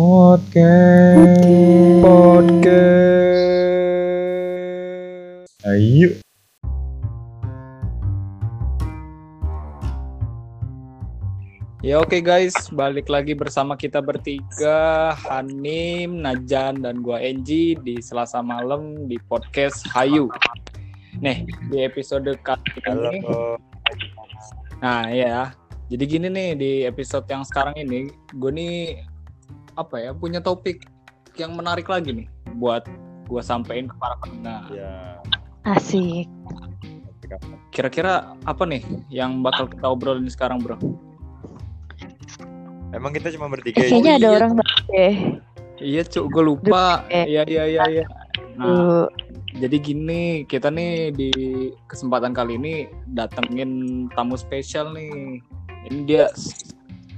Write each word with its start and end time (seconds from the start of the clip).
Podcast. 0.00 1.44
Podcast. 2.00 3.52
Ayo. 5.68 6.16
Ya 11.84 12.00
oke 12.00 12.16
guys, 12.24 12.56
balik 12.72 13.12
lagi 13.12 13.36
bersama 13.36 13.76
kita 13.76 14.00
bertiga, 14.00 15.12
Hanim, 15.20 16.24
Najan, 16.24 16.80
dan 16.80 17.04
gua 17.04 17.20
Enji 17.20 17.76
di 17.84 18.00
Selasa 18.00 18.40
malam 18.40 19.04
di 19.04 19.20
podcast 19.28 19.84
Hayu. 19.92 20.32
Nih, 21.20 21.44
di 21.68 21.84
episode 21.84 22.40
kali 22.40 23.20
ini, 23.20 23.28
nah 24.80 25.12
ya, 25.12 25.52
jadi 25.92 26.04
gini 26.08 26.32
nih 26.32 26.50
di 26.56 26.70
episode 26.88 27.28
yang 27.28 27.44
sekarang 27.44 27.76
ini, 27.76 28.08
gue 28.38 28.52
nih 28.54 29.09
apa 29.80 29.96
ya 29.98 30.10
punya 30.12 30.38
topik 30.44 30.84
yang 31.40 31.56
menarik 31.56 31.88
lagi 31.88 32.12
nih 32.12 32.28
buat 32.60 32.84
gua 33.30 33.40
sampein 33.40 33.86
ke 33.86 33.96
para 33.96 34.18
pendengar. 34.20 34.66
Ya. 34.74 35.16
Asik. 35.64 36.26
Kira-kira 37.70 38.34
apa 38.42 38.62
nih 38.66 38.82
yang 39.06 39.40
bakal 39.40 39.70
kita 39.70 39.86
obrolin 39.86 40.26
sekarang, 40.26 40.58
bro? 40.58 40.74
Emang 42.90 43.14
kita 43.14 43.30
cuma 43.30 43.46
bertiga 43.46 43.78
Eh, 43.80 43.86
ya? 43.86 43.90
kayaknya 43.94 44.12
ada 44.18 44.28
iya. 44.28 44.36
orang 44.36 44.52
banget 44.58 44.82
deh. 44.90 45.16
Iya, 45.80 46.02
cuk, 46.04 46.24
gue 46.34 46.42
lupa. 46.42 47.06
Eh. 47.08 47.24
Iya, 47.30 47.42
iya, 47.46 47.64
iya, 47.70 47.82
iya. 47.86 48.06
Nah. 48.58 49.06
Jadi 49.50 49.76
gini, 49.82 50.22
kita 50.46 50.70
nih 50.70 51.10
di 51.14 51.30
kesempatan 51.90 52.30
kali 52.34 52.58
ini 52.58 52.74
datengin 53.14 54.06
tamu 54.14 54.34
spesial 54.34 54.90
nih. 54.94 55.42
Ini 55.90 56.00
dia 56.06 56.26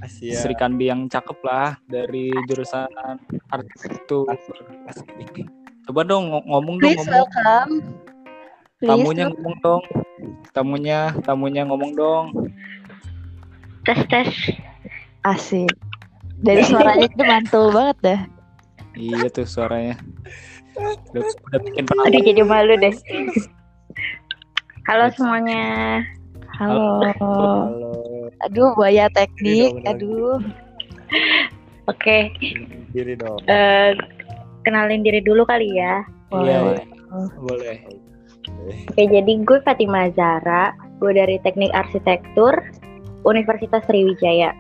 Asia. 0.03 0.35
Sri 0.35 0.55
Kandi 0.55 0.87
yang 0.87 1.07
cakep 1.07 1.39
lah 1.41 1.79
dari 1.85 2.29
jurusan 2.45 2.91
arsitektur. 3.49 4.27
Coba 5.83 6.01
dong 6.03 6.27
ng- 6.29 6.47
ngomong 6.49 6.77
dong, 6.77 6.83
Please 6.85 6.99
ngomong. 7.01 7.15
welcome. 7.17 7.73
Please 8.77 8.91
Tamunya 8.91 9.25
welcome. 9.25 9.35
ngomong 9.37 9.57
dong. 9.61 9.83
Tamunya, 10.53 10.99
tamunya 11.23 11.63
ngomong 11.65 11.93
dong. 11.93 12.27
tes 13.83 13.99
tes. 14.07 14.31
Asik. 15.23 15.71
Dari 16.37 16.63
suaranya 16.69 17.03
itu 17.05 17.23
mantul 17.23 17.71
banget 17.71 17.97
dah. 18.01 18.21
Iya 18.93 19.27
tuh 19.29 19.43
suaranya. 19.45 19.95
Udah, 20.75 21.23
udah 21.23 21.59
bikin 21.63 21.83
Aduh 21.85 21.95
penonton. 21.97 22.23
jadi 22.25 22.43
malu 22.43 22.75
deh. 22.77 22.95
Halo 24.85 25.05
semuanya. 25.15 25.63
Halo. 26.53 27.01
Halo. 27.01 28.02
Aduh, 28.43 28.75
buaya 28.75 29.07
teknik. 29.11 29.79
Bener. 29.79 29.95
Aduh. 29.95 30.39
Oke, 31.91 32.31
Diri 32.91 33.15
dong. 33.15 33.43
eh, 33.47 33.91
kenalin 34.63 35.03
diri 35.03 35.19
dulu 35.19 35.43
kali 35.43 35.75
ya. 35.75 36.07
Boleh. 36.29 36.79
iya. 36.79 37.23
boleh. 37.39 37.77
Oke, 38.89 39.03
jadi 39.03 39.33
gue 39.43 39.59
Fatima 39.63 40.07
Zara. 40.13 40.71
Gue 40.99 41.11
dari 41.13 41.43
Teknik 41.43 41.75
Arsitektur 41.75 42.55
Universitas 43.23 43.83
Sriwijaya. 43.85 44.55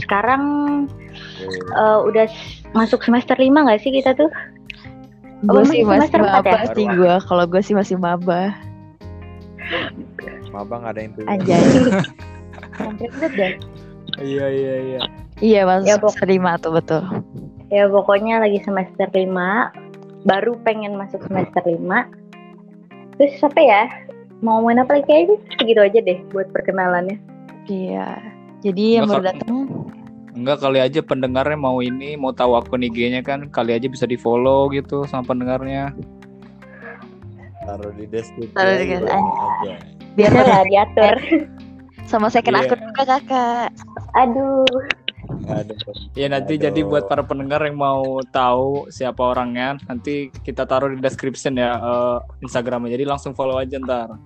Sekarang 0.00 0.42
eh, 1.70 1.98
udah 2.02 2.24
masuk 2.72 3.04
semester 3.04 3.36
5 3.36 3.52
nggak 3.52 3.80
sih 3.80 3.92
kita 3.92 4.16
tuh? 4.16 4.32
Gue 5.44 5.60
Oh, 5.60 5.62
sih 5.62 5.84
masih 5.84 5.84
masih 5.84 6.00
semester 6.08 6.20
empat 6.24 6.42
maba 6.42 6.58
ya? 6.58 6.72
sih 6.72 6.86
gue. 6.88 7.14
Kalau 7.22 7.44
gue 7.44 7.60
sih 7.60 7.74
masih 7.76 7.96
maba. 7.96 8.56
Mabang 10.48 10.82
ada 10.82 10.96
yang 10.98 11.12
tuh. 11.12 11.28
Anjay. 11.28 11.60
Komplit 12.78 13.12
banget 13.18 13.32
deh. 13.34 13.54
Iya, 14.18 14.46
iya, 14.50 14.74
iya. 14.82 14.98
iya, 15.38 15.60
masuk 15.62 15.86
Ya, 15.86 15.94
semester 16.00 16.26
lima 16.26 16.52
tuh 16.58 16.72
betul. 16.74 17.02
Ya 17.68 17.84
pokoknya 17.86 18.40
lagi 18.42 18.58
semester 18.64 19.06
5. 19.12 19.28
Baru 20.26 20.58
pengen 20.64 20.96
masuk 20.98 21.22
semester 21.28 21.62
5. 21.62 21.78
Terus 23.20 23.34
apa 23.44 23.60
ya? 23.60 23.82
Mau 24.40 24.62
ngomongin 24.62 24.86
apa 24.86 24.98
lagi 24.98 25.06
kayaknya 25.10 25.36
segitu 25.58 25.80
aja 25.82 25.98
deh 26.02 26.18
buat 26.30 26.48
perkenalannya. 26.54 27.18
Iya. 27.68 28.18
Jadi 28.64 28.98
yang 28.98 29.06
baru 29.06 29.30
datang 29.30 29.56
Enggak 30.38 30.62
kali 30.62 30.78
aja 30.78 31.02
pendengarnya 31.02 31.58
mau 31.58 31.82
ini, 31.82 32.14
mau 32.14 32.30
tahu 32.30 32.54
akun 32.54 32.86
IG-nya 32.86 33.26
kan, 33.26 33.50
kali 33.50 33.74
aja 33.74 33.90
bisa 33.90 34.06
di-follow 34.06 34.70
gitu 34.70 35.02
sama 35.10 35.34
pendengarnya. 35.34 35.90
Taruh 37.66 37.90
di 37.98 38.06
deskripsi. 38.06 38.54
Taruh 38.54 38.74
di 38.78 38.86
deskripsi. 38.86 39.68
Biar 40.14 40.32
lah 40.38 40.62
diatur. 40.62 41.16
sama 42.08 42.32
second 42.32 42.56
Iya. 42.56 42.64
akun 42.64 42.80
juga 42.80 43.02
kakak. 43.04 43.68
Aduh. 44.16 44.64
Ada. 45.44 45.76
Ya 46.16 46.26
nanti 46.32 46.56
Aduh. 46.56 46.64
jadi 46.72 46.80
buat 46.88 47.04
para 47.04 47.20
pendengar 47.20 47.60
yang 47.60 47.76
mau 47.76 48.24
tahu 48.32 48.88
siapa 48.88 49.36
orangnya, 49.36 49.76
nanti 49.84 50.32
kita 50.40 50.64
taruh 50.64 50.88
di 50.88 50.98
description 51.04 51.60
ya 51.60 51.76
eh, 51.76 52.18
Instagramnya. 52.40 52.96
Jadi 52.96 53.04
langsung 53.04 53.36
follow 53.36 53.60
aja 53.60 53.76
ntar. 53.76 54.16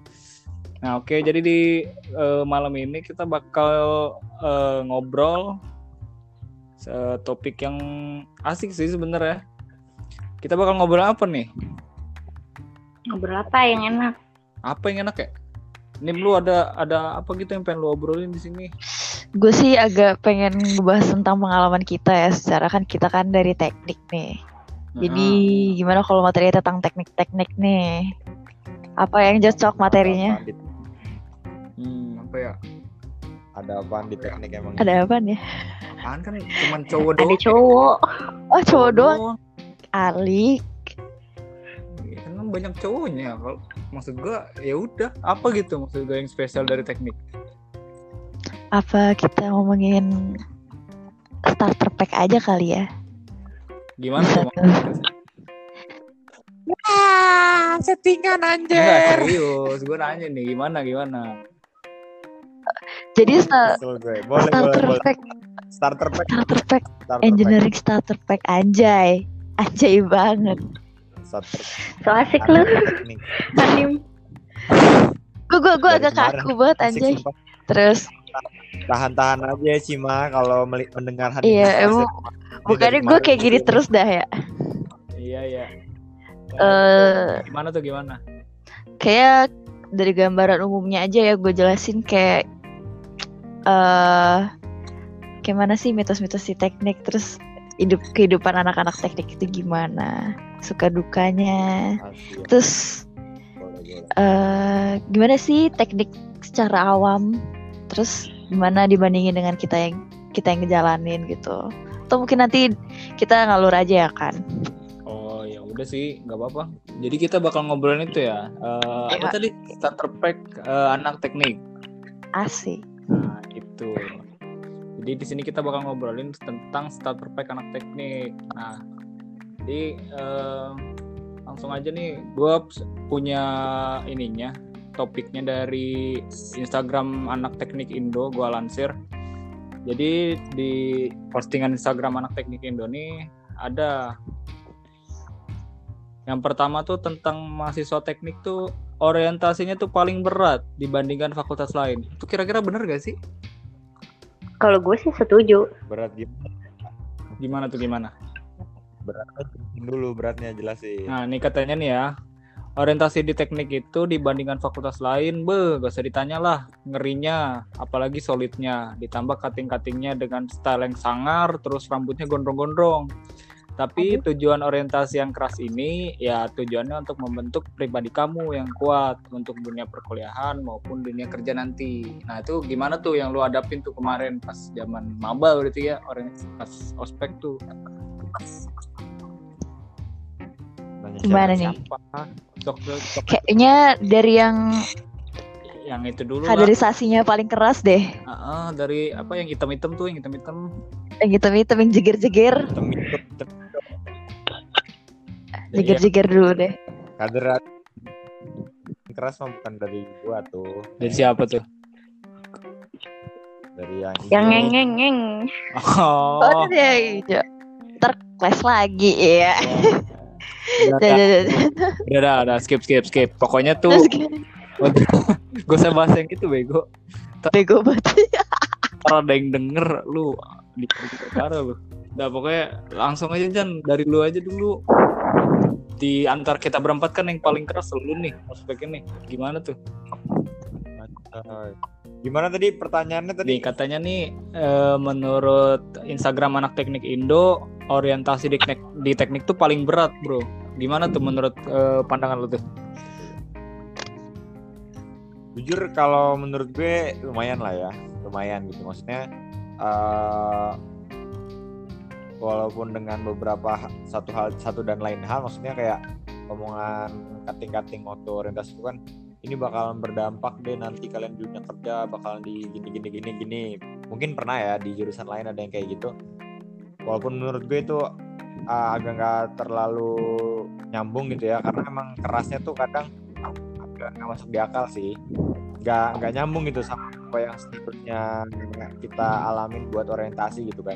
Nah 0.83 0.99
oke, 0.99 1.15
jadi 1.15 1.43
di 1.43 1.83
eh, 1.91 2.43
malam 2.47 2.71
ini 2.79 3.03
kita 3.03 3.27
bakal 3.27 4.15
eh, 4.41 4.81
ngobrol 4.87 5.59
topik 7.23 7.63
yang 7.63 7.79
asik 8.43 8.75
sih 8.75 8.91
sebenarnya. 8.91 9.47
Kita 10.43 10.59
bakal 10.59 10.75
ngobrol 10.75 11.07
apa 11.07 11.23
nih? 11.31 11.47
Ngobrol 13.07 13.39
apa 13.39 13.59
yang 13.63 13.87
enak? 13.87 14.15
Apa 14.67 14.91
yang 14.91 15.07
enak 15.07 15.17
ya? 15.19 15.29
Ini 16.03 16.19
lu 16.19 16.35
ada 16.35 16.75
ada 16.75 17.23
apa 17.23 17.31
gitu 17.39 17.55
yang 17.55 17.63
pengen 17.63 17.79
lu 17.79 17.95
obrolin 17.95 18.35
di 18.35 18.43
sini? 18.43 18.67
Gue 19.39 19.55
sih 19.55 19.79
agak 19.79 20.19
pengen 20.19 20.59
ngebahas 20.59 21.15
tentang 21.15 21.39
pengalaman 21.39 21.87
kita 21.87 22.11
ya. 22.11 22.31
Secara 22.35 22.67
kan 22.67 22.83
kita 22.83 23.07
kan 23.07 23.31
dari 23.31 23.55
teknik 23.55 24.03
nih. 24.11 24.43
Jadi 24.99 25.29
gimana 25.79 26.03
kalau 26.03 26.27
materi 26.27 26.51
tentang 26.51 26.83
teknik-teknik 26.83 27.55
nih? 27.55 28.11
Apa 28.99 29.25
yang 29.25 29.41
cocok 29.41 29.79
materinya? 29.79 30.43
Hmm, 31.79 32.21
apa 32.27 32.37
ya? 32.37 32.53
Ada 33.57 33.73
apaan 33.81 34.11
di 34.11 34.19
teknik 34.19 34.59
emang? 34.59 34.75
Ada 34.83 35.07
apa 35.07 35.17
nih? 35.23 35.39
Apaan 36.03 36.19
kan 36.27 36.33
cuman 36.35 36.83
cowok 36.91 37.13
doang. 37.15 37.31
Ada 37.31 37.37
cowok. 37.47 37.97
Oh 38.51 38.63
cowok 38.67 38.91
doang. 38.99 39.21
Ali. 39.95 40.59
Banyak 42.53 42.73
cowoknya. 42.79 43.35
Kalau 43.35 43.59
maksud 43.91 44.15
gua 44.21 44.47
ya 44.61 44.77
udah 44.77 45.11
apa 45.25 45.47
gitu 45.57 45.81
maksud 45.81 46.05
gua 46.05 46.21
yang 46.21 46.29
spesial 46.29 46.69
dari 46.69 46.85
teknik. 46.85 47.17
Apa 48.69 49.17
kita 49.17 49.49
ngomongin 49.49 50.37
starter 51.45 51.89
pack 51.97 52.13
aja 52.13 52.37
kali 52.39 52.77
ya? 52.77 52.85
Gimana 53.97 54.25
Bisa 54.25 54.41
tuh? 54.45 54.53
tuh. 54.53 54.97
Ah, 56.87 57.77
settingan 57.83 58.39
Enggak 58.39 59.19
serius, 59.19 59.81
gua 59.83 59.97
nanya 59.99 60.29
nih 60.29 60.53
gimana 60.53 60.85
gimana. 60.85 61.43
Jadi 63.13 63.45
sta- 63.45 63.77
gue. 63.77 64.01
Boleh, 64.01 64.25
boleh, 64.25 64.49
starter 64.49 64.85
boleh. 64.89 65.01
pack, 65.05 65.19
Starter 65.69 66.09
pack. 66.09 66.27
starter 66.29 66.61
pack, 66.65 66.85
Starter 67.05 67.23
engineering 67.27 67.77
starter 67.77 68.17
pack 68.25 68.41
anjay. 68.49 69.29
Anjay 69.61 70.01
banget. 70.01 70.59
Starter 71.33 71.65
So 72.05 72.13
asik 72.13 72.45
lu. 72.45 72.61
Hanim. 73.57 74.05
Gue 75.49 75.59
gue 75.59 75.75
gue 75.81 75.91
agak 75.91 76.13
kemarin. 76.13 76.37
kaku 76.45 76.53
banget 76.53 76.79
anjay. 76.85 77.15
Terus 77.65 78.05
Tahan-tahan 78.83 79.41
aja 79.45 79.65
ya 79.65 79.79
Cima 79.79 80.29
kalau 80.29 80.65
mendengar 80.65 81.31
hati 81.31 81.57
Iya, 81.57 81.89
emang 81.89 82.09
bukannya 82.65 83.01
gue 83.09 83.19
kayak 83.21 83.41
gini 83.41 83.59
terus 83.61 83.89
dah 83.89 84.05
ya. 84.21 84.27
Iya 85.15 85.41
iya. 85.47 85.65
Eh 86.53 87.41
Gimana 87.49 87.73
tuh 87.73 87.81
gimana? 87.81 88.21
kayak 88.99 89.51
dari 89.91 90.13
gambaran 90.13 90.63
umumnya 90.63 91.05
aja 91.05 91.33
ya 91.33 91.35
gue 91.35 91.53
jelasin 91.53 92.01
kayak 92.01 92.47
eh 93.63 94.41
kayak 95.43 95.59
mana 95.59 95.75
sih 95.75 95.91
mitos-mitos 95.91 96.43
si 96.43 96.55
teknik 96.55 97.03
terus 97.03 97.37
hidup 97.77 98.01
kehidupan 98.13 98.53
anak-anak 98.53 98.93
teknik 98.95 99.33
itu 99.33 99.63
gimana 99.63 100.37
suka 100.61 100.89
dukanya 100.89 101.97
Asik, 102.03 102.45
terus 102.47 102.71
boleh, 103.57 103.81
boleh. 103.81 104.19
eh 104.19 104.93
gimana 105.11 105.35
sih 105.37 105.73
teknik 105.73 106.09
secara 106.41 106.93
awam 106.93 107.37
terus 107.89 108.29
gimana 108.49 108.85
dibandingin 108.85 109.37
dengan 109.37 109.57
kita 109.57 109.89
yang 109.89 109.97
kita 110.33 110.53
yang 110.53 110.65
ngejalanin 110.65 111.25
gitu 111.27 111.69
atau 112.09 112.17
mungkin 112.19 112.41
nanti 112.41 112.69
kita 113.17 113.49
ngalur 113.49 113.73
aja 113.73 114.09
ya 114.09 114.11
kan 114.13 114.37
Oh 115.03 115.43
ya 115.43 115.59
udah 115.59 115.83
sih, 115.83 116.23
nggak 116.23 116.39
apa-apa. 116.39 116.63
Jadi 117.03 117.17
kita 117.19 117.37
bakal 117.37 117.67
ngobrolin 117.67 118.07
itu 118.07 118.23
ya. 118.23 118.47
Eh, 118.55 119.07
apa 119.11 119.27
Iya. 119.27 119.35
tadi 119.35 119.49
starter 119.75 120.09
pack 120.23 120.39
eh, 120.63 120.89
anak 120.95 121.19
teknik. 121.19 121.59
asik 122.33 122.81
Nah, 123.11 123.43
itu. 123.51 123.91
Jadi 125.03 125.19
di 125.19 125.27
sini 125.27 125.43
kita 125.43 125.59
bakal 125.67 125.83
ngobrolin 125.83 126.31
tentang 126.31 126.87
starter 126.87 127.27
pack 127.35 127.51
anak 127.51 127.75
teknik. 127.75 128.31
Nah, 128.55 128.79
jadi 129.63 129.99
eh, 129.99 130.71
langsung 131.43 131.75
aja 131.75 131.91
nih, 131.91 132.23
gue 132.39 132.55
punya 133.11 133.43
ininya, 134.07 134.55
topiknya 134.95 135.43
dari 135.43 136.23
Instagram 136.55 137.27
anak 137.27 137.59
teknik 137.59 137.91
Indo, 137.91 138.31
gue 138.31 138.47
lansir. 138.47 138.95
Jadi 139.83 140.39
di 140.55 140.73
postingan 141.35 141.75
Instagram 141.75 142.23
anak 142.23 142.39
teknik 142.39 142.63
Indo 142.63 142.87
nih 142.87 143.27
ada 143.59 144.15
yang 146.23 146.39
pertama 146.39 146.87
tuh 146.87 147.03
tentang 147.03 147.43
mahasiswa 147.51 147.99
teknik 147.99 148.39
tuh 148.47 148.71
orientasinya 149.03 149.75
tuh 149.75 149.91
paling 149.91 150.23
berat 150.23 150.63
dibandingkan 150.79 151.35
fakultas 151.35 151.75
lain. 151.75 152.07
Itu 152.07 152.31
kira-kira 152.31 152.63
bener 152.63 152.87
gak 152.87 153.03
sih? 153.03 153.19
Kalau 154.63 154.79
gue 154.79 154.95
sih 154.95 155.11
setuju. 155.19 155.67
Berat 155.91 156.15
gimana? 156.15 156.55
Gimana 157.43 157.65
tuh 157.67 157.83
gimana? 157.83 158.09
Beratnya 159.03 159.43
dulu 159.83 160.15
beratnya 160.15 160.55
jelasin. 160.55 161.11
Nah, 161.11 161.27
ini 161.27 161.43
katanya 161.43 161.75
nih 161.75 161.91
ya. 161.91 162.05
Orientasi 162.73 163.27
di 163.27 163.35
teknik 163.37 163.69
itu 163.69 164.09
dibandingkan 164.09 164.57
fakultas 164.57 165.03
lain, 165.03 165.45
be, 165.45 165.77
gak 165.77 165.93
usah 165.93 166.07
ditanya 166.09 166.41
lah, 166.41 166.59
ngerinya, 166.89 167.69
apalagi 167.77 168.17
solidnya, 168.17 168.97
ditambah 168.97 169.37
cutting-cuttingnya 169.45 170.17
dengan 170.17 170.49
style 170.49 170.89
yang 170.89 170.97
sangar, 170.97 171.61
terus 171.61 171.85
rambutnya 171.93 172.25
gondrong-gondrong. 172.25 173.13
Tapi 173.83 174.23
tujuan 174.23 174.63
orientasi 174.63 175.19
yang 175.19 175.35
keras 175.35 175.59
ini, 175.59 176.15
ya 176.23 176.47
tujuannya 176.55 177.03
untuk 177.03 177.19
membentuk 177.19 177.67
pribadi 177.75 178.15
kamu 178.15 178.55
yang 178.55 178.71
kuat 178.79 179.19
untuk 179.35 179.59
dunia 179.59 179.91
perkuliahan 179.91 180.63
maupun 180.63 181.03
dunia 181.03 181.27
kerja 181.27 181.51
nanti. 181.51 182.07
Nah 182.31 182.39
itu 182.39 182.63
gimana 182.63 183.03
tuh 183.03 183.19
yang 183.19 183.35
lu 183.35 183.43
hadapin 183.43 183.83
tuh 183.83 183.91
kemarin 183.99 184.39
pas 184.39 184.71
zaman 184.79 185.19
maba 185.19 185.59
berarti 185.59 185.91
ya, 185.91 185.99
orang 186.07 186.31
pas 186.63 186.71
ospek 186.95 187.35
tuh. 187.43 187.59
Nanya 191.03 191.19
Gimana 191.27 191.53
siapa? 191.59 191.99
nih? 191.99 192.31
Sok, 192.63 192.77
sok, 192.87 193.01
sok. 193.03 193.25
Kayaknya 193.27 193.99
dari 193.99 194.33
yang 194.39 194.57
yang 195.83 196.07
itu 196.07 196.23
dulu 196.23 196.47
lah. 196.47 196.55
kaderisasinya 196.55 197.27
paling 197.27 197.51
keras 197.51 197.83
deh. 197.83 198.07
Ah, 198.25 198.31
ah, 198.31 198.67
dari 198.71 199.11
apa 199.11 199.35
yang 199.35 199.51
hitam-hitam 199.51 199.99
tuh, 199.99 200.07
yang 200.07 200.23
hitam-hitam. 200.23 200.71
Yang 201.19 201.31
hitam-hitam 201.43 201.77
yang 201.83 201.91
jeger-jeger. 201.91 202.57
Jeger-jeger 205.73 206.27
dulu 206.29 206.51
deh. 206.53 206.73
Kader 207.17 207.61
keras 209.13 209.37
mah 209.41 209.53
bukan 209.53 209.73
dari 209.77 210.09
gua 210.25 210.41
tuh, 210.49 210.81
Dari 210.97 211.13
siapa 211.13 211.45
tuh? 211.45 211.61
dari 213.73 214.05
yang 214.05 214.17
Yang 214.29 214.45
ngeng 214.49 214.67
ngeng 214.69 214.91
ngeng. 215.01 215.19
Oh, 215.97 216.41
Oh. 216.45 216.65
Ntar 217.97 218.13
kelas 218.37 218.61
lagi 218.61 219.13
ya. 219.17 219.55
udah, 220.93 221.11
Udah, 222.11 222.35
udah, 222.45 222.57
skip, 222.61 222.83
skip, 222.85 223.07
skip. 223.07 223.31
Pokoknya 223.39 223.79
tuh, 223.79 223.95
gue 225.57 225.77
usah 225.77 225.95
bahas 225.95 226.13
yang 226.19 226.29
itu 226.29 226.45
bego. 226.51 226.85
bego 227.55 227.81
banget. 227.81 228.29
Ntar 229.07 229.25
ada 229.25 229.33
yang 229.33 229.49
denger, 229.55 230.05
lu 230.05 230.35
di 230.77 230.87
parah 231.33 231.63
lu. 231.63 231.75
Udah 232.13 232.29
pokoknya 232.29 232.65
langsung 232.93 233.33
aja 233.33 233.47
Jan, 233.49 233.81
dari 233.87 234.05
lu 234.05 234.21
aja 234.21 234.37
dulu. 234.43 234.85
Di 236.03 236.27
antar 236.27 236.59
kita 236.59 236.83
berempat 236.83 237.15
kan 237.15 237.31
yang 237.31 237.39
paling 237.39 237.63
keras 237.63 237.95
lu 237.95 238.19
nih, 238.19 238.35
ospeknya 238.51 238.99
nih. 238.99 239.03
Gimana 239.31 239.63
tuh? 239.63 239.79
Gimana 242.27 242.51
tadi 242.51 242.75
pertanyaannya 242.75 243.35
tadi? 243.39 243.47
Nih 243.55 243.63
katanya 243.63 244.03
nih 244.03 244.35
eh, 244.51 244.97
menurut 244.99 246.03
Instagram 246.03 246.59
anak 246.59 246.75
teknik 246.75 247.07
Indo 247.07 247.71
orientasi 247.87 248.51
di 248.51 248.59
teknik, 248.59 248.83
di 249.07 249.15
teknik 249.15 249.47
tuh 249.47 249.55
paling 249.55 249.87
berat 249.87 250.11
bro. 250.27 250.43
Gimana 250.75 251.07
tuh 251.07 251.23
menurut 251.23 251.55
eh, 251.71 252.03
pandangan 252.03 252.43
lu 252.43 252.51
tuh? 252.51 252.63
Jujur 255.55 255.87
kalau 255.95 256.35
menurut 256.35 256.75
gue 256.75 257.15
lumayan 257.23 257.63
lah 257.63 257.79
ya, 257.79 257.91
lumayan 258.27 258.67
gitu. 258.75 258.83
Maksudnya 258.83 259.31
eh 259.79 260.71
walaupun 262.43 262.91
dengan 262.91 263.23
beberapa 263.23 263.79
satu 264.03 264.35
hal 264.35 264.51
satu 264.59 264.83
dan 264.83 264.99
lain 264.99 265.23
hal, 265.23 265.47
maksudnya 265.47 265.79
kayak 265.79 266.03
omongan 266.51 267.39
kating-kating 267.47 268.03
waktu 268.03 268.27
orientasi 268.27 268.75
itu 268.75 268.83
kan 268.83 268.99
ini 269.47 269.55
bakalan 269.55 270.03
berdampak 270.03 270.59
deh 270.67 270.75
nanti 270.75 271.07
kalian 271.07 271.39
dunia 271.39 271.63
kerja 271.63 272.11
bakalan 272.11 272.43
di 272.43 272.67
gini 272.67 272.89
gini 272.91 273.09
gini 273.15 273.31
gini. 273.39 273.63
Mungkin 274.11 274.35
pernah 274.35 274.59
ya 274.59 274.75
di 274.83 274.91
jurusan 274.99 275.31
lain 275.31 275.55
ada 275.55 275.59
yang 275.63 275.71
kayak 275.71 275.87
gitu. 275.95 276.11
Walaupun 277.07 277.39
menurut 277.39 277.63
gue 277.71 277.79
itu 277.83 277.99
uh, 278.03 278.89
agak 278.99 279.15
nggak 279.19 279.43
terlalu 279.63 280.19
nyambung 280.91 281.31
gitu 281.31 281.47
ya, 281.55 281.63
karena 281.63 281.83
emang 281.87 282.09
kerasnya 282.19 282.59
tuh 282.59 282.75
kadang 282.75 283.07
agak 284.03 284.19
nggak 284.19 284.29
masuk 284.35 284.49
di 284.51 284.59
akal 284.59 284.85
sih 284.91 285.15
nggak 285.83 286.23
nggak 286.23 286.33
nyambung 286.39 286.63
gitu 286.71 286.79
sama 286.79 287.11
apa 287.11 287.39
yang 287.43 287.55
seharusnya 287.59 288.21
kita 289.03 289.29
alamin 289.51 289.91
buat 289.91 290.07
orientasi 290.07 290.71
gitu 290.71 290.83
kan 290.87 290.95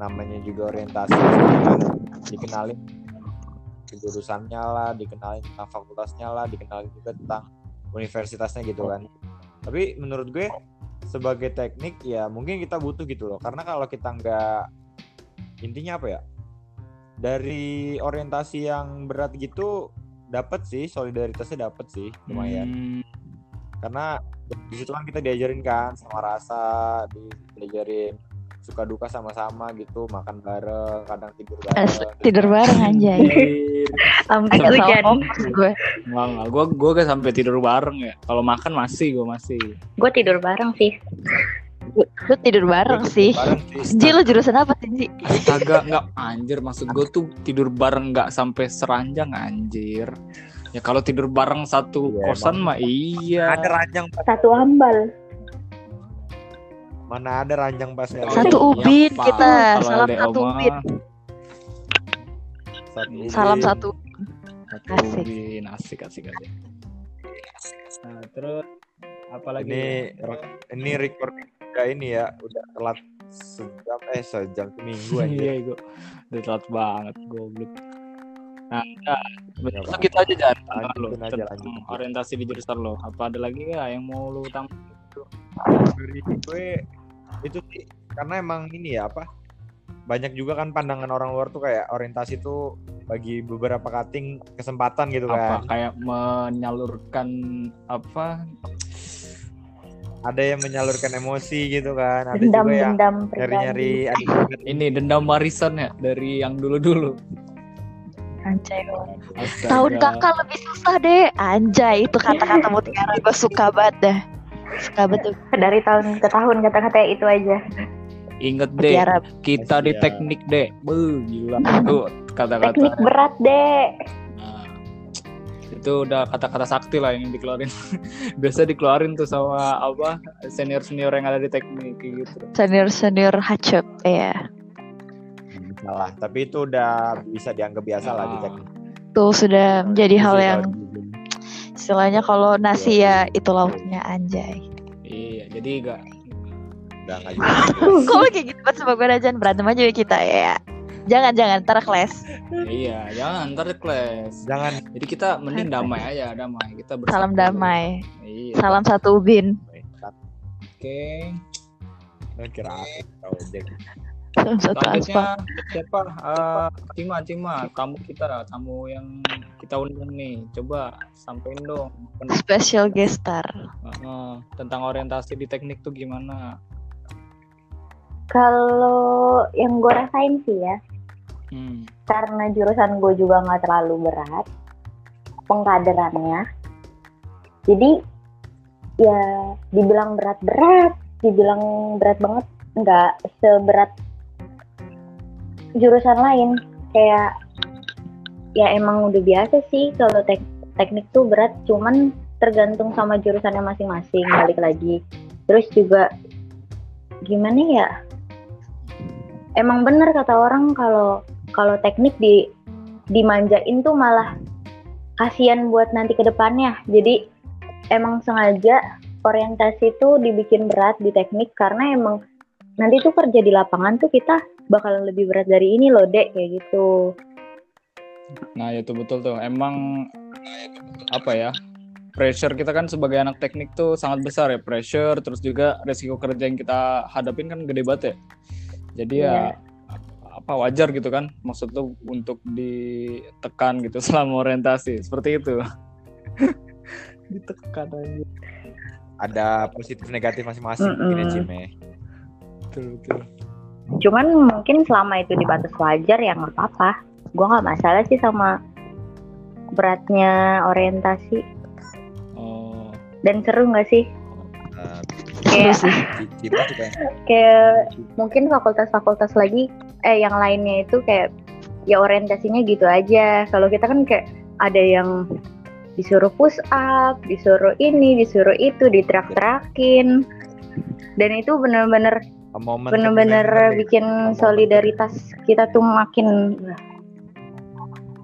namanya 0.00 0.40
juga 0.40 0.72
orientasi 0.72 1.12
kan 1.12 1.76
dikenalin 2.32 2.80
jurusannya 3.90 4.62
lah 4.62 4.90
dikenalin 4.96 5.44
tentang 5.44 5.68
fakultasnya 5.68 6.32
lah 6.32 6.48
dikenalin 6.48 6.88
juga 6.96 7.12
tentang 7.12 7.42
universitasnya 7.92 8.64
gitu 8.64 8.88
kan. 8.88 9.04
Tapi 9.60 10.00
menurut 10.00 10.32
gue 10.32 10.48
sebagai 11.04 11.52
teknik 11.52 12.00
ya 12.06 12.30
mungkin 12.30 12.62
kita 12.62 12.80
butuh 12.80 13.04
gitu 13.04 13.28
loh. 13.28 13.38
Karena 13.42 13.60
kalau 13.66 13.84
kita 13.84 14.08
nggak 14.14 14.62
intinya 15.66 16.00
apa 16.00 16.06
ya? 16.08 16.20
Dari 17.20 18.00
orientasi 18.00 18.58
yang 18.64 19.04
berat 19.04 19.36
gitu 19.36 19.92
dapat 20.30 20.64
sih 20.64 20.88
solidaritasnya 20.88 21.68
dapat 21.68 21.86
sih 21.92 22.08
lumayan. 22.30 22.70
Hmm, 22.70 23.02
karena 23.84 24.16
di 24.70 24.74
situ 24.78 24.94
kan 24.94 25.04
kita 25.04 25.20
diajarin 25.20 25.60
kan 25.60 25.92
sama 25.98 26.22
rasa 26.22 26.60
di- 27.10 27.58
diajarin 27.58 28.14
suka 28.60 28.84
duka 28.84 29.08
sama-sama 29.08 29.72
gitu 29.72 30.04
makan 30.12 30.44
bareng 30.44 31.08
kadang 31.08 31.32
tidur 31.34 31.56
bareng 31.64 31.80
Asik, 31.88 32.08
tidur 32.20 32.46
bareng. 32.46 32.92
Sampai 34.28 34.56
hujan. 34.60 35.02
fokus 35.02 35.44
gue. 35.48 35.70
Enggak, 36.06 36.26
enggak. 36.28 36.46
Gue 36.52 36.64
gue 36.76 36.90
gak 37.00 37.08
sampai 37.08 37.30
tidur 37.32 37.56
bareng 37.58 37.98
ya. 38.04 38.14
Kalau 38.28 38.42
makan 38.44 38.72
masih, 38.76 39.16
gue 39.16 39.26
masih. 39.26 39.60
Gue 39.96 40.10
tidur 40.12 40.36
bareng 40.38 40.70
sih. 40.76 41.00
Lu 42.30 42.34
tidur 42.44 42.64
bareng 42.70 43.02
sih. 43.08 43.34
bareng 43.34 43.62
sih 43.82 43.98
Ji 43.98 44.08
lu 44.14 44.22
jurusan 44.22 44.54
apa 44.54 44.76
sih 44.78 44.88
Ji? 44.94 45.06
Kagak, 45.48 45.88
enggak 45.88 46.04
anjir. 46.14 46.58
Maksud 46.62 46.86
gue 46.92 47.06
tuh 47.10 47.24
tidur 47.42 47.72
bareng 47.72 48.12
nggak 48.14 48.30
sampai 48.30 48.68
seranjang 48.70 49.32
anjir. 49.34 50.12
Ya 50.70 50.78
kalau 50.78 51.02
tidur 51.02 51.26
bareng 51.26 51.66
satu 51.66 52.14
Iya, 52.14 52.30
kosan 52.30 52.56
mah 52.62 52.78
iya. 52.78 53.58
ada 53.58 53.66
ranjang 53.82 54.06
Satu 54.22 54.54
ambal. 54.54 55.10
Mana 57.10 57.42
ada 57.42 57.54
ranjang 57.58 57.90
Oh, 58.22 58.30
Satu 58.30 58.56
iya, 58.56 58.68
ubin 58.70 59.12
kita. 59.18 59.50
Salam 59.82 60.08
satu 60.08 60.38
mah, 60.38 60.50
ubin. 60.54 60.74
satu 62.94 63.14
Salam 63.26 63.58
satu. 63.58 63.88
Satu 64.70 64.90
Asik. 64.94 65.18
ubin, 65.26 65.64
asik, 65.66 66.00
asik, 66.06 66.24
asik. 66.30 66.50
Nah, 68.06 68.22
terus 68.30 68.64
apalagi? 69.28 69.66
ini 69.66 69.84
ini 70.70 70.90
recording 70.94 71.50
udah 71.74 71.84
ini 71.84 72.06
ya 72.14 72.30
udah 72.38 72.64
telat 72.72 72.98
sejam 73.30 74.00
eh 74.14 74.22
sejam 74.22 74.66
seminggu 74.78 75.14
aja 75.26 75.34
Iya, 75.34 75.52
gue 75.66 75.76
udah 76.30 76.40
telat 76.46 76.64
banget, 76.70 77.14
goblok. 77.26 77.70
Nah, 78.70 78.86
Besok 79.58 79.98
gitu 79.98 80.14
aja 80.14 80.34
jangan 80.38 80.56
Lanjutin 80.94 81.20
aja, 81.26 81.42
tentang 81.42 81.82
orientasi 81.90 82.38
di 82.38 82.44
jurusan 82.46 82.78
lo. 82.78 82.94
Apa 83.02 83.26
ada 83.26 83.42
lagi 83.42 83.66
nggak 83.66 83.88
yang 83.90 84.06
mau 84.06 84.30
lu 84.30 84.46
tambah? 84.46 84.70
dari 85.98 86.20
gue 86.24 86.66
itu 87.42 87.58
sih 87.70 87.84
karena 88.12 88.38
emang 88.38 88.68
ini 88.70 88.98
ya 88.98 89.06
apa 89.06 89.24
banyak 90.06 90.34
juga 90.34 90.58
kan 90.58 90.74
pandangan 90.74 91.10
orang 91.10 91.30
luar 91.34 91.50
tuh 91.50 91.62
kayak 91.62 91.86
orientasi 91.90 92.42
tuh 92.42 92.74
bagi 93.06 93.42
beberapa 93.42 93.84
cutting 93.86 94.42
kesempatan 94.58 95.10
gitu 95.14 95.30
Apa 95.30 95.62
kan 95.62 95.70
kayak 95.70 95.92
menyalurkan 95.98 97.28
apa? 97.86 98.42
ada 100.20 100.42
yang 100.44 100.60
menyalurkan 100.60 101.16
emosi 101.16 101.80
gitu 101.80 101.96
kan 101.96 102.28
ada 102.28 102.36
Dendam 102.36 102.68
juga 102.68 102.76
yang 102.76 102.92
dendam 102.92 103.14
nyari-nyari 103.32 103.92
pribadi. 104.04 104.20
aduh, 104.28 104.60
Ini 104.68 104.86
dendam 104.92 105.22
warisan 105.24 105.80
ya 105.80 105.88
dari 105.96 106.44
yang 106.44 106.60
dulu-dulu. 106.60 107.16
Anjay. 108.40 108.84
Astaga. 109.36 109.68
Tahun 109.68 109.92
kakak 110.00 110.34
lebih 110.44 110.58
susah 110.64 110.96
deh. 111.00 111.24
Anjay 111.36 112.08
itu 112.08 112.16
kata-kata 112.16 112.68
mutiara 112.68 113.16
gue 113.16 113.34
suka 113.36 113.68
banget 113.72 113.96
dah. 114.00 114.18
Suka 114.78 115.10
betul 115.10 115.32
Dari 115.50 115.82
tahun 115.82 116.22
ke 116.22 116.28
tahun 116.30 116.62
kata-kata 116.62 116.98
itu 117.10 117.26
aja. 117.26 117.58
Ingat 118.40 118.72
deh, 118.80 118.96
kita 119.44 119.84
di 119.84 119.92
teknik 120.00 120.40
deh. 120.48 120.72
Beuh, 120.80 121.20
gila. 121.28 121.60
Tuh 121.88 122.08
kata-kata. 122.32 122.72
Teknik 122.72 122.96
berat 123.04 123.34
deh. 123.36 123.84
Nah, 124.40 124.64
itu 125.68 125.92
udah 126.08 126.24
kata-kata 126.24 126.64
sakti 126.64 126.96
lah 126.96 127.12
yang 127.12 127.28
dikeluarin. 127.28 127.68
Biasa 128.40 128.64
dikeluarin 128.64 129.12
tuh 129.12 129.28
sama 129.28 129.76
apa 129.84 130.16
senior-senior 130.48 131.12
yang 131.12 131.28
ada 131.28 131.36
di 131.36 131.52
teknik 131.52 132.00
gitu. 132.00 132.40
Senior 132.56 132.88
senior 132.88 133.36
hacep 133.36 133.84
ya. 134.08 134.32
salah 135.80 136.12
tapi 136.20 136.44
itu 136.44 136.68
udah 136.68 137.24
bisa 137.24 137.56
dianggap 137.56 137.80
biasa 137.80 138.12
lah 138.12 138.28
di 138.28 138.36
Ah. 138.36 138.42
teknik 138.44 138.66
Tuh 139.16 139.32
sudah 139.32 139.80
menjadi 139.88 140.16
hal 140.20 140.36
yang 140.36 140.60
istilahnya 141.80 142.20
kalau 142.20 142.54
nasi 142.54 143.00
ya 143.00 143.24
itu 143.30 143.48
lauknya 143.48 144.04
anjay. 144.04 144.60
Iya, 145.02 145.48
jadi 145.50 145.70
gak 145.82 146.00
udah 147.02 147.16
nggak 147.18 147.32
jelas. 147.34 147.66
Kok 148.06 148.14
lu 148.14 148.28
kayak 148.28 148.46
gitu 148.46 148.60
pas 148.60 148.76
sama 148.76 148.92
gue 148.94 149.06
Rajan 149.08 149.36
berantem 149.36 149.66
aja 149.66 149.82
ya 149.82 149.92
kita 149.92 150.18
ya. 150.20 150.54
Jangan 151.08 151.32
jangan 151.32 151.58
ntar 151.64 151.80
kelas. 151.80 152.12
iya 152.68 153.08
jangan 153.10 153.56
ntar 153.56 153.72
kelas 153.72 154.44
Jangan 154.44 154.84
jadi 154.92 155.06
kita 155.08 155.28
mending 155.40 155.72
damai 155.72 155.98
aja 156.04 156.36
damai 156.36 156.76
kita 156.76 156.94
bersatu 156.94 157.10
Salam 157.10 157.32
damai. 157.32 158.04
iya 158.20 158.54
Salam 158.54 158.84
satu 158.84 159.16
ubin. 159.16 159.56
oke 160.60 161.00
Lu 162.36 162.46
kira 162.48 162.70
aku 163.24 163.36
satu 164.62 164.86
aspal. 164.86 165.42
Siapa? 165.74 166.00
Eh, 166.06 166.68
Cima, 166.94 167.16
Cima, 167.26 167.54
tamu 167.74 167.98
kita, 168.06 168.46
tamu 168.46 168.86
yang 168.86 169.18
kita 169.58 169.74
undang 169.74 170.14
nih. 170.14 170.46
Coba 170.54 170.94
sampein 171.18 171.58
dong 171.66 171.90
Special 172.30 172.86
guest 172.90 173.22
star. 173.22 173.44
eh, 173.84 174.34
tentang 174.54 174.86
orientasi 174.86 175.34
di 175.34 175.46
teknik 175.50 175.82
tuh 175.82 175.90
gimana? 175.90 176.62
Kalau 178.30 179.42
yang 179.58 179.82
gue 179.82 179.90
rasain 179.90 180.38
sih 180.46 180.62
ya, 180.62 180.78
Hmm. 181.50 181.82
karena 182.06 182.46
jurusan 182.54 183.02
gue 183.02 183.18
juga 183.18 183.42
nggak 183.42 183.66
terlalu 183.66 184.06
berat 184.06 184.46
pengkaderannya. 185.50 186.46
Jadi 187.66 187.90
ya 189.02 189.18
dibilang 189.74 190.14
berat-berat, 190.14 190.94
dibilang 191.26 191.62
berat 191.98 192.22
banget, 192.22 192.46
nggak 192.78 193.10
seberat 193.42 193.90
jurusan 195.76 196.18
lain. 196.18 196.50
Kayak 196.90 197.38
ya 198.58 198.74
emang 198.74 199.10
udah 199.14 199.22
biasa 199.22 199.62
sih 199.70 199.94
kalau 199.94 200.22
tek- 200.26 200.42
teknik 200.74 201.06
tuh 201.14 201.26
berat, 201.28 201.54
cuman 201.70 202.10
tergantung 202.40 202.90
sama 202.96 203.20
jurusannya 203.20 203.62
masing-masing 203.62 204.26
balik 204.26 204.58
lagi. 204.58 205.04
Terus 205.46 205.68
juga 205.76 206.10
gimana 207.28 207.60
ya? 207.60 207.88
Emang 209.58 209.82
bener 209.84 210.10
kata 210.14 210.32
orang 210.32 210.72
kalau 210.72 211.20
kalau 211.52 211.76
teknik 211.82 212.14
di 212.22 212.48
dimanjain 213.10 213.82
tuh 213.82 213.92
malah 213.92 214.38
kasihan 215.18 215.68
buat 215.68 215.90
nanti 215.92 216.16
ke 216.16 216.24
depannya. 216.24 216.78
Jadi 216.88 217.28
emang 217.92 218.22
sengaja 218.24 218.80
orientasi 219.26 219.92
itu 219.92 220.08
dibikin 220.22 220.70
berat 220.70 220.96
di 221.02 221.12
teknik 221.12 221.52
karena 221.58 221.92
emang 221.92 222.24
nanti 222.80 223.02
tuh 223.04 223.12
kerja 223.12 223.44
di 223.44 223.52
lapangan 223.52 224.00
tuh 224.00 224.08
kita 224.08 224.40
bakalan 224.70 225.02
lebih 225.04 225.26
berat 225.26 225.50
dari 225.50 225.74
ini 225.74 225.90
loh 225.90 226.06
dek 226.06 226.30
kayak 226.32 226.62
gitu. 226.62 227.12
Nah, 228.54 228.70
itu 228.70 228.94
betul 228.94 229.20
tuh. 229.20 229.36
Emang 229.36 230.06
apa 231.10 231.34
ya? 231.34 231.50
Pressure 232.14 232.54
kita 232.54 232.70
kan 232.70 232.86
sebagai 232.86 233.18
anak 233.18 233.42
teknik 233.42 233.74
tuh 233.74 233.98
sangat 233.98 234.22
besar 234.22 234.54
ya. 234.54 234.62
Pressure 234.62 235.18
terus 235.18 235.42
juga 235.42 235.82
resiko 235.82 236.14
kerja 236.14 236.46
yang 236.46 236.54
kita 236.54 237.10
hadapin 237.10 237.50
kan 237.50 237.66
gede 237.66 237.82
banget 237.82 238.02
ya. 238.02 238.14
Jadi 238.96 239.16
ya 239.18 239.26
Iya. 239.26 239.58
apa 240.30 240.52
wajar 240.56 240.94
gitu 240.94 241.10
kan 241.10 241.34
maksud 241.42 241.74
tuh 241.74 241.98
untuk 242.06 242.38
ditekan 242.46 243.82
gitu 243.82 243.98
selama 244.06 244.40
orientasi 244.40 245.02
seperti 245.02 245.36
itu 245.36 245.58
ditekan 247.34 247.90
aja 247.90 248.24
Ada 249.20 249.46
positif 249.68 250.08
negatif 250.08 250.46
masing-masing 250.46 250.96
Mm-mm. 250.96 251.10
gini 251.12 251.24
Cim 251.28 251.44
ya. 251.44 251.66
betul 252.62 252.84
betul 252.96 253.18
Cuman 253.98 254.46
mungkin 254.46 254.86
selama 254.86 255.26
itu 255.26 255.34
di 255.34 255.42
batas 255.42 255.74
wajar 255.74 256.22
ya 256.22 256.38
nggak 256.38 256.54
apa-apa. 256.54 257.02
Gua 257.34 257.58
nggak 257.58 257.66
masalah 257.66 258.02
sih 258.06 258.20
sama 258.22 258.62
beratnya 259.74 260.62
orientasi 260.66 261.46
oh 262.34 262.90
dan 263.26 263.42
seru 263.42 263.70
nggak 263.70 263.88
sih? 263.90 264.04
Seru 265.74 265.90
Kayak 267.28 267.90
mungkin 268.14 268.46
fakultas-fakultas 268.46 269.34
lagi 269.34 269.66
eh 270.06 270.22
yang 270.22 270.34
lainnya 270.38 270.86
itu 270.86 271.02
kayak 271.04 271.34
ya 271.84 271.98
orientasinya 271.98 272.62
gitu 272.62 272.86
aja. 272.86 273.50
Kalau 273.50 273.66
kita 273.66 273.90
kan 273.90 274.06
kayak 274.06 274.30
ada 274.60 274.80
yang 274.80 275.26
disuruh 275.98 276.32
push 276.32 276.56
up, 276.72 277.20
disuruh 277.28 277.76
ini, 277.82 278.24
disuruh 278.24 278.56
itu, 278.56 278.88
ditrak-trakin. 278.88 280.24
Dan 281.20 281.30
itu 281.36 281.52
bener-bener 281.60 282.24
momen 282.58 282.90
bener-bener 282.90 283.46
bikin 283.78 284.34
solidaritas 284.34 285.30
kita 285.46 285.70
tuh 285.70 285.84
makin 285.84 286.58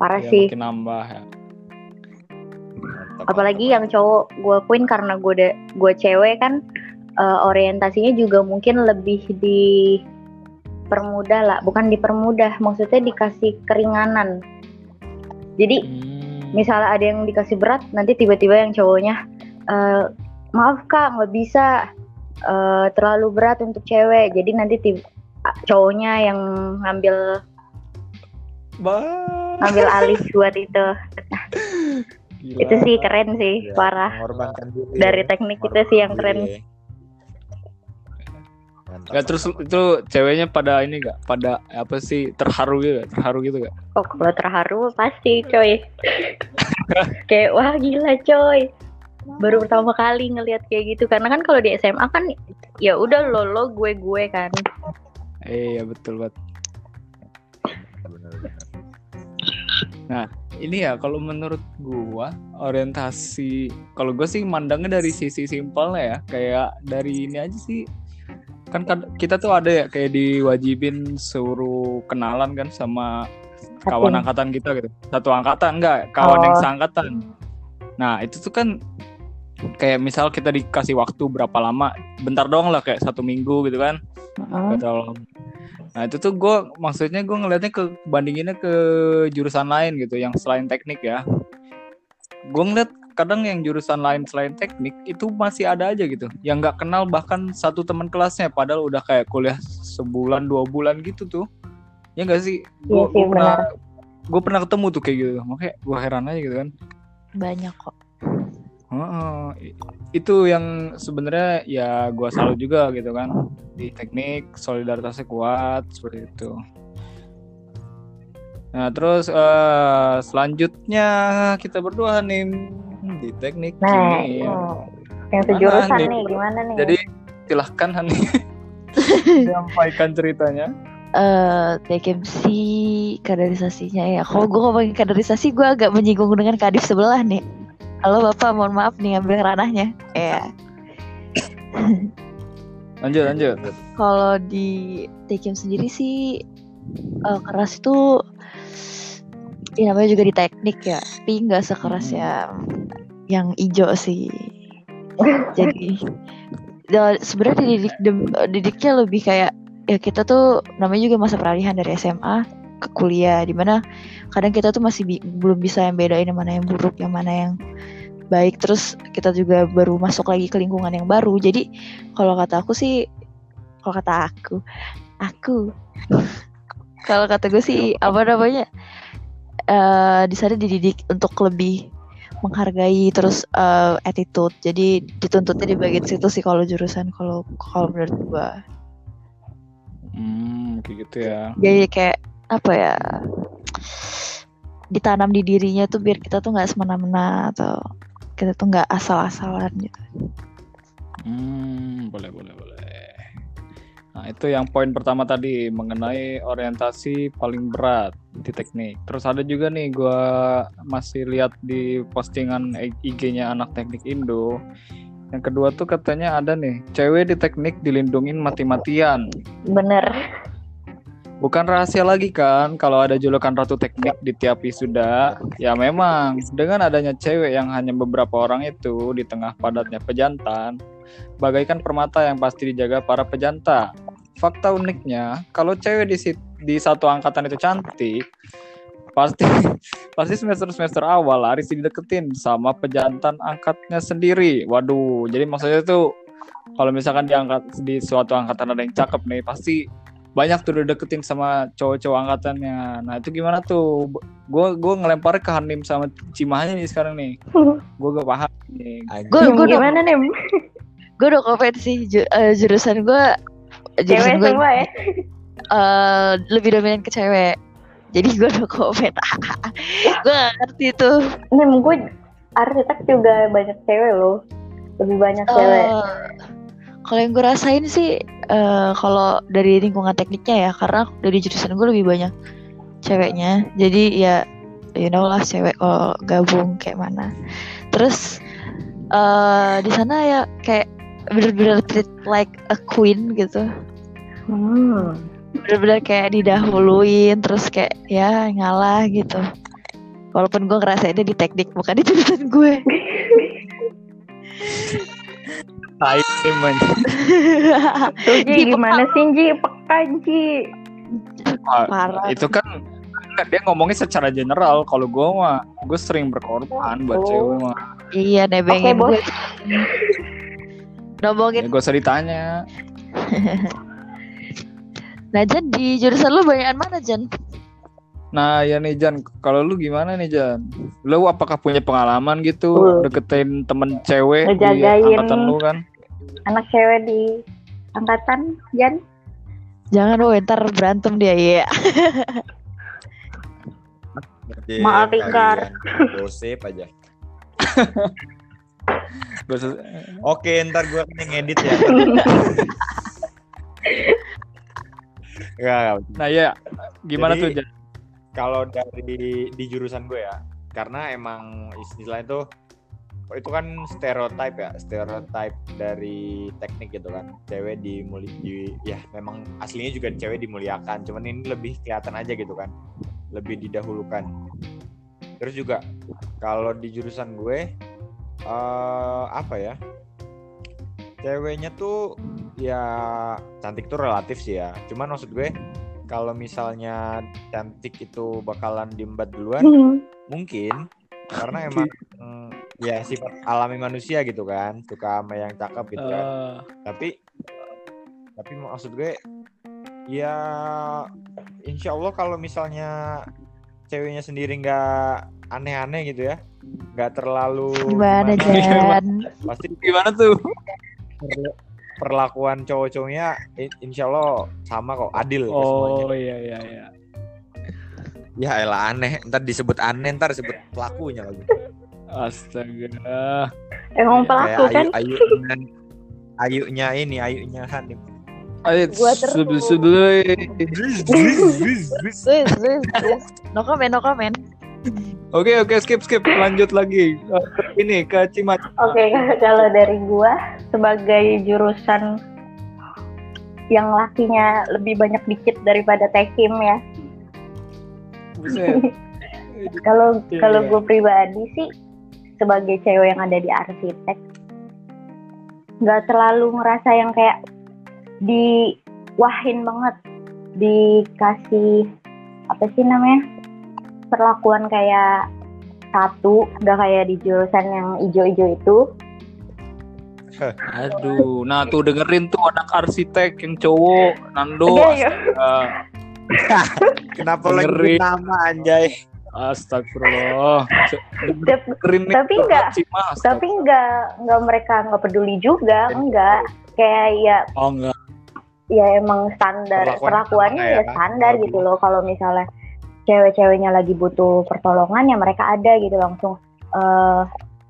parah 0.03 0.19
ya, 0.19 0.31
sih. 0.31 0.45
makin 0.51 0.63
nambah 0.63 1.05
ya 1.07 1.23
Apalagi 3.27 3.75
yang 3.75 3.91
cowok 3.91 4.31
gue 4.39 4.57
akuin 4.63 4.85
karena 4.87 5.19
gue 5.19 5.51
gue 5.75 5.93
cewek 5.99 6.39
kan 6.39 6.63
eh, 7.19 7.39
orientasinya 7.43 8.15
juga 8.15 8.45
mungkin 8.45 8.87
lebih 8.87 9.27
di 9.43 9.99
permudah 10.87 11.43
lah, 11.43 11.59
bukan 11.67 11.91
dipermudah, 11.91 12.63
maksudnya 12.63 13.03
dikasih 13.03 13.59
keringanan. 13.67 14.39
Jadi 15.59 15.83
Hmm. 15.83 16.55
misalnya 16.55 16.95
ada 16.95 17.05
yang 17.05 17.27
dikasih 17.27 17.59
berat, 17.59 17.83
nanti 17.91 18.15
tiba-tiba 18.15 18.55
yang 18.63 18.71
cowoknya 18.71 19.27
eh, 19.67 20.05
maaf 20.55 20.87
kak 20.87 21.19
nggak 21.19 21.33
bisa 21.35 21.91
eh, 22.39 22.87
terlalu 22.93 23.27
berat 23.33 23.59
untuk 23.61 23.81
cewek, 23.85 24.35
jadi 24.35 24.51
nanti 24.53 24.77
tib- 24.79 25.07
cowoknya 25.65 26.27
yang 26.27 26.39
ngambil 26.83 27.41
Bah. 28.77 29.57
ngambil 29.63 29.87
alih 30.03 30.21
buat 30.31 30.53
itu. 30.53 30.87
Gila. 32.37 32.61
Itu 32.63 32.75
sih 32.85 32.95
keren 33.01 33.41
sih, 33.41 33.71
Ya, 33.71 33.75
parah. 33.75 34.13
mengorbankan 34.21 34.69
diri 34.71 35.01
Dari 35.01 35.23
ya. 35.25 35.27
teknik 35.27 35.59
itu 35.59 35.81
sih 35.89 35.99
yang 35.99 36.13
keren. 36.15 36.37
Mengorbankan 36.45 36.61
diri. 36.61 36.75
Mantap. 38.87 39.11
Ya 39.11 39.21
terus 39.27 39.43
itu 39.51 39.83
ceweknya 40.07 40.47
pada 40.47 40.79
ini 40.81 41.03
gak? 41.03 41.19
Pada 41.27 41.59
apa 41.75 41.99
sih 41.99 42.31
terharu 42.39 42.79
gitu 42.79 43.03
gak? 43.03 43.11
Terharu 43.11 43.39
gitu 43.43 43.57
gak? 43.67 43.75
Oh 43.99 44.05
kalau 44.07 44.31
terharu 44.31 44.81
pasti 44.95 45.43
coy. 45.43 45.83
kayak 47.29 47.51
wah 47.51 47.75
gila 47.77 48.15
coy. 48.23 48.71
Baru 49.43 49.63
pertama 49.63 49.91
kali 49.93 50.31
ngelihat 50.31 50.63
kayak 50.71 50.97
gitu 50.97 51.05
karena 51.11 51.27
kan 51.27 51.43
kalau 51.43 51.59
di 51.59 51.75
SMA 51.77 52.07
kan 52.11 52.25
ya 52.79 52.95
udah 52.95 53.27
lo 53.29 53.43
lo 53.45 53.69
gue 53.75 53.93
gue 53.99 54.23
kan. 54.31 54.51
Eh 55.47 55.79
ya 55.79 55.83
betul 55.83 56.23
banget. 56.23 56.35
Bener-bener. 58.07 58.55
Ini 60.57 60.89
ya 60.89 60.93
kalau 60.97 61.21
menurut 61.21 61.61
gua 61.85 62.33
orientasi 62.57 63.69
kalau 63.93 64.17
gua 64.17 64.25
sih 64.25 64.41
mandangnya 64.41 64.97
dari 64.97 65.13
sisi 65.13 65.45
simpelnya 65.45 66.01
ya 66.01 66.17
kayak 66.33 66.69
dari 66.89 67.29
ini 67.29 67.37
aja 67.45 67.59
sih 67.61 67.85
kan 68.73 68.89
kita 69.21 69.37
tuh 69.37 69.53
ada 69.53 69.71
ya 69.71 69.87
kayak 69.87 70.17
diwajibin 70.17 71.21
suruh 71.21 72.01
kenalan 72.09 72.57
kan 72.57 72.73
sama 72.73 73.29
kawan 73.85 74.17
angkatan 74.17 74.49
kita 74.51 74.81
gitu 74.81 74.89
satu 75.13 75.29
angkatan 75.31 75.79
enggak 75.79 76.11
kawan 76.17 76.41
yang 76.43 76.57
Oh. 76.57 76.61
seangkatan 76.65 77.07
nah 78.01 78.19
itu 78.25 78.41
tuh 78.41 78.53
kan 78.53 78.81
kayak 79.81 79.99
misal 80.01 80.29
kita 80.29 80.53
dikasih 80.53 80.97
waktu 80.97 81.29
berapa 81.29 81.57
lama 81.57 81.93
bentar 82.21 82.45
doang 82.49 82.69
lah 82.69 82.85
kayak 82.85 83.01
satu 83.01 83.25
minggu 83.25 83.69
gitu 83.69 83.81
kan. 83.81 84.01
Gak 84.37 84.81
terlalu 84.85 85.13
lama. 85.13 85.23
Nah 85.97 86.03
itu 86.05 86.17
tuh 86.21 86.33
gue 86.37 86.57
maksudnya 86.77 87.25
gue 87.25 87.37
ngelihatnya 87.37 87.73
ke 87.73 87.83
bandinginnya 88.05 88.57
ke 88.57 88.73
jurusan 89.33 89.69
lain 89.69 89.97
gitu 89.97 90.21
yang 90.21 90.33
selain 90.37 90.69
teknik 90.69 91.01
ya. 91.01 91.25
Gue 92.53 92.65
ngeliat 92.65 92.93
kadang 93.17 93.49
yang 93.49 93.65
jurusan 93.65 94.05
lain 94.05 94.29
selain 94.29 94.53
teknik 94.53 94.93
itu 95.09 95.33
masih 95.33 95.65
ada 95.65 95.97
aja 95.97 96.05
gitu 96.05 96.29
yang 96.45 96.61
nggak 96.61 96.85
kenal 96.85 97.09
bahkan 97.09 97.49
satu 97.57 97.81
teman 97.81 98.13
kelasnya 98.13 98.53
padahal 98.53 98.93
udah 98.93 99.01
kayak 99.01 99.25
kuliah 99.33 99.57
sebulan 99.97 100.45
dua 100.45 100.69
bulan 100.69 101.01
gitu 101.01 101.25
tuh 101.25 101.49
ya 102.13 102.29
enggak 102.29 102.45
sih 102.45 102.61
gue 102.85 102.93
Iya 102.93 103.09
sih, 103.09 103.25
pernah 103.33 103.57
gue 104.29 104.41
pernah 104.45 104.61
ketemu 104.69 104.87
tuh 104.93 105.01
kayak 105.01 105.17
gitu 105.17 105.33
makanya 105.49 105.75
gue 105.81 105.97
heran 105.97 106.29
aja 106.29 106.41
gitu 106.45 106.57
kan 106.61 106.69
Banyak 107.37 107.75
kok. 107.77 107.97
I- 109.59 109.75
itu 110.15 110.47
yang 110.47 110.95
sebenarnya 110.95 111.67
ya 111.67 112.07
gua 112.15 112.31
salut 112.31 112.55
juga 112.57 112.89
gitu 112.95 113.11
kan 113.11 113.29
di 113.75 113.91
teknik 113.91 114.55
solidaritasnya 114.55 115.27
kuat 115.27 115.85
seperti 115.91 116.25
itu. 116.25 116.55
Nah 118.71 118.93
terus 118.93 119.27
eh, 119.27 120.17
selanjutnya 120.23 121.09
kita 121.57 121.81
berdua 121.81 122.21
nih 122.23 122.47
di 123.19 123.31
teknik 123.41 123.75
Nah, 123.79 124.23
ini 124.23 124.45
ya. 124.45 124.51
oh, 124.53 124.87
yang 125.33 125.45
sejurusan 125.45 125.97
nih? 125.97 126.07
nih 126.07 126.23
gimana 126.29 126.59
nih? 126.63 126.77
Jadi 126.77 126.97
silahkan 127.47 127.91
Hani 127.91 128.15
menyampaikan 129.43 130.11
ceritanya. 130.19 130.67
eh 131.17 131.81
TKMC 131.83 132.43
kaderisasinya 133.25 134.05
ya. 134.05 134.23
Kalau 134.23 134.45
gue 134.45 134.61
ngomongin 134.61 134.93
kaderisasi 134.93 135.51
gue 135.51 135.65
agak 135.65 135.89
menyinggung 135.91 136.29
dengan 136.37 136.61
kadif 136.61 136.85
sebelah 136.85 137.25
nih. 137.25 137.41
Halo 138.05 138.21
Bapak, 138.21 138.51
mohon 138.53 138.77
maaf 138.77 138.95
nih 139.01 139.17
ngambil 139.17 139.41
ranahnya. 139.43 139.93
Ya. 140.13 140.53
Lanjut 143.05 143.29
lanjut. 143.29 143.57
Kalau 143.97 144.41
di 144.41 145.05
TKM 145.29 145.53
sendiri 145.57 145.89
sih 145.89 146.41
eh, 147.21 147.39
keras 147.45 147.77
itu 147.77 148.25
ya 149.77 149.93
namanya 149.93 150.17
juga 150.17 150.25
di 150.25 150.33
teknik 150.33 150.79
ya, 150.81 151.01
tapi 151.01 151.45
nggak 151.45 151.61
sekeras 151.61 152.09
Hmm. 152.09 152.17
ya 152.17 152.33
yang 153.29 153.53
ijo 153.61 153.93
sih. 153.93 154.33
Jadi 155.53 156.01
ya, 156.89 157.21
sebenarnya 157.21 157.69
dididik 157.69 157.95
dem- 158.01 158.33
didiknya 158.49 158.93
lebih 159.05 159.21
kayak 159.29 159.53
ya 159.87 159.99
kita 160.01 160.25
tuh 160.25 160.65
namanya 160.81 161.05
juga 161.13 161.17
masa 161.21 161.37
peralihan 161.37 161.77
dari 161.77 161.93
SMA 161.95 162.49
ke 162.83 162.89
kuliah 162.93 163.41
di 163.45 163.53
mana 163.57 163.81
kadang 164.33 164.53
kita 164.53 164.69
tuh 164.75 164.83
masih 164.85 165.03
bi- 165.09 165.23
belum 165.25 165.59
bisa 165.63 165.81
yang 165.87 165.97
bedain 165.97 166.29
yang 166.29 166.37
mana 166.39 166.61
yang 166.61 166.67
buruk 166.67 166.97
yang 167.01 167.13
mana 167.15 167.33
yang 167.33 167.53
baik. 168.29 168.59
Terus 168.59 168.99
kita 169.15 169.31
juga 169.33 169.65
baru 169.71 169.97
masuk 169.97 170.29
lagi 170.29 170.51
ke 170.51 170.59
lingkungan 170.61 170.93
yang 170.93 171.07
baru. 171.09 171.39
Jadi 171.41 171.71
kalau 172.19 172.35
kata 172.37 172.61
aku 172.63 172.73
sih 172.77 173.07
kalau 173.81 173.95
kata 174.03 174.13
aku 174.29 174.55
aku 175.23 175.57
kalau 177.09 177.27
kata 177.31 177.47
gue 177.49 177.63
sih 177.63 177.95
apa 178.03 178.21
namanya 178.27 178.67
eh 179.67 180.23
di 180.31 180.37
sana 180.39 180.55
dididik 180.55 181.03
untuk 181.11 181.35
lebih 181.43 181.91
menghargai 182.45 183.09
terus 183.15 183.49
eh, 183.57 183.97
attitude. 184.05 184.55
Jadi 184.61 185.01
dituntutnya 185.23 185.73
di 185.73 185.77
bagian 185.79 186.05
situ 186.05 186.27
sih 186.29 186.45
kalau 186.45 186.63
jurusan 186.67 187.09
kalau 187.15 187.43
kalau 187.59 187.89
menurut 187.91 188.13
gue 188.13 188.49
Hmm, 190.17 190.81
kayak 190.81 190.97
gitu 191.05 191.17
ya. 191.29 191.53
jadi 191.61 191.85
kayak 191.93 192.17
apa 192.47 192.73
ya 192.73 192.97
ditanam 194.93 195.35
di 195.35 195.43
dirinya 195.43 195.85
tuh 195.91 195.99
biar 195.99 196.23
kita 196.23 196.39
tuh 196.39 196.55
nggak 196.55 196.71
semena-mena 196.71 197.51
atau 197.51 197.83
kita 198.39 198.55
tuh 198.55 198.71
nggak 198.71 198.87
asal-asalan 198.87 199.73
gitu 199.83 200.01
Hmm, 201.27 202.07
boleh, 202.15 202.31
boleh, 202.31 202.55
boleh. 202.55 203.03
Nah, 204.15 204.31
itu 204.31 204.49
yang 204.49 204.65
poin 204.71 204.95
pertama 204.95 205.27
tadi 205.27 205.69
mengenai 205.69 206.41
orientasi 206.41 207.35
paling 207.35 207.69
berat 207.75 208.15
di 208.47 208.55
teknik. 208.55 208.97
Terus 209.11 209.27
ada 209.27 209.43
juga 209.43 209.67
nih 209.67 209.93
gua 209.93 210.19
masih 210.87 211.27
lihat 211.27 211.53
di 211.67 212.01
postingan 212.15 212.79
IG-nya 213.03 213.53
anak 213.53 213.75
teknik 213.75 214.07
Indo. 214.07 214.63
Yang 215.35 215.53
kedua 215.53 215.69
tuh 215.75 215.91
katanya 215.91 216.39
ada 216.39 216.55
nih, 216.55 216.81
cewek 216.95 217.29
di 217.29 217.37
teknik 217.37 217.75
dilindungin 217.83 218.39
mati-matian. 218.39 219.27
Bener. 219.67 220.07
Bukan 221.37 221.69
rahasia 221.69 222.01
lagi 222.01 222.33
kan 222.33 222.81
kalau 222.81 223.05
ada 223.05 223.21
julukan 223.21 223.53
ratu 223.53 223.77
teknik 223.77 224.17
di 224.25 224.33
tiap 224.33 224.65
wisuda. 224.65 225.37
Ya 225.61 225.77
memang 225.77 226.41
dengan 226.57 226.89
adanya 226.89 227.13
cewek 227.13 227.53
yang 227.53 227.69
hanya 227.69 227.93
beberapa 227.93 228.49
orang 228.49 228.65
itu 228.65 229.13
di 229.13 229.21
tengah 229.21 229.53
padatnya 229.61 230.01
pejantan, 230.01 230.81
bagaikan 231.37 231.85
permata 231.85 232.25
yang 232.25 232.41
pasti 232.41 232.73
dijaga 232.73 233.05
para 233.05 233.21
pejanta. 233.29 233.93
Fakta 234.41 234.73
uniknya, 234.73 235.45
kalau 235.53 235.77
cewek 235.77 236.09
di 236.09 236.17
di 236.65 236.77
satu 236.81 237.05
angkatan 237.05 237.53
itu 237.53 237.61
cantik, 237.61 238.25
pasti 239.13 239.45
pasti 240.17 240.35
semester 240.41 240.73
semester 240.73 241.05
awal 241.05 241.45
laris 241.45 241.69
dideketin 241.69 242.33
sama 242.33 242.73
pejantan 242.73 243.37
angkatnya 243.45 244.01
sendiri. 244.01 244.65
Waduh, 244.65 245.29
jadi 245.29 245.45
maksudnya 245.45 245.85
tuh 245.85 246.17
kalau 246.81 246.93
misalkan 246.97 247.29
di 247.29 247.37
angkat 247.37 247.65
di 247.85 248.01
suatu 248.01 248.33
angkatan 248.33 248.73
ada 248.73 248.81
yang 248.81 248.97
cakep 248.97 249.21
nih, 249.29 249.41
pasti 249.45 249.85
banyak 250.37 250.61
tuh 250.63 250.85
dideketin 250.85 251.25
sama 251.25 251.73
cowok-cowok 251.81 252.19
angkatannya. 252.29 253.09
Nah 253.09 253.15
itu 253.17 253.33
gimana 253.33 253.65
tuh? 253.65 254.13
Gue 254.47 254.77
gue 254.77 254.95
ngelempar 255.01 255.41
ke 255.41 255.49
Hanim 255.49 255.81
sama 255.81 256.13
Cimahnya 256.37 256.77
nih 256.77 256.85
sekarang 256.87 257.17
nih. 257.17 257.41
Gue 258.01 258.11
gak 258.13 258.29
paham 258.29 258.51
nih. 258.69 259.01
Gue- 259.33 259.43
Nem, 259.43 259.57
gue 259.57 259.65
udah- 259.65 259.81
gimana 259.81 259.99
nih? 260.05 260.15
gue 261.19 261.27
udah 261.33 261.41
sih 261.75 262.05
ju- 262.05 262.29
eh, 262.29 262.53
jurusan 262.53 263.01
gue 263.03 263.23
jurusan 264.05 264.37
Cewek 264.37 264.45
gue 264.45 264.51
semua 264.53 264.71
ya? 264.77 264.87
eh, 265.81 266.33
lebih 266.53 266.77
dominan 266.77 267.01
ke 267.01 267.09
cewek 267.09 267.57
jadi 268.13 268.29
gue 268.37 268.49
udah 268.53 268.69
komen 268.69 269.13
gue 270.21 270.33
gak 270.37 270.53
ngerti 270.61 270.87
tuh 271.01 271.25
Nem, 271.57 271.81
gue 271.81 271.97
arsitek 272.57 272.99
juga 273.05 273.49
banyak 273.53 273.77
cewek 273.85 274.13
loh. 274.17 274.41
Lebih 274.97 275.17
banyak 275.21 275.45
cewek. 275.45 275.87
Kalau 277.07 277.21
yang 277.23 277.33
gue 277.33 277.45
rasain 277.47 277.87
sih 277.87 278.19
eh, 278.27 278.91
kalau 278.99 279.39
dari 279.47 279.79
lingkungan 279.79 280.15
tekniknya 280.19 280.71
ya 280.71 280.73
karena 280.75 281.07
dari 281.23 281.39
jurusan 281.39 281.79
gue 281.79 281.87
lebih 281.95 282.05
banyak 282.07 282.33
ceweknya. 283.07 283.63
Jadi 283.79 284.19
ya 284.19 284.43
you 284.99 285.07
know 285.13 285.23
lah 285.23 285.41
cewek 285.43 285.79
kalau 285.79 286.19
gabung 286.27 286.75
kayak 286.83 286.99
mana. 286.99 287.31
Terus 287.95 288.43
eh 289.15 289.77
di 289.87 289.91
sana 289.95 290.15
ya 290.27 290.41
kayak 290.67 290.91
bener-bener 291.31 291.79
treat 291.87 292.11
like 292.27 292.51
a 292.75 292.77
queen 292.91 293.35
gitu. 293.39 293.71
Hmm. 294.47 295.19
bener-bener 295.57 296.05
kayak 296.05 296.37
didahuluin 296.37 297.41
terus 297.41 297.73
kayak 297.73 297.97
ya 298.11 298.51
ngalah 298.51 299.09
gitu. 299.09 299.41
Walaupun 300.37 300.69
gue 300.69 300.79
ngerasainnya 300.79 301.25
di 301.25 301.33
teknik 301.33 301.73
bukan 301.73 301.97
di 301.97 302.05
jurusan 302.05 302.53
gue 302.53 302.83
Ji, 305.97 306.51
Ji, 308.45 308.61
gimana 308.69 309.09
sih 309.17 309.25
Ji? 309.33 309.47
Pekan 309.57 310.09
Ji. 310.23 310.45
parah 311.65 312.29
Itu 312.29 312.47
kan 312.47 312.85
dia 313.49 313.61
ngomongnya 313.65 314.05
secara 314.05 314.29
general. 314.29 314.85
Kalau 314.85 315.09
gue 315.09 315.29
mah 315.33 315.65
gue 315.85 315.97
sering 315.97 316.29
berkorban 316.29 317.05
buat 317.05 317.21
Oh. 317.21 317.27
cewek 317.27 317.57
mah. 317.61 317.77
iya 318.13 318.45
nebengin 318.47 319.01
Oke, 319.01 319.17
gue 319.17 319.21
nombongin 321.25 321.65
Ya, 321.65 321.73
gak 321.73 321.83
usah 321.83 321.97
ditanya. 321.97 322.45
Nah 325.27 325.43
Jan 325.45 325.69
di 325.69 326.01
jurusan 326.01 326.33
lu 326.33 326.49
banyakan 326.49 326.77
mana 326.81 326.97
Jan? 326.97 327.29
Nah 328.27 328.63
ya 328.63 328.77
nih 328.79 328.97
Jan, 328.97 329.23
kalau 329.39 329.63
lu 329.63 329.77
gimana 329.77 330.15
nih 330.15 330.29
Jan? 330.29 330.67
Lu 331.03 331.25
apakah 331.25 331.57
punya 331.57 331.79
pengalaman 331.79 332.43
gitu 332.43 332.75
Uh. 332.75 333.01
deketin 333.03 333.63
temen 333.65 334.03
cewek 334.03 334.51
di 334.51 334.59
Ngejagain. 334.59 335.07
angkatan 335.15 335.41
lu 335.47 335.57
kan? 335.57 335.77
Anak 336.45 336.67
cewek 336.69 337.07
di 337.07 337.21
angkatan, 337.93 338.41
Jan. 338.73 338.99
Jangan 339.89 340.19
lu 340.19 340.35
ntar 340.37 340.61
berantem 340.69 341.15
dia 341.17 341.33
ya. 341.33 341.65
Anjing, 344.47 344.83
Maaf, 344.83 345.11
Ikar. 345.11 345.59
Gosip 346.19 346.59
aja. 346.63 346.87
Gak 349.47 349.57
usah- 349.57 349.79
Oke, 350.23 350.59
ntar 350.67 350.87
gue 350.87 350.99
akan 350.99 351.27
ngedit 351.31 351.59
ya. 351.63 351.75
Nah 356.17 356.29
ya, 356.29 356.53
gimana 357.03 357.33
Jadi- 357.35 357.43
tuh 357.43 357.51
Jan? 357.55 357.67
Kalau 358.37 358.69
dari 358.69 359.49
di 359.49 359.65
jurusan 359.65 360.05
gue 360.05 360.21
ya 360.21 360.45
karena 360.77 361.09
emang 361.17 361.73
istilahnya 361.81 362.29
tuh 362.29 362.45
itu 363.35 363.49
kan 363.51 363.67
stereotype 363.91 364.55
ya 364.55 364.71
stereotype 364.79 365.57
dari 365.75 366.53
teknik 366.63 366.95
gitu 366.95 367.11
kan. 367.11 367.35
Cewek 367.51 367.83
dimuli 367.83 368.31
di 368.45 368.71
ya 368.87 369.01
memang 369.11 369.43
aslinya 369.59 369.97
juga 369.97 370.15
cewek 370.15 370.47
dimuliakan 370.47 371.03
cuman 371.03 371.27
ini 371.27 371.43
lebih 371.49 371.75
kelihatan 371.83 372.15
aja 372.15 372.37
gitu 372.37 372.55
kan 372.55 372.71
lebih 373.35 373.59
didahulukan. 373.59 374.23
Terus 375.43 375.55
juga 375.57 375.83
kalau 376.39 376.77
di 376.77 376.93
jurusan 376.93 377.35
gue 377.35 377.73
eh 378.47 379.25
apa 379.33 379.57
ya 379.59 379.75
ceweknya 381.25 381.75
tuh 381.75 382.15
ya 382.61 382.79
cantik 383.59 383.91
tuh 383.91 383.99
relatif 383.99 384.39
sih 384.39 384.63
ya. 384.63 384.71
Cuman 384.87 385.11
maksud 385.11 385.35
gue 385.35 385.51
kalau 386.07 386.33
misalnya 386.33 387.19
cantik 387.51 387.99
itu 388.01 388.39
bakalan 388.41 388.87
diembat 388.91 389.35
duluan 389.35 389.63
mungkin 390.27 390.87
karena 391.27 391.67
emang 391.67 391.91
mm, 392.17 392.49
ya 392.79 393.03
sifat 393.03 393.43
alami 393.43 393.77
manusia 393.77 394.23
gitu 394.23 394.47
kan 394.47 394.79
suka 394.87 395.21
sama 395.21 395.35
yang 395.35 395.53
cakep 395.55 395.85
gitu 395.99 396.07
kan 396.07 396.25
Eh, 396.25 396.57
tapi 396.87 397.09
tapi 398.37 398.53
maksud 398.55 398.95
gue 398.95 399.19
ya 400.07 400.35
insya 401.65 401.91
Allah 401.91 402.15
kalau 402.15 402.39
misalnya 402.39 403.23
ceweknya 403.91 404.23
sendiri 404.23 404.55
nggak 404.63 405.51
aneh-aneh 405.51 406.11
gitu 406.11 406.31
ya 406.31 406.39
nggak 406.95 407.19
terlalu 407.19 407.75
Gimana 407.91 408.35
gimana? 408.35 408.99
Jan? 408.99 409.07
pasti 409.47 409.67
gimana 409.79 410.11
tuh? 410.15 410.35
Per- 411.97 412.07
perlakuan 412.07 412.63
cowok-cowoknya 412.63 413.27
insya 413.81 414.05
Allah 414.07 414.47
sama 414.63 414.93
kok 414.95 415.11
adil 415.13 415.47
ke 415.47 415.53
semuanya 415.53 416.05
Oh 416.05 416.13
iya 416.13 416.37
iya 416.39 416.59
iya. 416.61 416.87
ya 418.37 418.51
elah 418.61 418.93
aneh 418.93 419.17
ntar 419.25 419.41
disebut 419.41 419.77
aneh 419.79 420.13
ntar 420.13 420.29
disebut 420.31 420.53
pelakunya 420.71 421.25
lagi 421.25 421.45
Astaga. 422.07 423.51
Emang 423.93 424.23
kayak 424.23 424.57
pelaku 424.57 424.65
kan? 424.71 424.87
ayu 424.95 425.15
ayunya 425.17 425.57
ayunya 426.39 426.87
ini 426.95 427.17
ayunya 427.19 427.63
Hanim 427.67 427.99
Ayo, 428.63 428.91
Gua 428.91 429.15
terus. 429.15 429.31
sebe- 429.31 429.63
sebe- 429.63 430.37
Wis, 430.59 431.07
wis, 431.63 431.87
wis. 431.95 432.19
No 433.55 433.63
comment, 433.63 433.89
no 433.89 434.01
comment. 434.01 434.35
Oke 435.37 435.53
oke 435.61 435.77
skip 435.85 436.01
skip 436.01 436.25
lanjut 436.25 436.73
lagi. 436.73 437.21
Eh, 437.21 437.45
Ini 437.85 438.09
ke 438.09 438.25
Cimat. 438.33 438.57
Oke, 438.81 439.13
kalau 439.45 439.69
dari 439.69 440.01
gua 440.09 440.33
sebagai 440.73 441.45
jurusan 441.45 442.17
yang 443.69 443.93
lakinya 443.93 444.65
lebih 444.73 444.97
banyak 444.97 445.21
dikit 445.29 445.61
daripada 445.69 446.09
tekim 446.17 446.57
ya. 446.65 446.79
Kalau 449.87 450.21
Iya, 450.29 450.41
kalau 450.45 450.61
iya. 450.63 450.69
gue 450.69 450.81
pribadi 450.85 451.43
sih 451.57 451.69
sebagai 452.37 452.77
cewek 452.85 453.17
yang 453.17 453.21
ada 453.25 453.41
di 453.41 453.49
arsitek 453.49 454.19
nggak 455.81 456.03
terlalu 456.09 456.57
ngerasa 456.57 456.91
yang 456.93 457.11
kayak 457.13 457.41
diwahin 458.25 459.65
banget 459.65 459.97
dikasih 460.57 461.85
apa 462.49 462.65
sih 462.73 462.85
namanya 462.85 463.21
perlakuan 464.09 464.67
kayak 464.67 465.29
satu 465.91 466.45
nggak 466.61 466.77
kayak 466.77 467.05
di 467.07 467.17
jurusan 467.21 467.65
yang 467.67 467.89
ijo-ijo 468.03 468.47
itu 468.53 468.79
Aduh, 470.77 471.43
nah 471.43 471.65
tuh 471.65 471.81
dengerin 471.81 472.29
tuh 472.29 472.43
anak 472.47 472.69
arsitek 472.75 473.41
yang 473.41 473.57
cowok 473.57 474.21
Nando. 474.37 474.69
Iya, 474.93 474.93
iya. 474.93 475.11
Kenapa 477.17 477.49
lagi 477.49 477.97
nama 477.97 478.37
anjay? 478.45 478.93
Astagfirullah. 479.33 480.65
Tapi- 480.69 482.37
enggak- 482.37 482.73
tapi 483.21 483.47
nggak 483.65 483.93
nggak 484.25 484.41
mereka 484.45 484.75
nggak 484.85 485.03
peduli 485.03 485.37
juga 485.41 485.89
enggak 485.93 486.45
kayak 486.73 487.09
ya 487.21 487.39
Oh 487.53 487.69
enggak. 487.69 487.97
ya 488.69 488.99
emang 488.99 489.33
standar 489.37 489.89
Perlakuan 489.89 490.05
perlakuannya 490.05 490.65
ya 490.67 490.81
ya, 490.81 490.91
standar 490.91 491.33
gitu 491.39 491.59
loh 491.61 491.77
kalau 491.79 492.03
misalnya 492.03 492.45
cewek-ceweknya 493.07 493.71
lagi 493.71 493.93
butuh 493.93 494.43
pertolongan 494.45 495.07
ya 495.07 495.17
mereka 495.17 495.43
ada 495.49 495.79
gitu 495.79 495.97
langsung 495.97 496.35
eh 496.69 497.23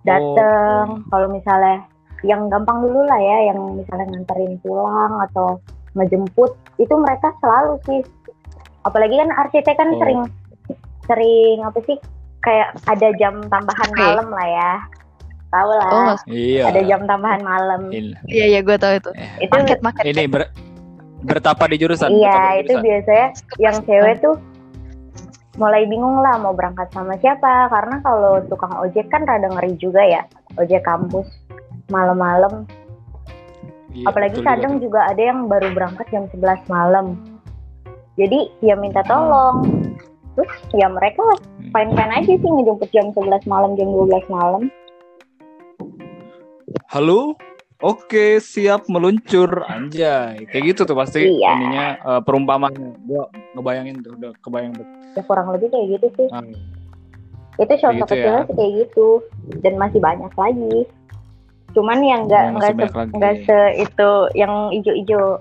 dateng 0.03 1.03
kalau 1.07 1.29
misalnya 1.29 1.83
yang 2.23 2.47
gampang 2.47 2.81
dulu 2.81 3.05
lah 3.05 3.19
ya 3.19 3.53
yang 3.53 3.77
misalnya 3.77 4.07
nganterin 4.09 4.57
pulang 4.59 5.13
atau 5.23 5.61
ngejemput 5.93 6.51
itu 6.77 6.95
mereka 6.95 7.31
selalu 7.39 7.77
sih 7.83 8.01
apalagi 8.83 9.15
kan 9.15 9.31
arsitek 9.37 9.75
kan 9.75 9.89
Oh. 9.89 9.99
sering 9.99 10.21
sering 11.05 11.59
apa 11.61 11.79
sih 11.85 11.97
kayak 12.41 12.73
ada 12.87 13.09
jam 13.15 13.43
tambahan 13.45 13.91
Oke. 13.91 14.01
malam 14.01 14.29
lah 14.29 14.47
ya 14.47 14.73
tahu 15.49 15.71
lah 15.73 15.89
Oh, 15.89 16.15
Iya. 16.27 16.63
ada 16.69 16.81
jam 16.83 17.01
tambahan 17.05 17.43
malam 17.43 17.81
Ini, 17.89 18.15
iya 18.27 18.45
iya 18.49 18.61
gue 18.61 18.77
tahu 18.77 18.93
itu. 18.95 19.11
itu 19.39 19.53
Market 19.53 19.81
market. 19.81 20.03
ini 20.05 20.23
ber- 20.27 20.51
bertapa 21.19 21.65
di 21.67 21.77
jurusan. 21.77 22.13
Iya, 22.13 22.31
di 22.31 22.57
itu 22.63 22.73
jurusan. 22.73 22.83
biasanya 22.83 23.27
yang 23.57 23.77
cewek 23.83 24.15
tuh 24.21 24.35
mulai 25.57 25.85
bingung 25.85 26.21
lah 26.21 26.37
mau 26.37 26.53
berangkat 26.53 26.89
sama 26.91 27.17
siapa 27.17 27.69
karena 27.69 27.97
kalau 28.01 28.45
tukang 28.47 28.77
ojek 28.77 29.09
kan 29.09 29.25
rada 29.25 29.49
ngeri 29.49 29.73
juga 29.77 30.01
ya 30.01 30.23
ojek 30.57 30.81
kampus 30.83 31.27
malam-malam 31.89 32.65
Iya, 33.89 34.13
apalagi 34.13 34.37
juga 34.37 34.49
kadang 34.53 34.73
tuh. 34.77 34.83
juga 34.85 35.01
ada 35.09 35.23
yang 35.23 35.49
baru 35.49 35.73
berangkat 35.73 36.07
jam 36.11 36.29
11 36.29 36.69
malam 36.69 37.17
jadi 38.15 38.53
dia 38.61 38.77
minta 38.77 39.01
tolong 39.03 39.65
terus 40.35 40.53
ya 40.73 40.87
mereka 40.87 41.25
Hmm. 41.57 41.73
fine-fine 41.73 42.13
aja 42.15 42.33
sih 42.37 42.47
ngejemput 42.47 42.89
jam 42.93 43.11
11 43.11 43.43
malam 43.45 43.75
jam 43.75 43.89
12 43.89 44.23
malam 44.29 44.63
Halo? 46.87 47.35
Oke, 47.79 48.41
siap 48.41 48.89
meluncur. 48.89 49.63
Anjay. 49.67 50.49
Kayak 50.49 50.65
gitu 50.67 50.81
tuh 50.85 50.97
pasti 50.97 51.29
Iya. 51.29 51.51
ininya 51.55 51.87
eh, 51.99 52.21
perumpamaannya. 52.23 52.91
Gua 53.05 53.29
ngebayangin 53.53 54.01
tuh, 54.01 54.13
udah 54.15 54.33
kebayang 54.41 54.73
tuh. 54.75 54.87
ya 55.13 55.25
kurang 55.25 55.49
lebih 55.49 55.73
kayak 55.73 55.97
gitu 55.97 56.07
sih 56.13 56.29
Ah, 56.29 56.45
itu 57.57 57.75
contoh 57.81 58.05
gitu 58.05 58.13
kecilnya 58.15 58.37
ya. 58.37 58.45
sih 58.45 58.53
kayak 58.53 58.73
gitu 58.77 59.07
dan 59.65 59.75
masih 59.77 59.97
banyak 59.97 60.29
lagi 60.31 60.77
cuman 61.73 61.99
yang 62.01 62.21
nggak 62.29 62.45
nggak 62.53 62.53
masih 62.53 62.77
banyak 62.77 62.93
se, 62.93 63.17
nggak 63.17 63.35
se 63.49 63.59
itu 63.81 64.11
yang 64.37 64.53
ijo-ijo 64.71 65.41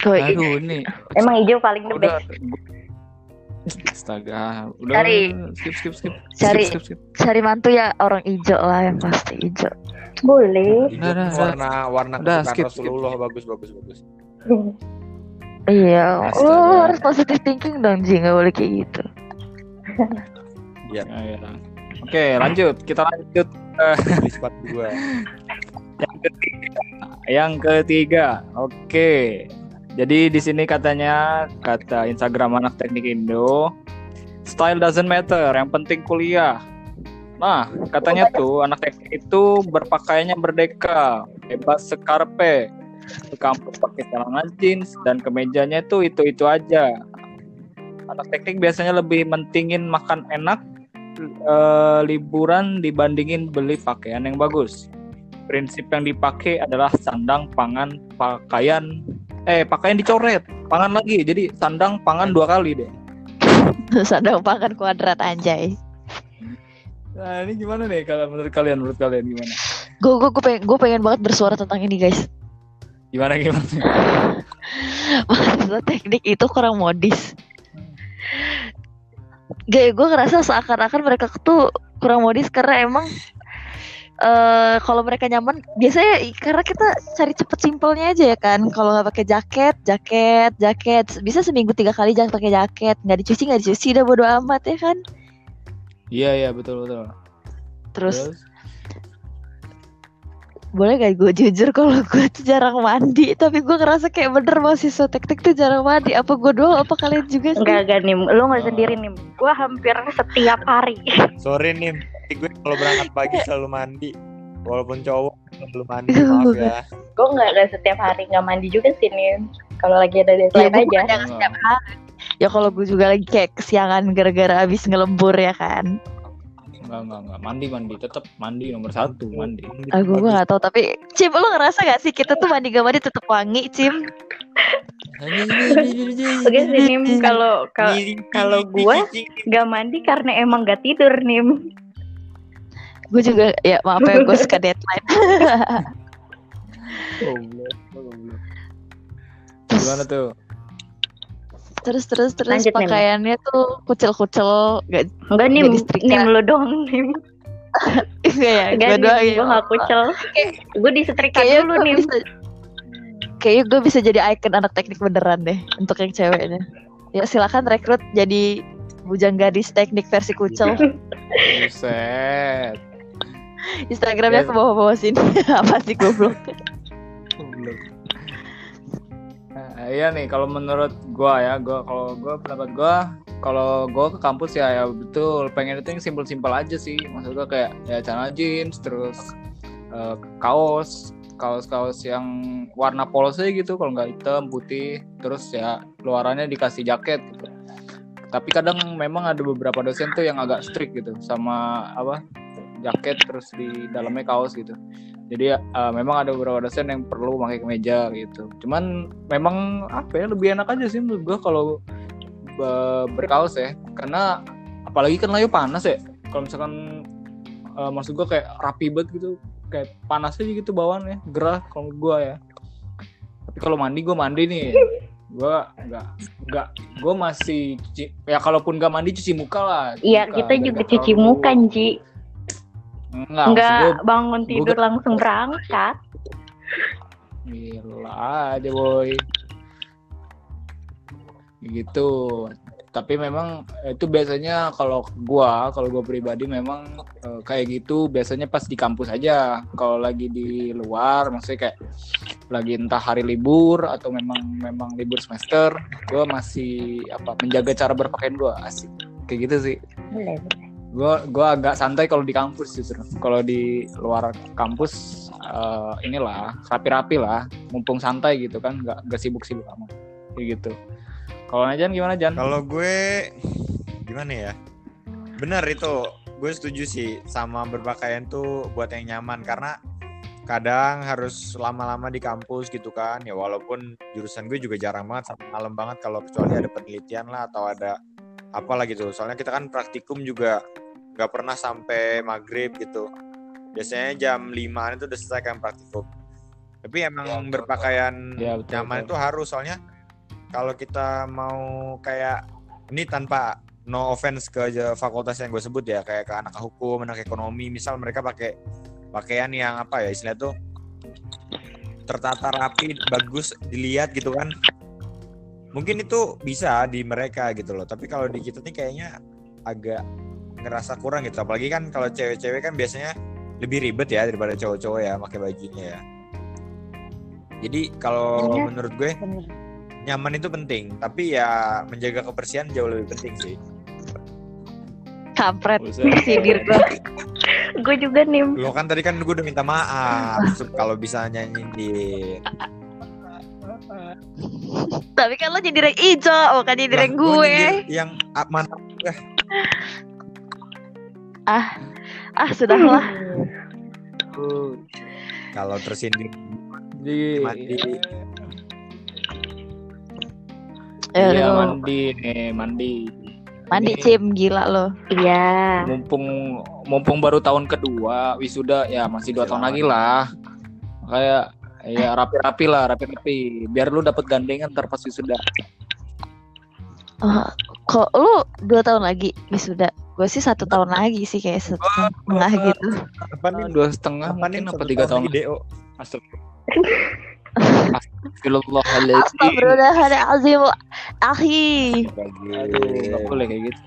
Gue 0.00 0.16
Aduh, 0.16 0.56
ini 0.56 0.80
emang 1.12 1.44
ijo 1.44 1.60
paling 1.60 1.84
the 1.84 1.94
udah 1.94 2.16
best 2.16 2.40
Astaga, 3.60 4.72
udah 4.80 4.94
Cari. 5.04 5.36
skip 5.52 5.74
skip 5.76 5.92
skip. 5.92 6.12
Cari. 6.34 6.64
Skip, 6.64 6.80
skip, 6.80 6.96
skip. 6.96 6.98
cari 7.20 7.40
mantu 7.44 7.68
ya 7.68 7.92
orang 8.00 8.24
ijo 8.24 8.56
lah 8.56 8.88
yang 8.88 8.96
pasti 8.96 9.36
ijo. 9.36 9.68
boleh 10.20 10.88
Udah, 10.96 11.10
udah, 11.12 11.26
udah. 11.28 11.36
warna 11.36 11.68
warna 11.88 12.16
Udah, 12.20 12.40
skip, 12.42 12.64
skip. 12.68 12.88
Rasulullah 12.88 13.12
bagus 13.20 13.44
bagus 13.44 13.70
bagus. 13.72 13.98
Iya, 15.68 16.32
Astaga. 16.32 16.40
lu 16.40 16.80
harus 16.80 16.98
positive 17.04 17.40
thinking 17.44 17.84
dong 17.84 18.00
Ji, 18.00 18.16
nggak 18.16 18.32
boleh 18.32 18.52
kayak 18.52 18.72
gitu. 18.84 19.02
Ya, 20.90 21.06
ya. 21.06 21.38
Oke, 22.02 22.34
lanjut. 22.34 22.74
Kita 22.82 23.06
lanjut 23.06 23.46
Di 24.26 24.30
spot 24.34 24.50
gua. 24.74 24.90
yang 26.02 26.16
ketiga. 26.18 26.80
Yang 27.30 27.52
ketiga. 27.62 28.26
Oke. 28.58 29.46
Jadi 29.98 30.30
di 30.30 30.40
sini 30.40 30.62
katanya 30.68 31.46
kata 31.66 32.06
Instagram 32.06 32.62
anak 32.62 32.78
teknik 32.78 33.02
Indo, 33.02 33.74
style 34.46 34.78
doesn't 34.78 35.10
matter, 35.10 35.50
yang 35.50 35.66
penting 35.66 36.06
kuliah. 36.06 36.62
Nah, 37.40 37.72
katanya 37.88 38.28
tuh 38.30 38.62
anak 38.62 38.84
teknik 38.84 39.24
itu 39.24 39.64
berpakaiannya 39.66 40.36
berdeka, 40.36 41.24
bebas 41.48 41.88
sekarpe, 41.88 42.68
ke 43.32 43.36
kampus 43.40 43.80
pakai 43.80 44.04
celana 44.12 44.44
jeans 44.60 44.94
dan 45.02 45.18
kemejanya 45.18 45.80
tuh 45.88 46.04
itu 46.06 46.22
itu 46.28 46.44
aja. 46.46 47.00
Anak 48.10 48.26
teknik 48.30 48.60
biasanya 48.60 49.00
lebih 49.00 49.26
mentingin 49.26 49.86
makan 49.88 50.26
enak, 50.30 50.60
eh, 51.20 52.00
liburan 52.06 52.82
dibandingin 52.84 53.48
beli 53.50 53.78
pakaian 53.80 54.26
yang 54.26 54.36
bagus. 54.36 54.90
Prinsip 55.50 55.90
yang 55.90 56.06
dipakai 56.06 56.62
adalah 56.62 56.92
sandang, 56.94 57.50
pangan, 57.56 57.98
pakaian. 58.14 59.02
Eh, 59.48 59.64
pakaian 59.64 59.96
dicoret, 59.96 60.44
pangan 60.68 60.92
lagi. 61.00 61.24
Jadi 61.24 61.48
sandang, 61.56 62.00
pangan 62.04 62.36
dua 62.36 62.44
kali 62.44 62.76
deh. 62.76 62.90
Sadang 64.10 64.44
pakan 64.44 64.76
kuadrat 64.76 65.18
anjay. 65.20 65.74
Nah, 67.16 67.44
ini 67.44 67.58
gimana 67.58 67.84
nih 67.84 68.06
kalau 68.06 68.30
menurut 68.32 68.52
kalian? 68.52 68.80
Menurut 68.80 68.98
kalian 69.00 69.24
gimana? 69.26 69.52
Gue 70.00 70.14
gue 70.16 70.30
gue 70.32 70.42
pengen 70.44 70.62
gue 70.64 70.78
pengen 70.80 71.00
banget 71.04 71.20
bersuara 71.20 71.54
tentang 71.58 71.80
ini 71.82 72.00
guys. 72.00 72.30
Gimana 73.10 73.36
gimana? 73.36 73.66
Mahasiswa 75.28 75.80
teknik 75.82 76.22
itu 76.22 76.44
kurang 76.46 76.78
modis. 76.78 77.34
Gak, 79.66 79.98
gue 79.98 80.06
ngerasa 80.06 80.46
seakan-akan 80.46 81.00
mereka 81.02 81.26
tuh 81.42 81.74
kurang 81.98 82.22
modis 82.22 82.46
karena 82.48 82.86
emang 82.86 83.04
eh 84.20 84.76
kalau 84.84 85.00
mereka 85.00 85.24
nyaman 85.26 85.64
biasanya 85.80 86.20
karena 86.36 86.60
kita 86.60 86.86
cari 87.16 87.32
cepet 87.32 87.58
simpelnya 87.58 88.12
aja 88.12 88.24
ya 88.32 88.38
kan. 88.38 88.68
Kalau 88.68 88.92
nggak 88.92 89.08
pakai 89.08 89.24
jaket 89.24 89.74
jaket 89.82 90.52
jaket. 90.60 91.08
Bisa 91.20 91.40
seminggu 91.40 91.72
tiga 91.72 91.90
kali 91.90 92.12
jangan 92.12 92.28
pakai 92.30 92.52
jaket. 92.52 93.00
Nggak 93.00 93.18
dicuci 93.24 93.42
nggak 93.48 93.60
dicuci. 93.64 93.86
Udah 93.96 94.04
bodo 94.04 94.24
amat 94.28 94.62
ya 94.68 94.76
kan? 94.76 94.96
Iya 96.10 96.30
iya 96.36 96.48
betul 96.52 96.84
betul. 96.84 97.08
terus? 97.90 98.30
Boleh 100.70 101.02
gak 101.02 101.18
gue 101.18 101.34
jujur 101.34 101.74
kalau 101.74 101.98
gue 102.14 102.30
tuh 102.30 102.46
jarang 102.46 102.78
mandi 102.78 103.34
tapi 103.34 103.58
gue 103.58 103.74
ngerasa 103.74 104.06
kayak 104.06 104.38
bener 104.38 104.62
mahasiswa 104.62 105.10
teknik 105.10 105.42
tuh 105.42 105.50
jarang 105.50 105.82
mandi. 105.82 106.14
Apa 106.14 106.38
gue 106.38 106.54
doang? 106.54 106.78
Apa 106.78 106.94
kalian 106.94 107.26
juga 107.26 107.58
sih? 107.58 107.62
Enggak 107.64 107.90
enggak 107.90 108.00
nih 108.06 108.14
lu 108.14 108.38
Oh. 108.38 108.46
nggak 108.46 108.64
sendiri 108.70 108.94
nih 108.94 109.10
gua 109.34 109.50
hampir 109.56 109.96
setiap 110.14 110.62
hari. 110.68 110.94
Sorry 111.42 111.74
nih, 111.74 111.98
gue 112.36 112.50
kalau 112.62 112.76
berangkat 112.78 113.08
pagi 113.14 113.36
selalu 113.46 113.68
mandi. 113.70 114.10
Walaupun 114.60 115.00
cowok 115.00 115.34
selalu 115.56 115.84
mandi, 115.88 116.12
maaf 116.28 116.52
ya. 116.52 116.84
gua 117.16 117.32
nggak 117.32 117.48
nggak 117.56 117.68
setiap 117.72 117.96
hari 117.96 118.28
nggak 118.28 118.44
mandi 118.44 118.68
juga 118.68 118.92
sih 119.00 119.08
nih 119.08 119.40
kalau 119.80 119.96
lagi 119.96 120.20
ada 120.20 120.36
ya 120.36 120.52
deadline 120.52 120.84
gue 120.84 121.00
aja. 121.00 121.24
setiap 121.24 121.54
hari? 121.64 121.96
Ya 122.36 122.48
kalau 122.52 122.68
gue 122.68 122.84
juga 122.84 123.16
lagi 123.16 123.24
kayak 123.24 123.56
kesiangan 123.56 124.12
gara-gara 124.12 124.68
abis 124.68 124.84
ngelembur 124.84 125.32
ya 125.32 125.56
kan? 125.56 125.96
Enggak 126.84 127.00
enggak 127.08 127.20
enggak 127.24 127.40
mandi 127.40 127.66
mandi. 127.72 127.94
Tetap 127.96 128.24
mandi. 128.36 128.66
Nomor 128.76 128.92
satu 128.92 129.32
mandi. 129.32 129.64
aku 129.88 130.20
gue 130.20 130.28
gak 130.28 130.48
tahu. 130.52 130.60
Tapi 130.60 130.80
Cim 131.16 131.32
lo 131.32 131.48
ngerasa 131.56 131.80
gak 131.86 132.00
sih 132.04 132.12
kita 132.12 132.36
tuh 132.36 132.48
mandi 132.52 132.68
gak 132.68 132.84
mandi 132.84 133.00
tetap 133.00 133.24
wangi 133.32 133.70
Cim? 133.72 134.04
Oke 136.44 136.60
sih 136.68 136.80
nim. 136.84 137.04
Kalau 137.20 137.68
kalau 137.76 137.94
kalau 138.32 138.60
gua 138.72 139.04
nggak 139.48 139.66
mandi 139.68 139.98
karena 140.00 140.40
emang 140.40 140.64
nggak 140.64 140.80
tidur 140.80 141.12
nim 141.24 141.76
gue 143.10 143.22
juga 143.26 143.50
ya 143.66 143.82
maaf 143.82 144.06
ya 144.06 144.22
gue 144.22 144.36
suka 144.38 144.56
deadline. 144.62 145.06
Goblok, 147.20 147.74
goblok. 147.92 148.40
Gimana 149.70 150.02
tuh? 150.08 150.32
terus 151.80 152.04
terus 152.04 152.36
terus 152.36 152.60
Lanjut, 152.60 152.76
pakaiannya 152.76 153.40
tuh 153.40 153.80
kucel-kucel 153.88 154.84
gak 154.92 155.08
enggak 155.32 155.48
nim. 155.48 155.64
Jadi 155.68 155.78
setrika. 155.80 156.08
nim 156.08 156.22
lu 156.28 156.40
doang 156.48 156.84
nim. 156.88 157.08
Enggak 158.26 158.76
ya 158.76 158.76
gue 158.76 158.98
doang 159.00 159.22
ya. 159.24 159.34
gua 159.40 159.46
nggak 159.48 159.64
kucel. 159.72 160.00
Gua 160.76 160.90
disetrika 160.92 161.40
kayaknya 161.40 161.60
dulu 161.64 161.72
gue 161.72 161.84
nim. 161.84 161.96
bisa 162.04 162.16
kayaknya 163.40 163.64
gue 163.72 163.80
bisa 163.80 163.98
jadi 164.04 164.20
icon 164.36 164.52
anak 164.52 164.72
teknik 164.76 165.00
beneran 165.00 165.40
deh 165.44 165.58
untuk 165.80 165.96
yang 165.96 166.12
ceweknya. 166.12 166.60
Ya 167.16 167.24
silakan 167.24 167.64
rekrut 167.64 168.00
jadi 168.12 168.60
bujang 169.08 169.40
gadis 169.40 169.72
teknik 169.72 170.04
versi 170.12 170.36
kucel. 170.36 170.76
Buset. 170.76 172.76
Instagramnya 173.88 174.42
Ya. 174.42 174.48
ke 174.48 174.52
bawah-bawah 174.52 174.96
sini 174.96 175.20
apa 175.60 175.78
sih 175.84 175.94
goblok 175.94 176.36
Goblok. 177.36 177.78
Nah, 179.50 179.88
iya 179.90 180.12
nih 180.14 180.30
kalau 180.30 180.46
menurut 180.46 180.92
gua 181.10 181.40
ya, 181.42 181.54
gua 181.58 181.82
kalau 181.82 182.14
gua 182.14 182.34
pendapat 182.38 182.68
gua 182.76 182.94
kalau 183.40 183.88
gua 183.90 184.12
ke 184.12 184.18
kampus 184.20 184.54
ya 184.54 184.68
ya 184.68 184.84
betul 184.86 185.48
pengen 185.56 185.80
itu 185.80 185.88
yang 185.90 186.02
simpel-simpel 186.02 186.52
aja 186.52 186.76
sih. 186.76 187.00
Maksud 187.00 187.32
gua 187.34 187.48
kayak 187.48 187.72
ya 187.88 187.98
celana 188.04 188.30
jeans 188.30 188.78
terus 188.78 189.18
eh, 189.90 190.14
kaos 190.38 191.10
kaos-kaos 191.40 192.04
yang 192.04 192.24
warna 192.76 193.08
polos 193.08 193.40
aja 193.40 193.48
gitu 193.48 193.80
kalau 193.80 193.96
nggak 193.96 194.12
hitam 194.12 194.52
putih 194.52 195.00
terus 195.24 195.48
ya 195.56 195.80
luarannya 196.04 196.44
dikasih 196.44 196.84
jaket 196.84 197.16
gitu 197.32 197.48
tapi 198.30 198.52
kadang 198.52 198.76
memang 198.94 199.24
ada 199.26 199.40
beberapa 199.40 199.80
dosen 199.80 200.12
tuh 200.12 200.22
yang 200.22 200.36
agak 200.36 200.60
strict 200.62 200.92
gitu 200.92 201.16
sama 201.24 201.88
apa 201.96 202.20
jaket 202.80 203.16
terus 203.24 203.52
di 203.54 203.88
dalamnya 203.92 204.24
kaos 204.26 204.56
gitu. 204.56 204.72
Jadi 205.30 205.54
eh, 205.54 205.92
memang 205.94 206.26
ada 206.26 206.34
beberapa 206.34 206.66
dosen 206.66 206.90
yang 206.90 207.06
perlu 207.06 207.38
pakai 207.38 207.62
kemeja 207.62 208.10
gitu. 208.10 208.50
Cuman 208.64 209.14
memang 209.30 209.86
apa 209.88 210.18
ya 210.18 210.26
lebih 210.26 210.58
enak 210.58 210.66
aja 210.66 210.90
sih 210.90 210.98
menurut 210.98 211.22
gua 211.22 211.38
kalau 211.38 211.64
eh, 212.58 213.04
berkaos 213.14 213.54
ya. 213.54 213.78
Karena 213.94 214.42
apalagi 214.88 215.22
kan 215.22 215.30
layu 215.30 215.46
panas 215.46 215.86
ya. 215.86 216.02
Kalau 216.34 216.42
misalkan 216.48 217.06
eh, 217.78 217.90
maksud 217.94 218.18
gua 218.18 218.26
kayak 218.26 218.46
rapi 218.58 218.90
banget 218.90 219.08
gitu 219.20 219.38
kayak 219.70 219.94
panas 220.10 220.34
aja 220.34 220.50
gitu 220.50 220.74
bawaannya 220.74 221.22
gerah 221.30 221.62
kalau 221.70 221.94
gua 221.94 222.16
ya. 222.18 222.36
Tapi 223.46 223.58
kalau 223.62 223.78
mandi 223.78 224.02
gua 224.02 224.18
mandi 224.18 224.50
nih. 224.50 224.74
Gua 225.30 225.70
nggak 225.78 226.06
nggak 226.50 226.66
gua 227.06 227.14
masih 227.14 227.78
cuci 227.78 228.10
ya 228.26 228.42
kalaupun 228.42 228.82
nggak 228.82 228.90
mandi 228.90 229.14
cuci 229.14 229.30
muka 229.38 229.62
lah. 229.62 229.86
Iya, 230.02 230.26
kita 230.26 230.58
juga 230.58 230.82
cuci 230.82 231.14
muka, 231.14 231.54
Ji. 231.70 232.02
Enggak, 233.10 233.46
Enggak 233.50 233.94
bangun 234.06 234.42
tidur 234.46 234.76
gua- 234.78 234.84
langsung 234.86 235.14
berangkat. 235.18 235.94
Gila 237.42 238.14
aja 238.54 238.70
boy. 238.70 239.18
Gitu. 241.60 242.10
Tapi 242.90 243.14
memang 243.14 243.62
itu 243.86 244.10
biasanya 244.10 244.74
kalau 244.74 245.06
gua 245.14 245.70
kalau 245.70 245.86
gua 245.86 246.02
pribadi 246.02 246.42
memang 246.50 246.90
eh, 247.22 247.40
kayak 247.46 247.64
gitu 247.70 248.10
biasanya 248.10 248.50
pas 248.50 248.66
di 248.66 248.74
kampus 248.74 249.10
aja. 249.10 249.62
Kalau 249.74 249.98
lagi 249.98 250.26
di 250.26 250.74
luar 250.74 251.30
maksudnya 251.30 251.70
kayak 251.70 251.76
lagi 252.50 252.74
entah 252.74 252.98
hari 252.98 253.22
libur 253.22 253.86
atau 253.86 254.10
memang 254.10 254.42
memang 254.58 254.90
libur 254.98 255.22
semester 255.22 255.70
gua 256.10 256.26
masih 256.26 257.02
apa 257.14 257.38
menjaga 257.38 257.74
cara 257.74 257.94
berpakaian 257.94 258.34
gua 258.34 258.58
asik. 258.66 258.90
Kayak 259.30 259.38
gitu 259.46 259.56
sih. 259.70 259.76
Boleh, 260.10 260.34
gua 260.90 261.22
gua 261.30 261.54
agak 261.54 261.74
santai 261.78 262.10
kalau 262.10 262.26
di 262.26 262.34
kampus 262.34 262.76
justru. 262.76 263.00
Kalau 263.22 263.40
di 263.40 263.86
luar 263.98 264.34
kampus 264.58 264.92
eh, 265.34 265.94
inilah 266.06 266.54
rapi-rapi 266.66 267.16
lah. 267.18 267.46
Mumpung 267.70 268.02
santai 268.02 268.42
gitu 268.42 268.58
kan 268.58 268.82
nggak 268.82 269.06
nggak 269.06 269.20
sibuk-sibuk 269.20 269.66
amat. 269.66 269.90
Kayak 270.34 270.46
gitu. 270.58 270.72
Kalau 271.50 271.66
Najan 271.66 271.90
gimana 271.90 272.14
Jan? 272.14 272.38
Kalau 272.38 272.62
gue 272.62 273.26
gimana 274.06 274.30
ya? 274.30 274.52
Bener 275.42 275.66
itu, 275.66 276.06
gue 276.38 276.50
setuju 276.54 276.86
sih 276.86 277.10
sama 277.26 277.66
berpakaian 277.66 278.22
tuh 278.30 278.70
buat 278.70 278.94
yang 278.94 279.18
nyaman. 279.18 279.42
Karena 279.42 279.74
kadang 280.46 281.02
harus 281.02 281.58
lama-lama 281.58 282.06
di 282.06 282.22
kampus 282.22 282.70
gitu 282.70 282.94
kan. 282.94 283.26
Ya 283.26 283.34
walaupun 283.34 283.98
jurusan 284.14 284.46
gue 284.46 284.62
juga 284.62 284.78
jarang 284.78 285.10
banget 285.10 285.34
sampai 285.34 285.50
malam 285.50 285.74
banget 285.74 285.98
kalau 285.98 286.22
kecuali 286.22 286.54
ada 286.54 286.70
penelitian 286.70 287.26
lah 287.26 287.50
atau 287.50 287.66
ada 287.66 287.98
apalah 288.54 288.86
gitu. 288.86 289.10
Soalnya 289.10 289.34
kita 289.34 289.50
kan 289.50 289.66
praktikum 289.74 290.22
juga 290.22 290.62
nggak 291.20 291.32
pernah 291.36 291.52
sampai 291.52 292.24
maghrib 292.24 292.72
gitu. 292.80 293.12
Biasanya 293.76 294.16
jam 294.16 294.48
5 294.48 294.96
itu 294.96 295.04
udah 295.04 295.18
selesai 295.20 295.40
kan 295.44 295.60
praktikum. 295.60 296.08
Tapi 296.80 296.96
emang 297.04 297.28
Ya, 297.28 297.36
betul. 297.36 297.52
berpakaian 297.52 298.14
Ya, 298.40 298.52
betul, 298.56 298.72
nyaman 298.72 298.96
betul. 299.04 299.06
itu 299.06 299.14
harus. 299.20 299.46
Soalnya 299.52 299.76
kalau 300.48 300.72
kita 300.72 301.28
mau 301.28 301.60
kayak 302.00 302.48
ini 302.88 303.04
tanpa 303.04 303.60
no 303.84 304.16
offense 304.16 304.48
ke 304.48 304.72
fakultas 304.96 305.36
yang 305.38 305.52
gue 305.52 305.60
sebut 305.60 305.84
ya 305.84 306.00
kayak 306.00 306.24
ke 306.24 306.34
anak 306.36 306.56
hukum 306.56 307.04
anak 307.04 307.20
ekonomi 307.20 307.68
misal 307.68 308.00
mereka 308.00 308.24
pakai 308.24 308.56
pakaian 309.10 309.50
yang 309.50 309.76
apa 309.76 310.06
ya 310.06 310.10
istilah 310.14 310.36
tuh 310.38 310.54
tertata 312.06 312.50
rapi 312.50 312.96
bagus 313.06 313.54
dilihat 313.70 314.10
gitu 314.16 314.32
kan. 314.34 314.50
Mungkin 315.70 316.02
itu 316.02 316.34
bisa 316.42 316.82
di 316.90 317.06
mereka 317.06 317.54
gitu 317.54 317.76
loh. 317.78 317.86
Tapi 317.86 318.10
kalau 318.10 318.26
di 318.26 318.42
kita 318.42 318.58
nih 318.58 318.74
kayaknya 318.74 319.08
agak 319.62 320.02
ngerasa 320.60 320.96
kurang 320.96 321.24
gitu 321.24 321.40
apalagi 321.40 321.68
kan 321.68 321.88
kalau 321.88 322.08
cewek-cewek 322.08 322.60
kan 322.60 322.72
biasanya 322.72 323.12
lebih 323.60 323.80
ribet 323.82 324.08
ya 324.08 324.24
daripada 324.24 324.52
cowok-cowok 324.52 325.00
ya 325.00 325.16
pakai 325.16 325.38
bajunya 325.38 325.84
ya 325.92 326.00
jadi 327.60 327.80
kalau 327.96 328.48
Iya. 328.50 328.64
menurut 328.68 328.92
gue 328.96 329.10
Bener. 329.12 329.44
nyaman 330.06 330.32
itu 330.34 330.48
penting 330.48 330.84
tapi 330.96 331.36
ya 331.36 331.48
menjaga 331.84 332.24
kebersihan 332.24 332.66
jauh 332.70 332.88
lebih 332.88 333.12
penting 333.12 333.34
sih 333.36 333.56
Kampret. 335.30 335.80
Buset. 335.80 336.04
Sindir 336.20 336.60
gue. 336.60 336.84
Gue 337.80 337.96
juga 337.96 338.28
nih. 338.28 338.44
lo 338.44 338.76
kan 338.76 338.84
tadi 338.84 339.00
kan 339.00 339.16
gue 339.16 339.32
udah 339.32 339.46
minta 339.46 339.64
maaf 339.64 340.36
Sup, 340.52 340.68
kalau 340.76 341.00
bisa 341.00 341.32
nyanyiin 341.32 341.70
di 341.72 341.90
Tapi 345.10 345.34
kan 345.36 345.48
lo 345.48 345.64
jadi 345.64 345.80
rank 345.80 345.96
ijo, 345.96 346.38
bukan 346.60 346.76
jadi 346.76 347.06
gua 347.16 347.40
gue. 347.40 347.56
yang 347.88 348.12
ah, 351.46 351.76
Ah, 352.34 352.50
sudahlah. 352.54 353.04
kalau 355.52 355.76
tersindir 355.82 356.30
Di, 357.00 357.40
Mandi. 357.40 357.76
Iya 361.10 361.50
Aduh. 361.50 361.54
mandi 361.58 362.14
nih 362.14 362.54
mandi. 362.54 362.94
Mandi 363.66 363.92
Ini 363.94 364.02
Cim, 364.02 364.22
gila 364.34 364.66
lo. 364.66 364.86
Iya. 365.10 365.86
Mumpung 365.86 366.24
mumpung 366.86 367.18
baru 367.22 367.38
tahun 367.42 367.66
kedua 367.66 368.38
wisuda 368.38 368.86
ya 368.86 369.06
masih 369.10 369.34
dua 369.34 369.46
Masih 369.46 369.50
tahun 369.54 369.62
lagi 369.66 369.82
lah. 369.82 370.30
Kayak 371.10 371.44
ya 371.86 372.08
rapi-rapi 372.14 372.64
lah 372.68 372.92
rapi-rapi 372.94 373.66
biar 373.72 373.90
lu 373.90 374.02
dapet 374.04 374.22
gandengan 374.26 374.70
ntar 374.70 374.86
pas 374.86 375.02
wisuda. 375.02 375.38
Oh, 377.20 377.46
kok 377.90 378.08
lu 378.14 378.34
dua 378.62 378.80
tahun 378.80 379.02
lagi 379.02 379.34
wisuda? 379.50 379.90
Gue 380.14 380.26
sih 380.26 380.38
satu 380.38 380.62
tahun 380.64 380.92
lagi 380.92 381.24
sih 381.24 381.40
kayak 381.40 381.58
satu 381.64 381.82
setengah 381.82 382.50
gitu. 382.70 382.88
apa 383.18 383.46
nih 383.50 383.64
Dua 383.68 383.86
setengah 383.88 384.28
apa 384.30 384.46
nih 384.46 384.60
mungkin 384.60 384.70
apa 384.70 384.84
tiga 384.86 385.04
tahun. 385.04 385.26
lagi 385.26 385.30
DO 385.34 385.56
Astagfirullah. 385.98 386.46
Astagfirullahaladzim. 388.30 389.18
Astagfirullahaladzim. 389.18 390.62
Aduh, 392.52 392.80
nggak 393.10 393.22
boleh 393.26 393.44
kayak 393.46 393.62
gitu. 393.66 393.80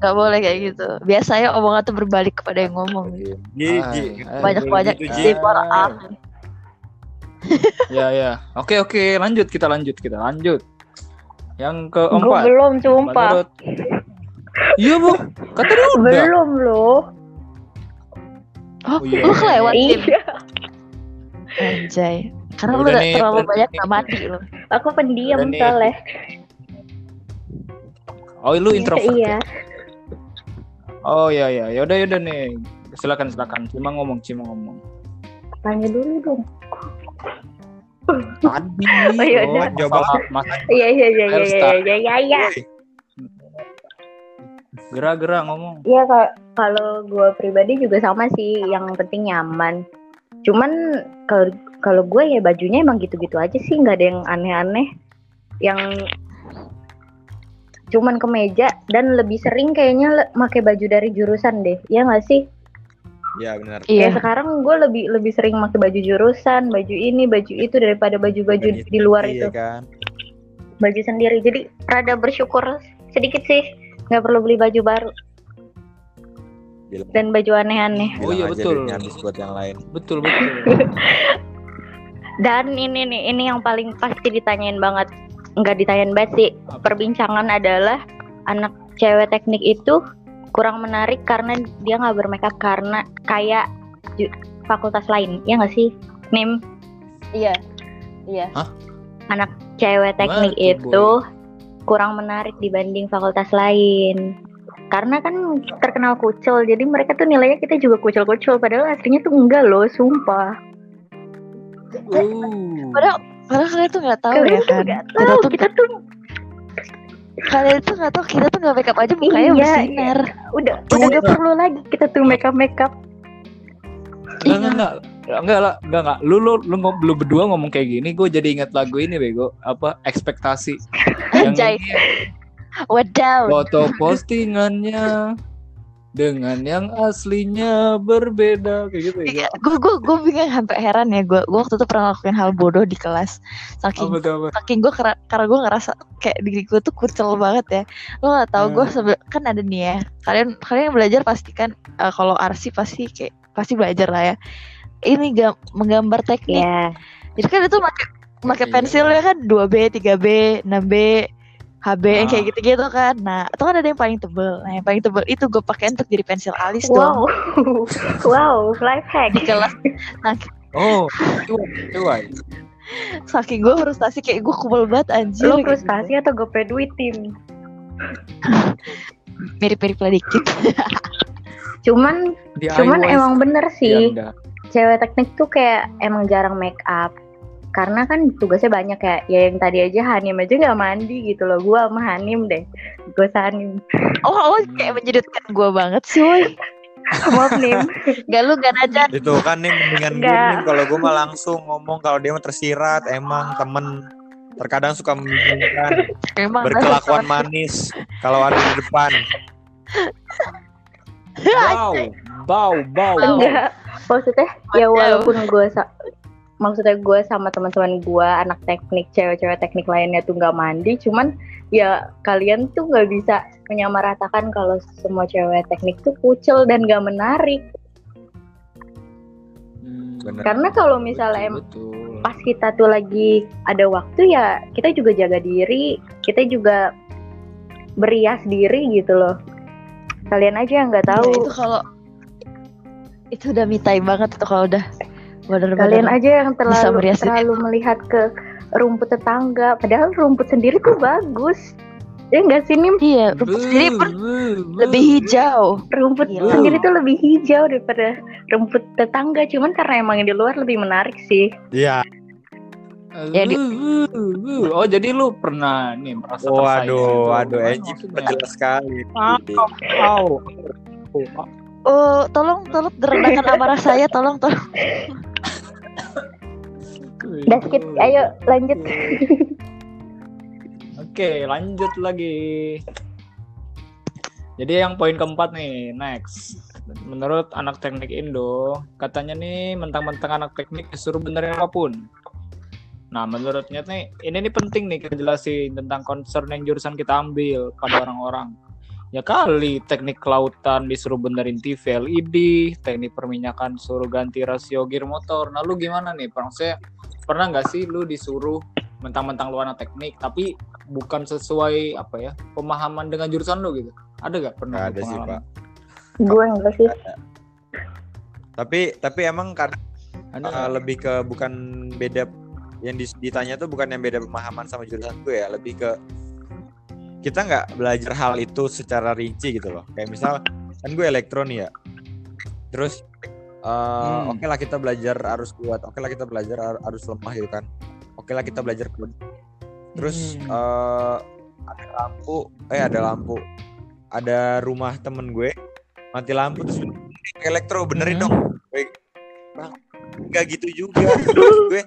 Gak 0.00 0.16
boleh 0.16 0.38
kayak 0.40 0.58
gitu. 0.64 0.88
Biasanya 1.04 1.52
omongan 1.52 1.82
tuh 1.84 1.92
berbalik 1.92 2.40
kepada 2.40 2.64
yang 2.64 2.72
ngomong. 2.72 3.12
Gigi 3.52 4.24
Ah, 4.24 4.40
Banyak-banyak 4.40 4.96
Gitu, 4.96 5.12
di 5.12 5.28
Ji. 5.28 5.36
para 5.36 5.60
ah. 5.68 5.92
Ya 7.92 8.08
ya. 8.08 8.30
Oke 8.56 8.80
oke 8.80 9.20
lanjut 9.20 9.48
kita 9.48 9.68
lanjut 9.68 9.92
kita 9.96 10.16
lanjut. 10.16 10.64
Yang 11.60 11.76
Gue 11.92 12.08
keempat. 12.08 12.42
belum, 12.48 12.72
sumpah. 12.80 13.30
Menurut 13.36 13.48
Iya 14.80 14.94
bu, 14.98 15.12
katanya 15.54 15.86
udah. 16.00 16.12
Belum 16.24 16.48
loh. 16.58 16.98
Oh, 18.88 18.96
Oh, 18.96 19.00
iya. 19.04 19.20
lu 19.22 19.32
kelewat 19.36 19.74
Cim. 19.76 20.00
Iya. 20.08 20.22
Anjay. 21.60 22.16
Karena 22.56 22.72
Ya 22.72 22.76
lu 22.76 22.82
udah 22.82 22.92
udah 22.92 23.00
nih, 23.04 23.12
terlalu 23.14 23.36
udah 23.36 23.48
banyak 23.48 23.68
gak 23.70 23.88
mati 23.88 24.16
lu. 24.24 24.38
Aku 24.72 24.88
pendiam 24.96 25.38
Udah 25.38 25.52
soalnya. 25.52 25.92
Oh 28.40 28.56
lu 28.56 28.70
introvert. 28.72 29.12
Iya. 29.12 29.36
Oh 31.04 31.28
iya 31.28 31.46
iya. 31.52 31.66
Yaudah 31.76 31.96
yaudah 32.00 32.20
nih. 32.20 32.56
Silakan 32.96 33.28
silakan. 33.28 33.68
Cima 33.68 33.92
ngomong, 33.92 34.18
Cima 34.24 34.42
ngomong. 34.44 34.80
Tanya 35.60 35.88
dulu 35.92 36.24
dong. 36.24 36.40
Tadi. 38.40 38.84
Oh, 38.84 39.24
iya, 39.24 39.40
udah. 39.44 39.68
Jawab 39.76 40.04
Mas 40.32 40.46
Iya 40.72 40.86
iya 40.88 41.06
iya 41.12 41.26
iya 41.28 41.44
iya 41.44 41.58
tak. 41.60 41.72
iya 41.84 41.96
iya. 41.96 42.14
iya. 42.24 42.40
Woi, 42.48 42.62
gerak-gerak 44.96 45.42
ngomong. 45.46 45.74
Iya 45.84 46.02
ka- 46.08 46.34
kalau 46.56 47.04
gue 47.04 47.28
pribadi 47.36 47.76
juga 47.78 48.00
sama 48.00 48.26
sih. 48.34 48.64
Yang 48.64 48.96
penting 48.96 49.28
nyaman. 49.28 49.84
Cuman 50.42 51.04
kalau 51.28 51.52
kalau 51.80 52.02
gue 52.04 52.24
ya 52.36 52.40
bajunya 52.40 52.80
emang 52.80 53.00
gitu-gitu 53.00 53.36
aja 53.36 53.56
sih. 53.60 53.76
nggak 53.76 53.96
ada 54.00 54.06
yang 54.08 54.20
aneh-aneh. 54.24 54.88
Yang 55.60 56.08
cuman 57.90 58.22
kemeja 58.22 58.70
dan 58.88 59.18
lebih 59.18 59.36
sering 59.42 59.74
kayaknya 59.74 60.30
pakai 60.32 60.62
baju 60.64 60.86
dari 60.88 61.10
jurusan 61.12 61.60
deh. 61.66 61.76
Ya 61.92 62.06
nggak 62.06 62.24
sih? 62.24 62.46
Ya 63.38 63.54
benar 63.62 63.80
Ya 63.86 64.10
Iya. 64.10 64.18
sekarang 64.18 64.66
gue 64.66 64.76
lebih 64.82 65.04
lebih 65.14 65.30
sering 65.30 65.54
pakai 65.54 65.78
baju 65.78 66.00
jurusan, 66.02 66.66
baju 66.66 66.94
ini, 66.94 67.30
baju 67.30 67.52
itu 67.54 67.76
daripada 67.78 68.18
baju-baju 68.18 68.68
di 68.82 68.98
luar 68.98 69.22
Iya 69.28 69.46
itu. 69.46 69.48
kan 69.54 69.82
Baju 70.80 71.00
sendiri. 71.04 71.38
Jadi 71.44 71.68
rada 71.86 72.16
bersyukur 72.16 72.64
sedikit 73.12 73.44
sih. 73.46 73.62
Nggak 74.10 74.22
perlu 74.26 74.38
beli 74.42 74.56
baju 74.58 74.80
baru 74.82 75.10
Bilang, 76.90 77.06
dan 77.14 77.30
baju 77.30 77.52
aneh-aneh. 77.54 78.10
Oh, 78.18 78.34
iya, 78.34 78.50
betul. 78.50 78.90
habis 78.90 79.14
buat 79.22 79.38
yang 79.38 79.54
lain 79.54 79.78
Betul 79.94 80.26
betul. 80.26 80.50
Dan 82.40 82.72
ini 82.72 83.04
nih, 83.04 83.30
ini 83.30 83.52
yang 83.52 83.60
paling 83.60 83.92
pasti 84.00 84.32
ditanyain 84.32 84.80
banget. 84.80 85.12
Nggak 85.60 85.76
ditanyain 85.76 86.16
banget 86.16 86.30
sih. 86.34 86.50
Perbincangan 86.80 87.52
adalah 87.52 88.00
anak 88.48 88.72
cewek 88.96 89.28
teknik 89.28 89.60
itu 89.60 90.00
kurang 90.50 90.82
menarik 90.82 91.22
karena 91.26 91.56
dia 91.86 91.96
nggak 91.98 92.16
bermakeup 92.16 92.56
karena 92.58 93.06
kayak 93.26 93.70
ju- 94.18 94.32
fakultas 94.66 95.06
lain, 95.10 95.42
ya 95.46 95.58
nggak 95.58 95.74
sih? 95.74 95.90
Nim, 96.30 96.62
Iya. 97.34 97.54
Iya. 98.26 98.46
anak 99.30 99.50
cewek 99.78 100.18
teknik 100.18 100.54
itu 100.58 101.06
kurang 101.86 102.18
menarik 102.18 102.54
dibanding 102.58 103.06
fakultas 103.06 103.50
lain. 103.54 104.34
Karena 104.90 105.22
kan 105.22 105.62
terkenal 105.78 106.18
kucel, 106.18 106.66
jadi 106.66 106.82
mereka 106.82 107.14
tuh 107.14 107.26
nilainya 107.30 107.62
kita 107.62 107.78
juga 107.78 108.02
kucel-kucel. 108.02 108.58
Padahal 108.58 108.90
aslinya 108.90 109.22
tuh 109.22 109.30
enggak 109.30 109.62
loh, 109.70 109.86
sumpah. 109.86 110.58
Uh. 112.10 112.90
Padahal, 112.90 113.22
padahal 113.46 113.66
kalian 113.70 113.90
tuh 113.90 114.00
nggak 114.02 114.20
tahu 114.22 114.34
Kalian 114.34 114.54
ya 114.54 114.62
kan. 114.66 114.84
Kita 115.14 115.34
tuh 115.38 115.50
kita 115.50 115.66
tuh 115.78 115.86
kalian 117.46 117.80
tuh 117.80 117.94
nggak 117.94 118.12
tahu 118.12 118.24
kita 118.26 118.46
tuh 118.48 118.58
nggak 118.60 118.76
make 118.76 118.90
up 118.90 118.98
aja 118.98 119.14
mukanya 119.14 119.40
Iya, 119.40 119.54
bersinar. 119.54 120.18
udah 120.52 120.74
Cuma- 120.86 121.06
udah 121.08 121.20
gak 121.20 121.30
perlu 121.30 121.52
lagi 121.54 121.78
kita 121.88 122.04
tuh 122.10 122.22
make 122.22 122.44
up 122.44 122.52
make 122.52 122.76
up. 122.76 122.92
Enggak, 124.40 124.56
enggak, 124.58 124.72
enggak. 124.72 124.92
Enggak 125.30 125.58
lah, 125.60 125.74
enggak, 125.80 126.00
enggak. 126.02 126.18
Lu, 126.22 126.36
lu, 126.36 126.52
lu, 126.60 126.76
ngom- 126.76 127.00
lu 127.00 127.12
berdua 127.14 127.42
ngomong 127.46 127.70
kayak 127.70 127.86
gini, 127.88 128.10
gue 128.10 128.26
jadi 128.26 128.48
ingat 128.50 128.70
lagu 128.72 128.98
ini, 128.98 129.14
Bego. 129.14 129.54
Apa, 129.62 129.94
ekspektasi. 130.02 130.74
Yang 131.36 131.54
Anjay. 131.54 131.74
ini, 131.76 131.90
Wadaw. 132.88 133.42
foto 133.46 133.80
postingannya 133.94 135.34
dengan 136.10 136.58
yang 136.60 136.90
aslinya 136.90 137.94
berbeda. 137.96 138.90
Kayak 138.90 139.02
gitu 139.06 139.18
ya. 139.30 139.46
Gue 139.58 139.78
gue 139.78 139.94
gue 140.00 140.16
bingung 140.24 140.50
sampai 140.50 140.76
heran 140.76 141.08
ya 141.08 141.22
gue 141.22 141.40
gue 141.40 141.54
waktu 141.56 141.74
itu 141.74 141.86
pernah 141.86 142.10
ngelakuin 142.10 142.34
hal 142.34 142.50
bodoh 142.50 142.82
di 142.82 142.94
kelas 142.94 143.38
saking 143.78 144.10
Apa 144.10 144.18
apa? 144.18 144.46
saking 144.52 144.78
gue 144.82 144.92
karena 144.92 145.44
gue 145.46 145.58
ngerasa 145.62 145.90
kayak 146.18 146.38
diri 146.42 146.62
gue 146.64 146.80
tuh 146.80 146.90
kucel 146.90 147.34
banget 147.34 147.66
ya 147.70 147.82
lo 148.20 148.34
gak 148.34 148.50
tahu 148.50 148.66
gue 148.72 148.84
Hmm. 148.84 148.92
sebe- 148.92 149.22
kan 149.28 149.42
ada 149.44 149.62
nih 149.62 149.80
ya 149.80 149.96
kalian 150.20 150.48
kalian 150.58 150.84
yang 150.90 150.96
belajar 150.96 151.20
pasti 151.22 151.50
kan 151.50 151.70
eh, 151.96 152.12
kalau 152.12 152.34
arsip 152.36 152.74
pasti 152.74 153.06
kayak 153.06 153.30
pasti 153.54 153.78
belajar 153.78 154.10
lah 154.10 154.22
ya 154.24 154.36
ini 155.02 155.32
gam 155.32 155.54
menggambar 155.72 156.20
teknik 156.22 156.60
Ya, 156.60 156.90
jadi 157.38 157.46
kan 157.48 157.60
itu 157.64 157.78
pakai 157.78 158.06
pakai 158.40 158.66
Iya. 158.66 158.72
pensilnya 158.74 159.20
kan 159.22 159.36
2B 159.40 159.74
3B 159.94 160.26
6B 160.64 160.94
HB 161.80 162.04
yang 162.04 162.28
kayak 162.28 162.42
Ah. 162.44 162.48
gitu-gitu 162.52 162.86
kan 162.92 163.14
nah 163.20 163.42
itu 163.48 163.62
kan 163.62 163.74
ada 163.74 163.88
yang 163.88 163.96
paling 163.96 164.18
tebel 164.20 164.60
nah 164.62 164.72
yang 164.76 164.84
paling 164.84 165.00
tebel 165.00 165.24
itu 165.24 165.44
gue 165.46 165.62
pakai 165.62 165.92
untuk 165.92 166.06
jadi 166.06 166.24
pensil 166.24 166.54
alis 166.60 166.84
dong 166.86 167.24
wow, 167.24 167.26
wow, 168.30 168.56
life 168.78 169.06
hack. 169.08 169.32
di 169.32 169.44
kelas 169.44 169.72
nah 170.20 170.36
Oh, 170.70 171.10
itu, 171.42 171.58
itu 171.90 171.98
why. 171.98 172.30
saking 173.26 173.58
gue 173.60 173.74
frustasi 173.74 174.22
kayak 174.22 174.46
gue 174.46 174.54
kubel 174.54 174.86
banget 174.86 175.10
anjir 175.10 175.50
Lo 175.50 175.58
kayak 175.58 175.66
frustasi 175.66 176.12
atau 176.14 176.30
gope 176.30 176.62
duit 176.62 176.86
tim? 176.94 177.34
gitu. 177.34 178.90
mirip-mirip 179.58 179.98
lah 179.98 180.12
dikit 180.14 180.44
Cuman, 181.80 182.36
DIY 182.60 182.76
cuman 182.76 183.00
emang 183.02 183.40
bener 183.40 183.64
sih. 183.72 184.12
Cewek 184.68 185.00
teknik 185.00 185.32
tuh 185.34 185.48
kayak 185.48 185.88
emang 186.04 186.28
jarang 186.28 186.60
make 186.60 186.76
up 186.84 187.08
karena 187.70 188.02
kan 188.06 188.34
tugasnya 188.38 188.70
banyak 188.70 188.98
ya. 188.98 189.16
Ya 189.30 189.40
yang 189.50 189.56
tadi 189.62 189.78
aja 189.82 190.00
Hanim 190.02 190.42
aja 190.42 190.54
nggak 190.58 190.78
mandi 190.78 191.34
gitu 191.34 191.46
loh. 191.46 191.62
Gua 191.62 191.86
sama 191.86 192.02
Hanim 192.02 192.50
deh. 192.50 192.66
Gue 193.14 193.26
Hanim. 193.30 193.78
Oh 194.26 194.34
lo 194.34 194.58
kayak 194.74 194.98
menjudutkan 194.98 195.44
gue 195.50 195.68
banget 195.70 196.02
sih. 196.06 196.22
Woy 196.22 196.54
maaf 197.10 197.52
Nim. 197.58 197.78
Gak 198.30 198.42
lu 198.46 198.52
gak 198.60 198.74
aja 198.86 199.02
Itu 199.10 199.34
kan 199.42 199.62
nih 199.62 199.72
mendingan 199.72 200.14
gue 200.22 200.30
nih 200.30 200.58
kalau 200.62 200.82
gue 200.86 200.98
mah 201.00 201.14
langsung 201.26 201.58
ngomong 201.66 201.98
kalau 202.02 202.18
dia 202.22 202.30
mah 202.34 202.42
tersirat 202.42 203.02
emang 203.10 203.54
temen. 203.58 204.06
Terkadang 204.60 204.92
suka 204.92 205.16
membingungkan 205.16 206.12
emang. 206.36 206.62
Berkelakuan 206.68 207.24
manis 207.24 207.88
kalau 208.20 208.44
ada 208.44 208.58
di 208.58 208.72
depan. 208.84 209.10
Bau, 211.40 211.92
bau, 212.50 212.76
bau. 212.92 213.16
bau. 213.16 213.16
enggak. 213.40 213.72
Maksudnya 214.10 214.48
ya 214.76 214.86
walaupun 214.90 215.36
gue 215.46 215.64
sa- 215.70 215.90
maksudnya 216.60 217.00
gue 217.00 217.18
sama 217.24 217.48
teman-teman 217.48 218.04
gue 218.04 218.28
anak 218.44 218.60
teknik 218.68 219.08
cewek-cewek 219.16 219.58
teknik 219.58 219.88
lainnya 219.88 220.20
tuh 220.20 220.36
nggak 220.36 220.52
mandi 220.52 221.00
cuman 221.00 221.32
ya 221.72 222.12
kalian 222.22 222.68
tuh 222.76 222.84
nggak 222.84 223.08
bisa 223.08 223.40
menyamaratakan 223.72 224.52
kalau 224.52 224.76
semua 225.00 225.24
cewek 225.24 225.64
teknik 225.72 225.96
tuh 226.04 226.12
kucel 226.20 226.68
dan 226.68 226.84
gak 226.84 227.02
menarik 227.02 227.64
Hmm, 229.80 230.20
Bener. 230.20 230.44
karena 230.44 230.68
kalau 230.70 231.00
misalnya 231.00 231.48
em- 231.48 231.64
betul. 231.64 232.20
pas 232.20 232.36
kita 232.44 232.76
tuh 232.76 232.92
lagi 232.92 233.48
ada 233.64 233.88
waktu 233.88 234.28
ya 234.28 234.60
kita 234.76 234.92
juga 234.92 235.16
jaga 235.16 235.40
diri 235.40 235.96
kita 236.20 236.44
juga 236.44 236.92
berias 237.96 238.44
diri 238.44 238.92
gitu 238.92 239.16
loh 239.16 239.40
kalian 240.28 240.60
aja 240.60 240.84
yang 240.84 240.92
nggak 240.92 241.08
Ya, 241.08 241.16
tahu 241.16 241.30
itu 241.32 241.50
kalau 241.50 241.80
itu 243.32 243.44
udah 243.50 243.64
mitai 243.64 244.04
banget 244.04 244.36
tuh 244.36 244.44
kalau 244.44 244.68
udah 244.68 244.84
bener-bener 245.50 245.82
kalian 245.82 246.08
aja 246.08 246.30
yang 246.46 246.54
terlalu 246.54 247.10
terlalu 247.18 247.54
melihat 247.66 247.98
ke 248.06 248.30
rumput 248.78 249.10
tetangga 249.10 249.74
padahal 249.82 250.14
rumput 250.14 250.46
sendiri 250.46 250.78
tuh 250.78 250.94
bagus. 251.02 251.74
Ya 252.30 252.46
nggak 252.46 252.70
sih 252.70 252.78
Nim? 252.78 252.94
Iya 253.02 253.34
rumput 253.34 253.58
sendiri 253.66 253.88
pun 253.98 254.10
lebih 254.78 255.02
hijau. 255.02 255.82
Rumput 255.90 256.30
Gila. 256.30 256.54
sendiri 256.54 256.76
tuh 256.78 256.92
lebih 256.94 257.18
hijau 257.18 257.66
daripada 257.66 258.22
rumput 258.54 258.82
tetangga 258.94 259.42
cuman 259.50 259.74
karena 259.74 259.94
emang 259.98 260.22
yang 260.22 260.30
di 260.30 260.36
luar 260.38 260.54
lebih 260.54 260.78
menarik 260.78 261.18
sih. 261.26 261.50
Iya. 261.74 262.06
Ya, 263.34 263.42
di-. 263.42 263.58
Oh 264.70 264.86
jadi 264.86 265.10
lu 265.10 265.34
pernah 265.34 265.98
nih 265.98 266.14
merasa 266.14 266.46
Waduh, 266.46 266.62
tersaingi 266.62 267.26
waduh? 267.26 267.60
Eji 267.66 267.92
jelas 268.06 268.50
sekali. 268.54 269.02
Oh, 269.18 270.38
oh 271.18 271.46
tolong 272.30 272.60
tolong 272.68 272.94
derendahkan 273.00 273.46
amarah 273.56 273.80
saya 273.80 274.06
tolong 274.08 274.36
tolong 274.36 274.60
udah 277.24 277.60
skip 277.66 277.82
ayo 277.98 278.34
lanjut 278.44 278.78
Oke, 281.10 281.42
lanjut 281.42 281.90
lagi. 281.98 282.78
Jadi 284.62 284.72
yang 284.72 284.94
poin 284.94 285.18
keempat 285.18 285.50
nih, 285.50 285.90
next. 285.90 286.60
Menurut 287.02 287.50
anak 287.50 287.82
teknik 287.82 288.14
Indo, 288.14 288.84
katanya 288.94 289.34
nih 289.34 289.74
mentang-mentang 289.74 290.38
anak 290.38 290.54
teknik 290.54 290.86
disuruh 290.88 291.18
benerin 291.18 291.58
apa 291.58 291.66
pun. 291.66 291.92
Nah, 293.10 293.26
menurutnya 293.26 293.82
nih, 293.90 294.12
ini 294.22 294.48
nih 294.48 294.52
penting 294.54 294.86
nih 294.86 295.02
kita 295.02 295.18
jelasin 295.18 295.74
tentang 295.74 296.06
concern 296.06 296.46
yang 296.52 296.62
jurusan 296.62 296.94
kita 296.94 297.10
ambil 297.10 297.74
pada 297.74 298.06
orang-orang. 298.06 298.54
Ya 299.10 299.26
kali 299.26 299.82
teknik 299.90 300.22
kelautan 300.22 300.86
disuruh 300.86 301.18
benerin 301.18 301.58
TV 301.58 301.98
LED, 301.98 302.36
teknik 302.78 303.10
perminyakan 303.18 303.74
suruh 303.74 304.06
ganti 304.06 304.46
rasio 304.46 304.86
gear 304.86 305.02
motor. 305.02 305.50
Nah, 305.50 305.66
lu 305.66 305.74
gimana 305.74 306.14
nih? 306.14 306.30
Bang? 306.30 306.46
Saya 306.54 306.78
pernah 307.26 307.50
nggak 307.50 307.74
sih 307.74 307.86
lu 307.90 308.06
disuruh 308.06 308.62
mentang-mentang 309.00 309.48
lu 309.48 309.58
anak 309.62 309.80
teknik 309.80 310.18
tapi 310.20 310.58
bukan 310.92 311.24
sesuai 311.24 311.96
apa 311.96 312.16
ya 312.20 312.32
pemahaman 312.52 313.08
dengan 313.08 313.30
jurusan 313.32 313.62
lu 313.64 313.72
gitu 313.72 313.90
ada 314.20 314.36
gak 314.50 314.56
pernah 314.60 314.76
Nggak 314.76 314.90
lu 314.90 314.92
ada 314.92 315.02
sih 315.06 315.18
pak. 315.24 315.40
gue 316.20 316.44
enggak 316.44 316.74
sih 316.76 316.88
Tapi 318.58 318.80
tapi 319.00 319.20
emang 319.24 319.56
ada 319.56 319.72
uh, 320.36 320.38
nggak? 320.42 320.68
lebih 320.74 320.96
ke 321.00 321.12
bukan 321.24 321.52
beda 321.96 322.28
yang 322.84 322.98
ditanya 322.98 323.56
tuh 323.56 323.70
bukan 323.70 323.88
yang 323.88 324.02
beda 324.04 324.20
pemahaman 324.20 324.68
sama 324.68 324.84
jurusan 324.84 325.16
gue 325.24 325.36
ya, 325.40 325.48
lebih 325.48 325.80
ke 325.80 325.90
kita 327.20 327.40
nggak 327.44 327.66
belajar 327.76 328.12
hal 328.12 328.32
itu 328.36 328.64
secara 328.66 329.12
rinci 329.12 329.56
gitu 329.56 329.68
loh. 329.70 329.84
Kayak 329.92 330.08
misal 330.08 330.32
kan 330.80 330.90
gue 330.90 331.04
elektro 331.04 331.44
nih 331.44 331.64
ya. 331.64 331.68
Terus 332.70 333.04
uh, 333.60 334.24
Hmm. 334.24 334.32
oke 334.32 334.44
lah 334.44 334.56
kita 334.56 334.76
belajar 334.76 335.16
arus 335.36 335.52
kuat, 335.52 335.84
oke 335.84 336.00
lah 336.00 336.08
kita 336.08 336.24
belajar 336.24 336.56
ar- 336.56 336.80
arus 336.88 337.04
lemah 337.04 337.32
gitu 337.34 337.48
kan. 337.48 337.64
Oke 338.16 338.32
lah 338.32 338.40
kita 338.40 338.60
belajar 338.60 338.88
kode. 338.88 339.12
Terus 339.92 340.38
Hmm. 340.38 340.48
eh, 340.48 341.18
ada 341.66 341.86
lampu, 341.94 342.38
eh 342.68 342.80
ada 342.80 342.98
lampu. 343.02 343.36
Ada 344.10 344.58
rumah 344.60 344.96
temen 344.96 345.30
gue 345.30 345.52
mati 346.10 346.32
lampu 346.32 346.64
terus 346.64 346.82
elektro 347.40 347.84
benerin 347.84 348.18
Hmm. 348.18 348.24
dong. 348.24 348.34
Gue, 348.70 348.88
Bang, 349.50 349.76
nggak 350.30 350.44
gitu 350.48 350.66
juga. 350.86 351.04
Terus 351.20 351.58
gue 351.68 351.82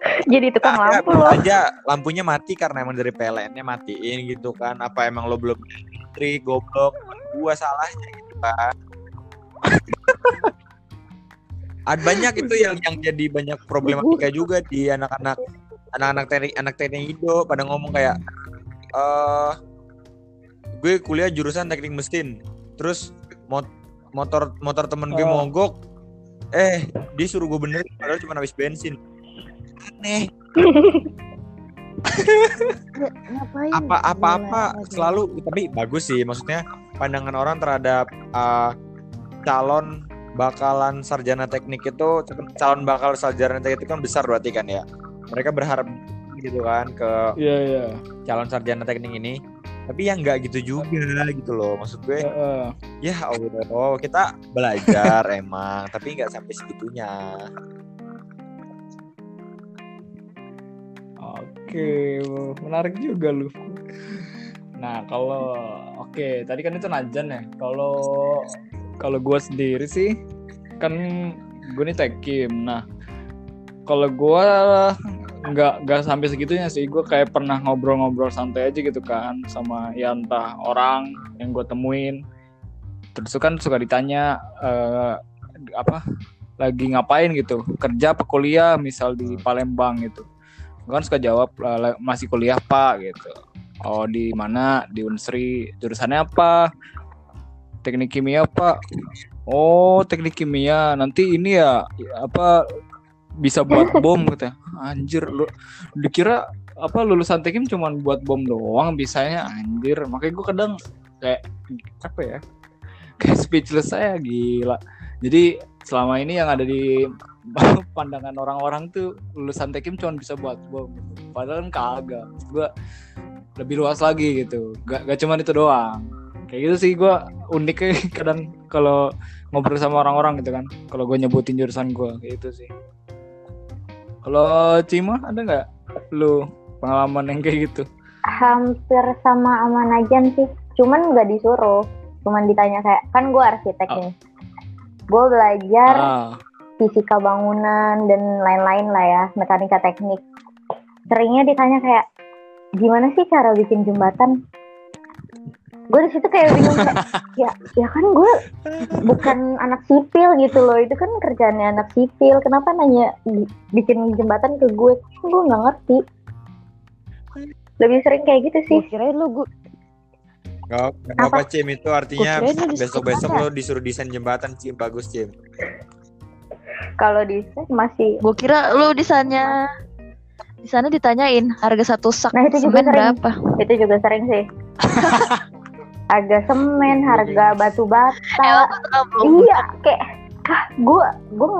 jadi 0.32 0.46
tukang 0.52 0.76
"Ah, 0.76 0.88
ya, 0.88 1.00
lampu 1.00 1.10
loh 1.16 1.28
aja 1.28 1.58
lampunya 1.88 2.22
mati 2.22 2.52
karena 2.54 2.84
emang 2.84 2.96
dari 2.96 3.10
PLN-nya 3.10 3.64
matiin 3.64 4.28
gitu 4.28 4.52
kan. 4.52 4.76
Apa 4.78 5.08
emang 5.08 5.26
lo 5.26 5.36
belum 5.40 5.56
listrik 5.56 6.44
goblok? 6.44 6.94
Gua 7.36 7.52
salahnya 7.56 8.08
gitu 8.16 8.34
kan. 8.40 8.74
Ada 11.86 12.02
banyak 12.02 12.34
itu 12.42 12.54
yang 12.58 12.74
yang 12.82 12.98
jadi 12.98 13.24
banyak 13.30 13.58
problematika 13.70 14.26
juga 14.34 14.58
di 14.58 14.90
anak-anak 14.90 15.38
anak-anak 15.94 16.24
teknik 16.26 16.52
anak 16.58 16.74
teknik 16.74 17.14
Indo 17.14 17.46
pada 17.46 17.62
ngomong 17.62 17.94
kayak 17.94 18.18
eh 18.90 19.52
gue 20.82 20.98
kuliah 20.98 21.30
jurusan 21.30 21.70
teknik 21.70 21.94
mesin 21.94 22.42
terus 22.74 23.14
mot- 23.46 23.70
motor 24.10 24.50
motor 24.58 24.90
temen 24.90 25.14
gue 25.14 25.22
Oh. 25.22 25.46
mogok 25.46 25.86
eh 26.50 26.90
dia 27.14 27.26
suruh 27.30 27.46
gue 27.46 27.60
benerin 27.62 27.86
padahal 28.02 28.18
cuma 28.18 28.34
habis 28.34 28.50
bensin 28.50 28.98
aneh 29.84 30.22
ngapain 33.28 33.70
apa 33.72 33.96
apa 34.04 34.28
apa 34.40 34.62
selalu 34.92 35.40
tapi 35.42 35.68
bagus 35.72 36.08
sih 36.08 36.22
maksudnya 36.22 36.62
pandangan 36.96 37.34
orang 37.34 37.56
terhadap 37.60 38.06
uh, 38.36 38.72
calon 39.46 40.06
bakalan 40.36 41.00
sarjana 41.00 41.48
teknik 41.48 41.82
itu 41.88 42.10
calon 42.60 42.84
bakal 42.84 43.16
sarjana 43.16 43.58
teknik 43.58 43.88
itu 43.88 43.90
kan 43.96 44.02
besar 44.04 44.22
berarti 44.28 44.52
kan 44.52 44.68
ya. 44.68 44.84
Mereka 45.32 45.50
berharap 45.50 45.88
gitu 46.36 46.60
kan 46.62 46.92
ke 46.92 47.10
Iya 47.40 47.56
iya. 47.64 47.84
calon 48.28 48.46
sarjana 48.46 48.84
teknik 48.84 49.16
ini. 49.16 49.40
Tapi 49.86 50.02
yang 50.10 50.20
nggak 50.20 50.50
gitu 50.50 50.82
juga 50.82 51.24
gitu 51.30 51.52
loh. 51.56 51.80
Maksud 51.80 52.04
gue 52.04 52.20
Heeh. 52.20 52.64
ya 53.00 53.16
Allah 53.24 53.96
kita 53.96 54.36
belajar 54.52 55.24
emang 55.40 55.88
tapi 55.88 56.20
nggak 56.20 56.30
sampai 56.30 56.52
segitunya. 56.52 57.10
Oke, 61.76 62.24
menarik 62.64 62.96
juga 62.96 63.28
lu. 63.28 63.52
Nah, 64.80 65.04
kalau 65.12 65.52
oke, 66.00 66.48
tadi 66.48 66.64
kan 66.64 66.72
itu 66.72 66.88
Najan 66.88 67.28
ya. 67.28 67.44
Kalau 67.60 68.00
kalau 68.96 69.20
gue 69.20 69.36
sendiri 69.36 69.84
sih 69.84 70.16
kan 70.80 70.96
gue 71.76 71.84
nih 71.84 71.92
tekim. 71.92 72.64
Nah, 72.64 72.88
kalau 73.84 74.08
gue 74.08 74.46
nggak 75.52 75.84
nggak 75.84 76.00
sampai 76.00 76.32
segitunya 76.32 76.64
sih. 76.72 76.88
Gue 76.88 77.04
kayak 77.04 77.36
pernah 77.36 77.60
ngobrol-ngobrol 77.60 78.32
santai 78.32 78.72
aja 78.72 78.80
gitu 78.80 79.04
kan 79.04 79.44
sama 79.44 79.92
ya 79.92 80.16
entah 80.16 80.56
orang 80.64 81.12
yang 81.36 81.52
gue 81.52 81.64
temuin. 81.68 82.24
Terus 83.12 83.36
kan 83.36 83.60
suka 83.60 83.76
ditanya 83.76 84.40
eh, 84.64 85.20
apa 85.76 86.00
lagi 86.56 86.88
ngapain 86.88 87.36
gitu, 87.36 87.68
kerja 87.76 88.16
apa 88.16 88.24
kuliah 88.24 88.80
misal 88.80 89.12
di 89.12 89.36
Palembang 89.44 90.00
gitu 90.00 90.24
kan 90.86 91.02
suka 91.02 91.18
jawab 91.18 91.50
"Eh, 91.58 91.78
la- 91.82 91.98
masih 91.98 92.30
kuliah 92.30 92.58
pak 92.62 93.02
gitu. 93.02 93.30
Oh 93.84 94.06
di 94.08 94.30
mana? 94.32 94.86
Di 94.88 95.02
Unsri. 95.04 95.74
Jurusannya 95.82 96.24
apa? 96.24 96.70
Teknik 97.82 98.14
kimia 98.14 98.46
pak. 98.46 98.80
Oh 99.46 100.02
teknik 100.06 100.34
kimia. 100.34 100.94
Nanti 100.98 101.36
ini 101.36 101.58
ya 101.58 101.84
apa 102.18 102.66
bisa 103.36 103.60
buat 103.60 103.92
bom 104.00 104.24
gitu 104.32 104.48
anjir 104.80 105.28
lu 105.28 105.44
dikira 105.92 106.48
apa 106.72 107.04
lulusan 107.04 107.44
tekim 107.44 107.68
cuman 107.68 108.00
buat 108.00 108.24
bom 108.24 108.40
doang 108.42 108.96
bisanya? 108.96 109.44
Anjir. 109.52 110.00
Makanya 110.08 110.32
gue 110.32 110.44
kadang 110.46 110.72
kayak 111.20 111.40
apa 112.04 112.20
ya 112.24 112.38
kayak 113.20 113.38
speechless 113.40 113.92
saya 113.92 114.16
gila. 114.20 114.76
Jadi 115.24 115.60
selama 115.84 116.20
ini 116.20 116.36
yang 116.36 116.48
ada 116.52 116.64
di 116.64 117.08
pandangan 117.96 118.34
orang-orang 118.36 118.90
tuh 118.90 119.14
lulusan 119.36 119.70
tekim 119.70 119.94
cuma 119.96 120.16
bisa 120.18 120.34
buat 120.34 120.58
bom 120.70 120.92
padahal 121.32 121.68
kan 121.68 121.70
kagak 121.70 122.26
gue 122.50 122.68
lebih 123.56 123.80
luas 123.80 124.00
lagi 124.04 124.44
gitu 124.44 124.76
gak, 124.84 125.08
gak 125.08 125.18
cuma 125.20 125.40
itu 125.40 125.52
doang 125.54 126.04
kayak 126.46 126.70
gitu 126.70 126.76
sih 126.76 126.92
gue 126.94 127.14
uniknya 127.52 127.96
kadang 128.16 128.52
kalau 128.70 129.10
ngobrol 129.50 129.78
sama 129.78 130.02
orang-orang 130.02 130.42
gitu 130.42 130.52
kan 130.54 130.64
kalau 130.90 131.06
gue 131.08 131.16
nyebutin 131.16 131.58
jurusan 131.58 131.94
gue 131.94 132.18
kayak 132.22 132.42
gitu 132.42 132.64
sih 132.64 132.70
kalau 134.26 134.82
Cima 134.90 135.22
ada 135.22 135.38
nggak 135.38 135.66
lu 136.10 136.50
pengalaman 136.82 137.30
yang 137.30 137.40
kayak 137.40 137.70
gitu 137.70 137.84
Hampir 138.26 139.04
sama 139.22 139.62
sama 139.62 139.86
Najan 139.86 140.34
sih. 140.34 140.50
Cuman 140.74 141.14
nggak 141.14 141.30
disuruh. 141.30 141.86
Cuman 142.26 142.50
ditanya 142.50 142.82
kayak, 142.82 143.06
kan 143.14 143.30
gue 143.30 143.38
arsitek 143.38 143.86
Oh. 143.86 144.02
nih. 144.02 144.12
Gue 145.06 145.24
belajar 145.30 145.94
ah 145.94 146.30
fisika 146.76 147.16
bangunan 147.20 148.08
dan 148.08 148.22
lain-lain 148.40 148.86
lah 148.92 149.04
ya, 149.04 149.22
mekanika 149.36 149.80
teknik. 149.80 150.20
Seringnya 151.08 151.42
ditanya 151.48 151.78
kayak, 151.80 152.06
gimana 152.76 153.12
sih 153.16 153.24
cara 153.28 153.56
bikin 153.56 153.84
jembatan? 153.84 154.44
Gue 155.86 156.00
di 156.02 156.10
situ 156.10 156.26
kayak 156.26 156.50
bingung 156.50 156.76
kayak, 156.82 156.98
ya, 157.42 157.50
ya 157.78 157.86
kan 157.86 158.04
gue 158.10 158.32
bukan 159.06 159.38
anak 159.62 159.86
sipil 159.86 160.34
gitu 160.42 160.58
loh, 160.58 160.78
itu 160.82 160.94
kan 160.98 161.08
kerjaannya 161.22 161.78
anak 161.78 161.88
sipil. 161.94 162.42
Kenapa 162.42 162.74
nanya 162.74 163.14
bi- 163.22 163.50
bikin 163.70 164.14
jembatan 164.18 164.58
ke 164.58 164.66
gue? 164.74 164.98
Gue 165.22 165.42
nggak 165.46 165.62
ngerti. 165.62 165.98
Lebih 167.76 167.98
sering 168.02 168.22
kayak 168.26 168.50
gitu 168.50 168.58
sih. 168.66 168.80
Kirain 168.90 169.14
lu 169.14 169.30
gue 169.30 169.46
Gak 170.66 170.90
apa 171.14 171.46
Cim 171.46 171.70
itu 171.70 171.88
artinya 171.94 172.42
besok-besok 172.74 173.30
lo 173.30 173.46
disuruh 173.54 173.78
desain 173.78 174.10
jembatan 174.10 174.58
Cim 174.58 174.74
bagus 174.74 175.06
Cim. 175.14 175.30
Kalau 176.96 177.22
di 177.22 177.40
masih 177.68 178.16
gue 178.18 178.34
kira 178.34 178.72
lu 178.72 178.92
di 178.92 179.02
sana 179.02 179.68
di 180.56 180.66
sana 180.66 180.88
ditanyain 180.88 181.52
harga 181.56 181.94
satu 181.94 182.10
sak 182.10 182.32
Nah, 182.32 182.44
itu 182.44 182.58
juga 182.60 182.80
semen 182.80 182.86
sering. 182.86 182.96
berapa? 183.14 183.30
itu 183.58 183.72
juga 183.78 183.96
sering 184.00 184.24
sih. 184.26 184.44
harga 186.12 186.38
semen, 186.46 187.02
harga 187.02 187.46
batu 187.54 187.84
bata. 187.84 188.70
Iya, 189.20 189.58
kayak 189.80 190.00
ah 190.46 190.62
gue 190.76 191.06
gue 191.34 191.50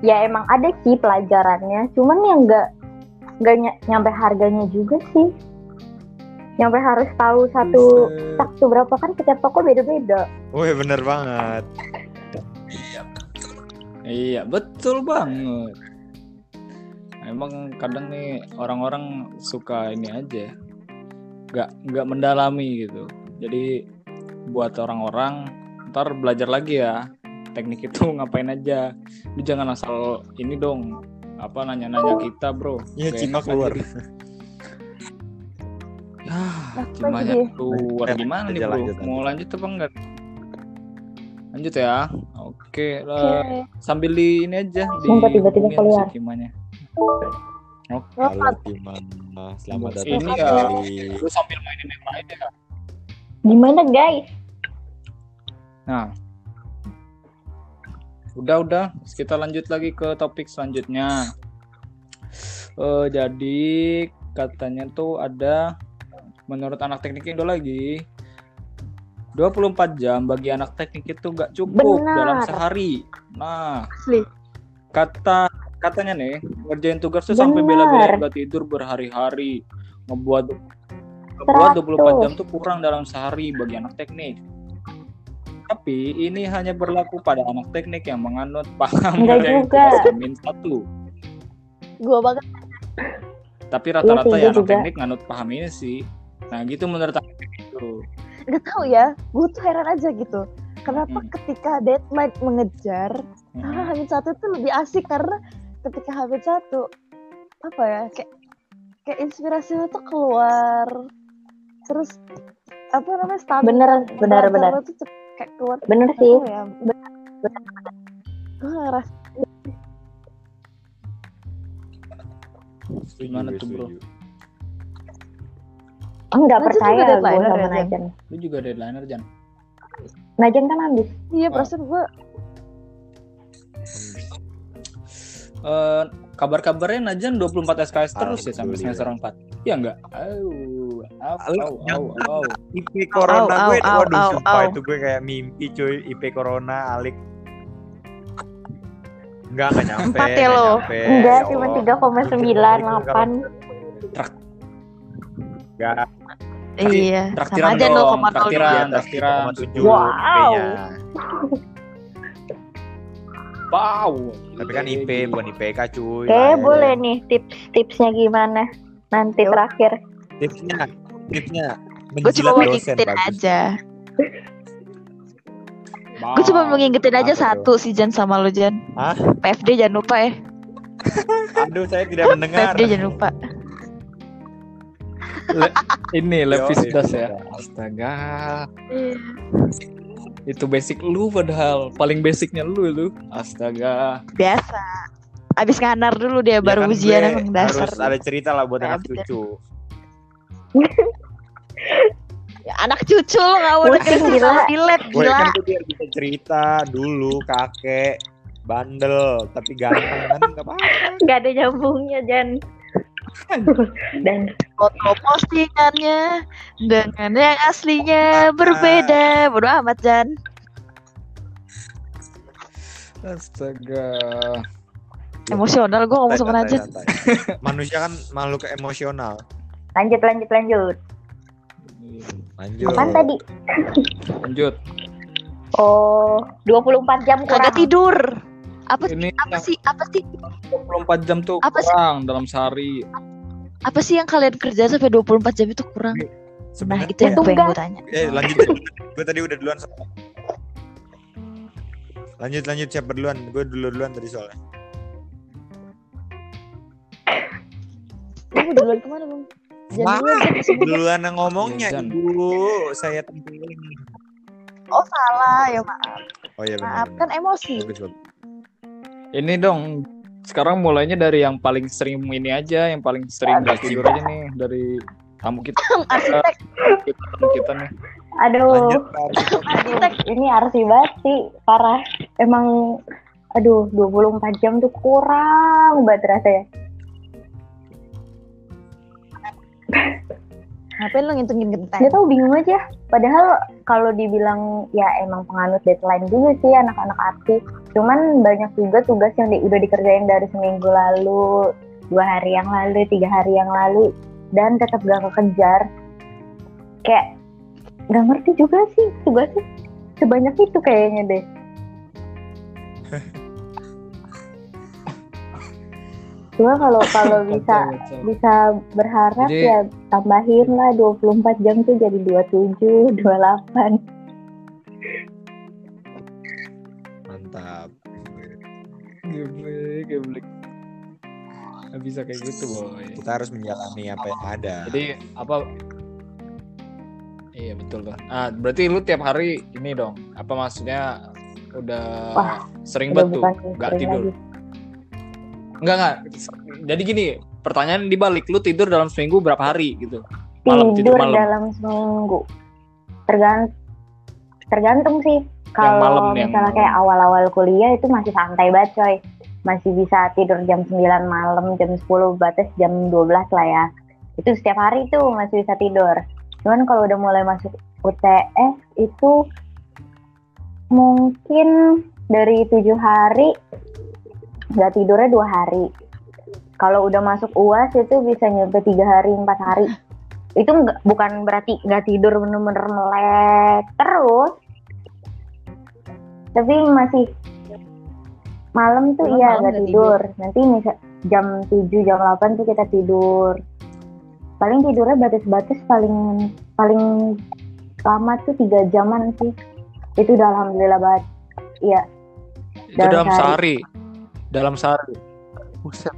ya 0.00 0.24
emang 0.24 0.48
ada 0.48 0.72
sih 0.80 0.96
pelajarannya, 0.96 1.92
cuman 1.92 2.18
yang 2.24 2.40
nggak 2.44 2.66
nggak 3.40 3.56
ny- 3.56 3.80
nyampe 3.86 4.08
harganya 4.08 4.64
juga 4.68 4.96
sih. 5.12 5.28
Nyampe 6.56 6.76
harus 6.76 7.08
tahu 7.16 7.48
satu 7.50 7.82
Buset. 8.04 8.36
tak 8.36 8.48
tuh 8.56 8.68
berapa 8.68 8.94
kan 8.96 9.10
setiap 9.16 9.40
toko 9.40 9.60
beda-beda. 9.60 10.28
Wih 10.52 10.76
bener 10.76 11.00
banget. 11.00 11.64
Iya 12.68 13.00
betul 14.48 15.04
banget. 15.04 15.76
Emang 17.24 17.76
kadang 17.76 18.08
nih 18.08 18.40
orang-orang 18.56 19.36
suka 19.38 19.92
ini 19.92 20.08
aja, 20.08 20.56
nggak 21.52 21.68
nggak 21.92 22.06
mendalami 22.08 22.88
gitu. 22.88 23.04
Jadi 23.40 23.84
buat 24.48 24.72
orang-orang 24.80 25.52
ntar 25.92 26.16
belajar 26.16 26.48
lagi 26.48 26.80
ya 26.80 27.06
teknik 27.52 27.92
itu 27.92 28.08
ngapain 28.16 28.48
aja. 28.48 28.96
Lu 29.36 29.40
jangan 29.44 29.74
asal 29.74 30.24
ini 30.40 30.56
dong 30.56 31.04
apa 31.40 31.64
nanya-nanya 31.64 32.20
kita 32.20 32.52
bro. 32.56 32.80
Iya, 32.96 33.16
Cima 33.16 33.40
keluar. 33.44 33.72
Ya, 33.76 33.84
Apa 36.30 36.86
Cimanya 36.94 37.34
keluar 37.58 38.06
Eh, 38.12 38.16
gimana 38.16 38.46
nih 38.54 38.62
bro? 38.62 38.86
Mau 39.02 39.20
lanjut 39.26 39.48
apa 39.50 39.66
enggak? 39.66 39.92
Lanjut 41.50 41.74
ya. 41.74 42.06
Oke, 42.38 43.02
eh, 43.02 43.06
Oke. 43.06 43.66
sambil 43.82 44.14
di 44.14 44.46
ini 44.46 44.62
aja 44.62 44.86
di 45.02 45.06
Sumpah 45.10 45.30
tiba-tiba 45.34 45.68
keluar. 45.74 46.06
Cimanya. 46.14 46.50
Halo 47.90 48.54
Cima, 48.62 48.94
selamat 49.58 49.90
datang 49.98 50.22
Ini 50.22 50.32
ya. 50.38 50.54
Lu 51.18 51.26
sambil 51.26 51.58
mainin 51.66 51.90
yang 51.90 52.04
lain 52.06 52.26
ya. 52.30 52.48
Gimana 53.42 53.82
guys? 53.90 54.30
Nah. 55.90 56.14
Udah 58.38 58.62
udah, 58.62 58.86
kita 59.10 59.34
lanjut 59.34 59.66
lagi 59.66 59.90
ke 59.90 60.14
topik 60.14 60.46
selanjutnya. 60.46 61.34
Eh 62.78 63.06
jadi 63.10 63.60
katanya 64.38 64.86
tuh 64.94 65.18
ada 65.18 65.74
menurut 66.46 66.78
anak 66.78 67.02
teknik 67.02 67.26
Indo 67.26 67.42
lagi 67.42 68.06
24 69.32 69.94
jam 69.96 70.26
bagi 70.26 70.50
anak 70.50 70.74
teknik 70.74 71.06
itu 71.08 71.30
gak 71.30 71.54
cukup 71.54 72.02
Benar. 72.02 72.16
dalam 72.16 72.38
sehari. 72.42 73.06
Nah, 73.34 73.86
Asli. 73.86 74.20
kata 74.90 75.46
katanya 75.78 76.12
nih 76.12 76.42
ngerjain 76.66 76.98
tugas 76.98 77.24
tuh 77.24 77.32
sampai 77.32 77.62
bela-belain 77.62 78.20
gak 78.20 78.36
tidur 78.36 78.66
berhari-hari 78.66 79.64
ngebuat 80.10 80.50
ngebuat 81.40 81.70
24 81.72 82.20
jam 82.20 82.32
tuh 82.34 82.44
kurang 82.44 82.84
dalam 82.84 83.06
sehari 83.06 83.48
bagi 83.48 83.80
anak 83.80 83.96
teknik 83.96 84.36
tapi 85.70 86.12
ini 86.18 86.44
hanya 86.44 86.74
berlaku 86.74 87.22
pada 87.22 87.40
anak 87.46 87.70
teknik 87.70 88.04
yang 88.04 88.20
menganut 88.20 88.66
paham 88.76 89.24
tugas 89.24 89.94
Amin 90.04 90.34
satu 90.36 90.82
Gue 91.96 92.18
banget. 92.18 92.44
tapi 93.70 93.88
rata-rata 93.94 94.26
Iya 94.26 94.26
sih, 94.26 94.36
ya 94.36 94.42
gue 94.42 94.44
anak 94.44 94.56
juga. 94.58 94.72
teknik 94.74 94.94
nganut 94.98 95.22
paham 95.24 95.48
ini 95.48 95.68
sih 95.70 95.98
nah 96.50 96.60
gitu 96.66 96.84
menurut 96.84 97.14
aku 97.14 98.02
Gak 98.50 98.66
tau 98.66 98.82
ya, 98.82 99.14
gue 99.14 99.46
tuh 99.48 99.62
heran 99.62 99.86
aja 99.86 100.10
gitu. 100.10 100.42
Kenapa 100.82 101.18
Hmm. 101.18 101.30
ketika 101.30 101.78
deadline 101.78 102.34
mengejar, 102.40 103.12
Hmm. 103.54 103.62
ah, 103.62 103.84
Hamid 103.88 104.08
satu 104.08 104.34
tuh 104.36 104.58
lebih 104.58 104.72
asik 104.72 105.06
karena 105.06 105.38
ketika 105.80 106.10
Hamid 106.12 106.42
satu 106.42 106.90
apa 107.60 107.82
ya 107.82 108.02
kayak 108.10 108.30
kayak 109.02 109.18
inspirasinya 109.20 109.84
tuh 109.86 110.00
keluar 110.02 110.88
terus 111.84 112.16
apa 112.90 113.10
namanya 113.16 113.36
stabil 113.38 113.68
Bener, 113.68 113.90
bener, 114.16 114.44
bener. 114.48 114.72
tuh 114.80 114.96
cep- 114.96 115.12
kayak 115.36 115.50
keluar 115.56 115.76
Bener 115.84 116.08
sih. 116.16 116.34
tahu 116.36 116.48
ya 116.48 116.62
gue 118.56 118.70
ngerasa 118.70 119.12
Setuju, 123.06 123.28
Gimana 123.28 123.50
tuh, 123.54 123.68
bro? 123.68 123.86
Enggak 126.30 126.58
Najan 126.58 126.66
percaya 126.70 126.94
juga 126.94 127.14
gue 127.16 127.30
sama 127.42 127.42
ya, 127.42 127.50
Jan? 127.50 127.70
Najan. 127.74 128.02
lu 128.30 128.36
juga 128.38 128.56
deadlineer 128.60 129.04
Jan 129.06 129.22
Najan 130.36 130.64
kan 130.64 130.78
habis. 130.80 131.08
iya 131.30 131.48
Oh. 131.48 131.52
perasaan 131.52 131.82
gue 131.84 132.02
Eh, 135.60 136.04
kabar-kabarnya 136.40 137.12
Najan 137.12 137.36
24 137.36 137.84
SKS 137.84 138.16
terus 138.16 138.40
ya 138.48 138.52
sampai 138.56 138.80
semester 138.80 139.04
4 139.04 139.36
iya 139.60 139.76
enggak 139.76 140.00
au 140.08 141.04
au 141.20 141.36
Lu 141.52 141.60
au 141.60 141.76
au, 141.84 142.04
au. 142.16 142.42
IP 142.72 143.12
corona 143.12 143.68
gue, 143.68 143.76
waduh 143.84 144.40
sumpah 144.40 144.72
itu 144.72 144.80
gue 144.80 144.96
kayak 144.96 145.20
mimpi 145.20 145.68
cuy 145.68 146.00
IP 146.08 146.32
corona 146.32 146.96
alik 146.96 147.12
Enggak, 149.50 149.74
enggak 149.74 149.86
nyampe. 149.90 150.14
Empat 150.14 150.30
ya 150.30 150.46
lo? 150.46 150.78
Enggak, 150.86 151.40
cuma 151.50 151.66
Allah. 151.74 151.82
3,98. 151.82 153.59
Enggak, 155.80 156.06
Iya, 156.80 157.32
sama 157.50 157.72
aja 157.72 157.86
dong, 157.88 158.20
0,02. 158.20 158.36
traktiran, 158.36 158.84
traktiran. 158.92 159.44
0,7 159.52 159.80
Wow. 159.80 160.08
IP-nya. 160.12 160.68
Wow. 163.70 164.34
Tapi 164.58 164.70
kan 164.74 164.84
IP 164.84 165.30
bukan 165.30 165.46
IPK 165.54 165.94
cuy. 165.94 166.26
Oke, 166.26 166.34
Lain. 166.34 166.58
boleh 166.58 166.92
nih 166.98 167.16
tips-tipsnya 167.30 168.10
gimana 168.10 168.66
nanti 169.14 169.46
terakhir. 169.46 170.02
Tipsnya, 170.42 170.90
tipsnya 171.30 171.78
Gue 172.10 172.34
cuma 172.34 172.50
mau 172.50 172.66
ngingetin 172.66 173.14
aja. 173.14 173.78
Gue 176.18 176.44
cuma 176.50 176.66
mau 176.66 176.74
ngingetin 176.74 177.14
aja 177.14 177.32
satu 177.38 177.78
si 177.78 177.94
Jan 177.94 178.10
sama 178.10 178.42
lo 178.42 178.50
Jan. 178.50 178.74
Hah? 178.98 179.14
PFD 179.38 179.78
jangan 179.78 180.02
lupa 180.02 180.18
ya. 180.18 180.30
Aduh, 181.70 181.86
saya 181.86 182.10
tidak 182.10 182.34
mendengar. 182.34 182.74
PFD 182.74 182.90
jangan 182.90 183.06
lupa. 183.06 183.28
Ini 186.12 186.38
levis 186.44 186.80
Yoi. 186.80 186.90
das 186.90 187.10
ya. 187.10 187.28
Astaga. 187.52 188.12
Itu 190.42 190.64
basic 190.64 190.98
lu 191.00 191.28
padahal 191.28 191.92
paling 191.92 192.20
basicnya 192.20 192.62
lu 192.62 192.86
lu. 192.86 193.06
Astaga. 193.30 194.24
Biasa. 194.34 194.80
Abis 195.54 195.76
nganar 195.76 196.14
dulu 196.14 196.40
dia 196.40 196.58
Ya 196.58 196.62
baru 196.62 196.86
kan 196.86 196.90
ujian 196.90 197.22
emang 197.26 197.50
dasar. 197.50 197.84
Harus 197.84 198.00
ada 198.00 198.18
cerita 198.18 198.50
lah 198.50 198.64
buat 198.64 198.80
anak 198.86 199.02
cucu. 199.02 199.58
Ya, 202.60 202.74
Anak 202.80 203.02
cucu 203.02 203.40
lo 203.40 203.88
gak 203.88 204.04
gila. 204.04 204.04
cerita 204.04 204.50
di 204.64 204.76
lab 204.76 205.02
Gue 205.10 205.24
gila. 205.24 205.32
kan 205.34 205.46
tuh 205.52 205.64
biar 205.64 205.82
bisa 205.88 206.04
cerita 206.12 206.62
dulu 206.86 207.40
kakek 207.42 208.20
bandel 208.62 209.48
tapi 209.50 209.72
ganteng 209.74 210.04
kan 210.28 210.40
nggak 210.54 210.64
apa-apa. 210.64 210.86
Gak 211.24 211.36
ada 211.42 211.50
nyambungnya, 211.50 212.20
Jan. 212.28 212.48
Dan 214.26 214.52
Foto 214.78 215.10
postingannya 215.20 216.44
dengan 216.86 217.30
yang 217.34 217.58
aslinya 217.68 218.54
berbeda. 218.54 219.50
Bodo 219.50 219.68
amat 219.82 219.98
Jan. 220.00 220.28
Astaga. 223.20 224.16
Emosional 225.50 226.06
gue 226.06 226.16
ngomong 226.16 226.38
sama 226.38 226.62
Najat. 226.62 226.86
Manusia 227.66 228.06
kan 228.06 228.12
makhluk 228.30 228.64
emosional. 228.70 229.36
lanjut, 229.98 230.22
lanjut, 230.22 230.48
lanjut. 230.48 230.96
Lanjut. 232.54 232.88
Apaan 232.94 233.10
tadi? 233.10 233.36
Lanjut. 234.46 234.74
Oh, 235.78 236.44
24 236.66 237.26
jam 237.26 237.38
kurang. 237.44 237.62
Kagak 237.62 237.74
tidur. 237.74 238.14
Apa 238.90 239.06
sih? 239.06 239.14
Ini 239.14 239.28
Apa 239.38 239.54
yang 239.54 239.62
sih? 239.62 239.76
Apa 239.82 240.04
sih? 240.10 240.22
24 240.26 241.22
jam 241.22 241.38
tuh 241.40 241.62
Apa 241.62 241.78
sih? 241.78 241.88
kurang 241.88 242.26
dalam 242.26 242.44
sehari. 242.44 243.06
Apa 243.80 244.00
sih 244.02 244.18
yang 244.18 244.26
kalian 244.26 244.54
kerja 244.54 244.90
sampai 244.90 245.08
24 245.08 245.30
jam 245.54 245.68
itu 245.68 245.82
kurang? 245.88 246.18
Nah, 246.18 246.28
Sebenarnya 246.70 247.06
itu 247.08 247.20
yang 247.24 247.34
pengen 247.36 247.64
gue 247.64 247.76
tanya. 247.76 248.00
Eh 248.10 248.26
lanjut. 248.28 248.56
gue 249.14 249.24
tadi 249.24 249.40
udah 249.40 249.56
duluan. 249.56 249.78
soalnya. 249.78 250.06
Lanjut 252.38 252.62
lanjut 252.64 252.88
siapa 252.88 253.10
duluan? 253.10 253.36
Gue 253.50 253.62
dulu 253.64 253.86
duluan 253.90 254.10
tadi 254.10 254.26
soalnya. 254.26 254.58
Kamu 258.50 258.70
duluan 258.74 258.98
ke 258.98 259.06
mana 259.06 259.24
bang? 259.24 259.42
Jangan 259.90 260.22
duluan, 260.78 261.18
yang 261.20 261.34
ngomongnya 261.34 261.88
Iya, 261.90 261.94
Jan. 261.98 262.06
ibu. 262.06 262.50
Saya 262.94 263.20
tentuin. 263.26 263.74
Oh 264.86 265.02
salah 265.02 265.66
ya 265.68 265.82
maaf. 265.82 266.22
Oh 266.54 266.62
iya 266.62 266.74
benar. 266.76 266.90
Maaf 266.96 267.08
kan 267.16 267.28
emosi. 267.30 267.82
Bagus, 267.82 267.98
bagus. 268.06 268.19
Ini 269.30 269.62
dong. 269.62 270.02
Sekarang 270.42 270.82
mulainya 270.82 271.14
dari 271.14 271.46
yang 271.46 271.62
paling 271.62 271.86
sering 271.86 272.26
ini 272.26 272.50
aja, 272.50 272.90
yang 272.90 272.98
paling 273.04 273.28
sering 273.30 273.62
gak 273.62 273.78
tidur 273.84 274.02
aja 274.02 274.24
nih 274.24 274.50
dari 274.58 274.98
tamu 275.38 275.62
kita, 275.62 275.78
Arsitek, 276.12 276.54
kita, 277.06 277.22
tamu 277.36 277.46
kita 277.54 277.72
nih. 277.76 277.90
Aduh, 278.48 278.66
Lanjut 278.66 279.04
Pak. 279.14 279.28
arsitek. 279.70 280.12
ini 280.26 280.46
arsi 280.50 280.80
banget 280.82 281.12
sih, 281.22 281.38
parah. 281.68 282.00
Emang, 282.42 282.98
aduh, 283.54 283.86
24 283.94 284.58
jam 284.58 284.82
tuh 284.82 284.90
kurang 284.90 286.02
banget 286.08 286.26
rasanya. 286.26 286.64
Ngapain 291.00 291.24
lo 291.24 291.32
ngitungin 291.38 291.68
genteng? 291.70 292.00
Gak 292.00 292.12
tau 292.12 292.26
bingung 292.26 292.52
aja. 292.52 292.76
Padahal 293.08 293.60
kalau 293.88 294.12
dibilang 294.12 294.86
ya 294.92 295.06
emang 295.24 295.46
penganut 295.48 295.80
deadline 295.84 296.26
juga 296.28 296.56
sih 296.60 296.72
anak-anak 296.72 297.18
arti. 297.18 297.56
Cuman 297.96 298.44
banyak 298.44 298.70
juga 298.76 299.02
tugas 299.04 299.32
yang 299.40 299.50
di- 299.50 299.62
udah 299.64 299.78
dikerjain 299.80 300.26
dari 300.28 300.46
seminggu 300.52 300.88
lalu, 300.88 301.74
dua 302.10 302.24
hari 302.24 302.54
yang 302.54 302.68
lalu, 302.68 303.06
tiga 303.08 303.28
hari 303.30 303.56
yang 303.56 303.70
lalu, 303.70 304.14
dan 304.52 304.76
tetap 304.76 305.00
gak 305.02 305.22
kekejar. 305.30 305.88
Kayak 307.06 307.38
gak 308.10 308.24
ngerti 308.26 308.50
juga 308.58 308.78
sih 308.98 309.06
tugasnya 309.22 309.62
sebanyak 310.20 310.54
itu 310.58 310.78
kayaknya 310.82 311.22
deh. 311.26 311.44
Cuma 316.60 316.76
kalau 316.76 317.00
kalau 317.16 317.40
bisa 317.48 317.88
bisa 318.20 318.76
berharap 318.92 319.48
Jadi- 319.48 319.64
ya 319.64 319.80
tambahin 320.12 320.68
lah 320.76 320.92
24 320.92 321.56
jam 321.64 321.80
tuh 321.88 321.96
jadi 321.96 322.20
27, 322.20 323.16
28. 323.16 323.96
Mantap. 327.24 327.88
Geblek, 329.24 330.04
geblek. 330.04 330.44
Bisa 332.04 332.28
kayak 332.28 332.44
gitu 332.44 332.64
boy. 332.76 333.08
Kita 333.16 333.40
harus 333.40 333.48
menjalani 333.48 334.12
apa 334.12 334.26
yang 334.28 334.42
ada. 334.44 334.76
Jadi 334.92 335.16
apa? 335.32 335.64
Iya 337.56 337.72
betul 337.72 338.04
tuh. 338.04 338.14
Ah 338.28 338.52
berarti 338.52 338.84
lu 338.92 339.00
tiap 339.00 339.24
hari 339.24 339.64
ini 339.72 339.96
dong. 339.96 340.12
Apa 340.36 340.52
maksudnya 340.54 341.32
udah 341.72 342.04
Wah, 342.36 342.68
sering 342.84 343.16
banget 343.16 343.40
tuh 343.40 343.42
nggak 343.80 343.92
tidur? 343.96 344.28
lagi. 344.28 344.49
Enggak 345.80 345.96
enggak. 345.96 346.16
Jadi 346.86 347.02
gini, 347.02 347.24
pertanyaan 347.64 348.08
dibalik, 348.08 348.44
lu 348.52 348.60
tidur 348.60 348.88
dalam 348.88 349.08
seminggu 349.08 349.40
berapa 349.40 349.60
hari 349.72 349.96
gitu? 350.00 350.20
Malam, 350.64 350.92
Tidur, 350.92 351.16
tidur 351.16 351.18
malam. 351.18 351.34
dalam 351.36 351.62
seminggu. 351.72 352.40
Tergantung 353.24 353.76
tergantung 354.70 355.16
sih. 355.26 355.42
Kalau 355.74 356.34
yang 356.34 356.50
misalnya 356.50 356.70
malam. 356.70 356.78
kayak 356.78 356.92
awal-awal 356.98 357.44
kuliah 357.54 357.94
itu 357.94 358.06
masih 358.10 358.32
santai 358.34 358.70
banget 358.70 358.90
coy. 358.94 359.14
Masih 359.60 359.92
bisa 359.92 360.32
tidur 360.34 360.56
jam 360.64 360.82
9 360.88 360.96
malam, 361.28 361.76
jam 361.76 361.90
10 361.94 362.06
batas 362.40 362.68
jam 362.80 363.12
12 363.12 363.28
lah 363.28 363.66
ya. 363.66 363.84
Itu 364.40 364.56
setiap 364.56 364.78
hari 364.78 365.06
tuh 365.12 365.30
masih 365.36 365.62
bisa 365.62 365.74
tidur. 365.76 366.16
Cuman 366.64 366.88
kalau 366.88 367.04
udah 367.06 367.18
mulai 367.18 367.42
masuk 367.44 367.72
UTS 368.04 368.74
itu 368.96 369.32
mungkin 370.90 372.00
dari 372.32 372.66
tujuh 372.66 372.98
hari 372.98 373.54
nggak 374.70 374.92
tidurnya 374.94 375.28
dua 375.28 375.46
hari. 375.46 375.90
Kalau 376.80 377.04
udah 377.04 377.20
masuk 377.20 377.52
UAS 377.52 377.92
itu 377.92 378.24
bisa 378.24 378.48
nyampe 378.48 378.80
tiga 378.80 379.04
hari, 379.04 379.30
empat 379.30 379.58
hari. 379.60 379.86
Itu 380.56 380.72
nggak- 380.72 381.04
bukan 381.04 381.44
berarti 381.44 381.76
nggak 381.84 382.08
tidur 382.08 382.40
bener-bener 382.40 382.86
melek 382.88 383.84
terus. 383.94 384.52
Tapi 386.50 386.74
masih 386.90 387.24
malam 388.72 389.14
tuh 389.14 389.26
Malam 389.26 389.36
iya 389.38 389.48
nggak 389.50 389.60
nggak 389.60 389.76
tidur. 389.84 390.20
Nanti 390.38 390.60
misal 390.62 390.96
jam 391.28 391.46
7, 391.68 392.06
jam 392.06 392.18
8 392.18 392.58
tuh 392.58 392.66
kita 392.66 392.84
tidur. 392.88 393.54
Paling 394.56 394.80
tidurnya 394.84 395.16
batas-batas 395.18 395.78
paling 395.84 396.48
paling 396.74 397.36
lama 398.00 398.32
tuh 398.42 398.56
tiga 398.56 398.88
jaman 398.88 399.36
sih. 399.36 399.52
Itu 400.16 400.34
udah 400.34 400.48
alhamdulillah 400.48 401.00
banget. 401.00 401.24
Iya, 401.80 402.00
Itu 402.88 402.98
Dalam 402.98 403.12
dalam 403.12 403.26
sehari. 403.30 403.76
sehari. 403.80 403.99
Dalam 404.50 404.74
sehari. 404.74 405.14
Buset, 405.80 406.12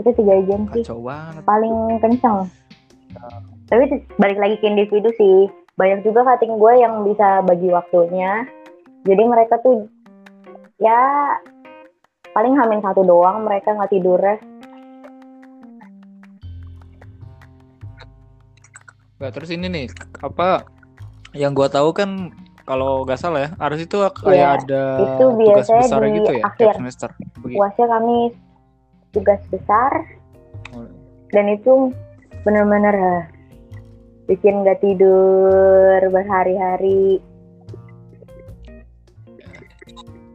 itu 0.00 0.10
tiga 0.16 0.34
jam 0.48 0.64
sih. 0.72 0.80
kacau 0.80 1.04
banget. 1.04 1.42
paling 1.44 1.74
kencang. 2.00 2.48
Tapi 3.68 3.82
t- 3.92 4.06
balik 4.16 4.38
lagi 4.40 4.56
ke 4.56 4.66
individu 4.66 5.12
sih. 5.20 5.52
Banyak 5.76 6.00
juga 6.06 6.24
cutting 6.24 6.56
gue 6.56 6.72
yang 6.80 7.04
bisa 7.04 7.44
bagi 7.44 7.68
waktunya. 7.68 8.48
Jadi 9.04 9.22
mereka 9.28 9.60
tuh 9.60 9.84
ya 10.80 11.36
paling 12.32 12.56
hamin 12.56 12.80
satu 12.80 13.04
doang 13.04 13.44
mereka 13.44 13.76
nggak 13.76 13.92
tidurnya. 13.92 14.36
Nah, 19.20 19.28
terus 19.28 19.52
ini 19.52 19.68
nih, 19.68 19.86
apa 20.24 20.64
yang 21.36 21.52
gua 21.52 21.68
tahu 21.68 21.92
kan 21.92 22.32
kalau 22.70 23.02
nggak 23.02 23.18
salah 23.18 23.40
ya, 23.40 23.50
harus 23.58 23.78
itu 23.80 23.96
kayak 23.98 24.30
Iya, 24.30 24.46
ada 24.56 24.82
itu 25.00 25.24
tugas 25.34 25.66
besar 25.66 26.00
di 26.00 26.10
gitu 26.14 26.30
ya, 26.30 26.42
akhir. 26.46 26.58
tiap 26.62 26.74
semester. 26.78 27.08
Puasnya 27.42 27.86
kami 27.88 28.16
tugas 29.10 29.40
besar 29.50 29.92
Oh. 30.70 30.86
dan 31.28 31.50
itu 31.50 31.90
bener-bener 32.40 32.94
eh, 32.94 33.22
bikin 34.26 34.62
nggak 34.62 34.78
tidur 34.78 35.98
berhari-hari. 36.06 37.18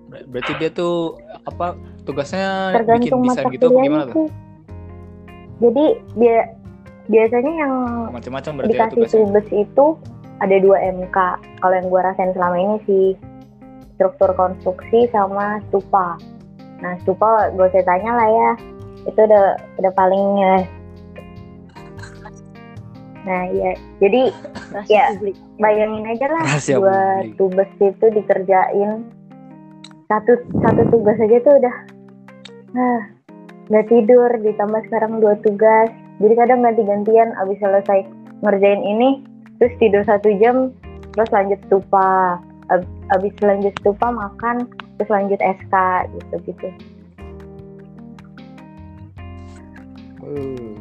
Ber- 0.06 0.26
Berarti 0.28 0.52
dia 0.58 0.70
tuh 0.70 1.16
apa 1.44 1.74
tugasnya 2.04 2.46
bikin 2.72 2.78
tergantung 2.78 3.20
mata 3.22 3.42
desain 3.42 3.54
gitu 3.54 3.66
gimana 3.74 4.06
tuh. 4.08 4.28
Jadi 5.56 5.86
bia- 6.14 6.52
biasanya 7.06 7.52
yang 7.56 7.74
macam-macam 8.12 8.52
berarti 8.58 8.68
ya 8.68 8.76
dikasih 8.76 8.96
tugasnya 8.98 9.20
tubes 9.22 9.48
itu 9.54 9.86
ada 10.46 10.58
dua 10.62 10.78
MK. 10.80 11.18
Kalau 11.60 11.74
yang 11.76 11.88
gue 11.90 12.02
rasain 12.02 12.32
selama 12.38 12.56
ini 12.62 12.76
sih 12.86 13.08
struktur 13.98 14.32
konstruksi 14.38 15.10
sama 15.10 15.60
stupa. 15.70 16.16
Nah 16.80 16.94
stupa 17.04 17.50
gue 17.54 17.68
tanya 17.84 18.12
lah 18.14 18.30
ya, 18.30 18.52
itu 19.10 19.20
udah 19.20 19.58
udah 19.82 19.92
paling 19.98 20.26
eh. 20.42 20.64
Nah 23.26 23.42
ya, 23.50 23.74
jadi 23.98 24.30
Ya. 24.92 25.08
bayangin 25.56 26.04
aja 26.04 26.28
lah 26.28 26.44
Rahasia 26.44 26.76
dua 26.76 27.00
publik. 27.24 27.32
tubes 27.40 27.72
itu 27.80 28.06
dikerjain 28.12 29.08
satu 30.12 30.36
satu 30.60 30.82
tugas 30.92 31.16
aja 31.16 31.38
tuh 31.42 31.54
udah 31.64 31.76
ah, 32.76 33.02
nggak 33.72 33.88
tidur 33.88 34.28
ditambah 34.44 34.82
sekarang 34.92 35.24
dua 35.24 35.40
tugas 35.48 35.88
jadi 36.20 36.34
kadang 36.36 36.60
ganti-gantian 36.60 37.32
abis 37.40 37.58
selesai 37.64 38.04
ngerjain 38.44 38.84
ini 38.84 39.24
terus 39.60 39.74
tidur 39.80 40.04
satu 40.04 40.30
jam 40.40 40.72
terus 41.16 41.30
lanjut 41.32 41.60
stupa. 41.68 42.40
Ab- 42.66 42.90
abis 43.14 43.34
lanjut 43.46 43.74
stupa 43.78 44.10
makan 44.10 44.66
terus 44.98 45.10
lanjut 45.14 45.38
SK 45.38 45.76
gitu 46.18 46.36
gitu. 46.50 46.68
Eh, 50.26 50.74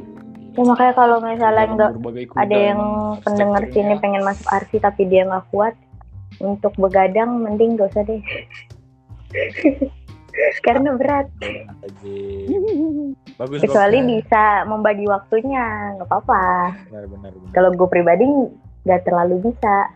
ya 0.57 0.63
makanya 0.65 0.93
kalau 0.97 1.21
misalnya 1.21 1.69
dalam 1.69 1.77
nggak 1.77 1.93
berbagai 2.01 2.25
kuda 2.33 2.41
ada 2.41 2.57
yang 2.57 2.81
pendengar 3.21 3.63
sini 3.69 3.95
pengen 4.01 4.25
masuk 4.25 4.49
arsi 4.49 4.81
tapi 4.81 5.05
dia 5.05 5.29
nggak 5.29 5.45
kuat 5.53 5.77
untuk 6.41 6.73
begadang 6.81 7.43
mending 7.43 7.77
gak 7.79 7.93
usah 7.95 8.03
deh 8.07 8.23
karena 10.67 10.95
berat. 10.97 11.27
Bagus 13.35 13.59
kecuali 13.67 13.99
bisa 14.07 14.63
membagi 14.63 15.11
waktunya 15.11 15.99
nggak 15.99 16.07
apa-apa 16.07 16.71
Benar 16.87 17.05
benar 17.11 17.31
benar. 17.35 17.51
kalau 17.51 17.71
gue 17.75 17.89
pribadi 17.91 18.27
nggak 18.87 19.03
terlalu 19.11 19.51
bisa 19.51 19.91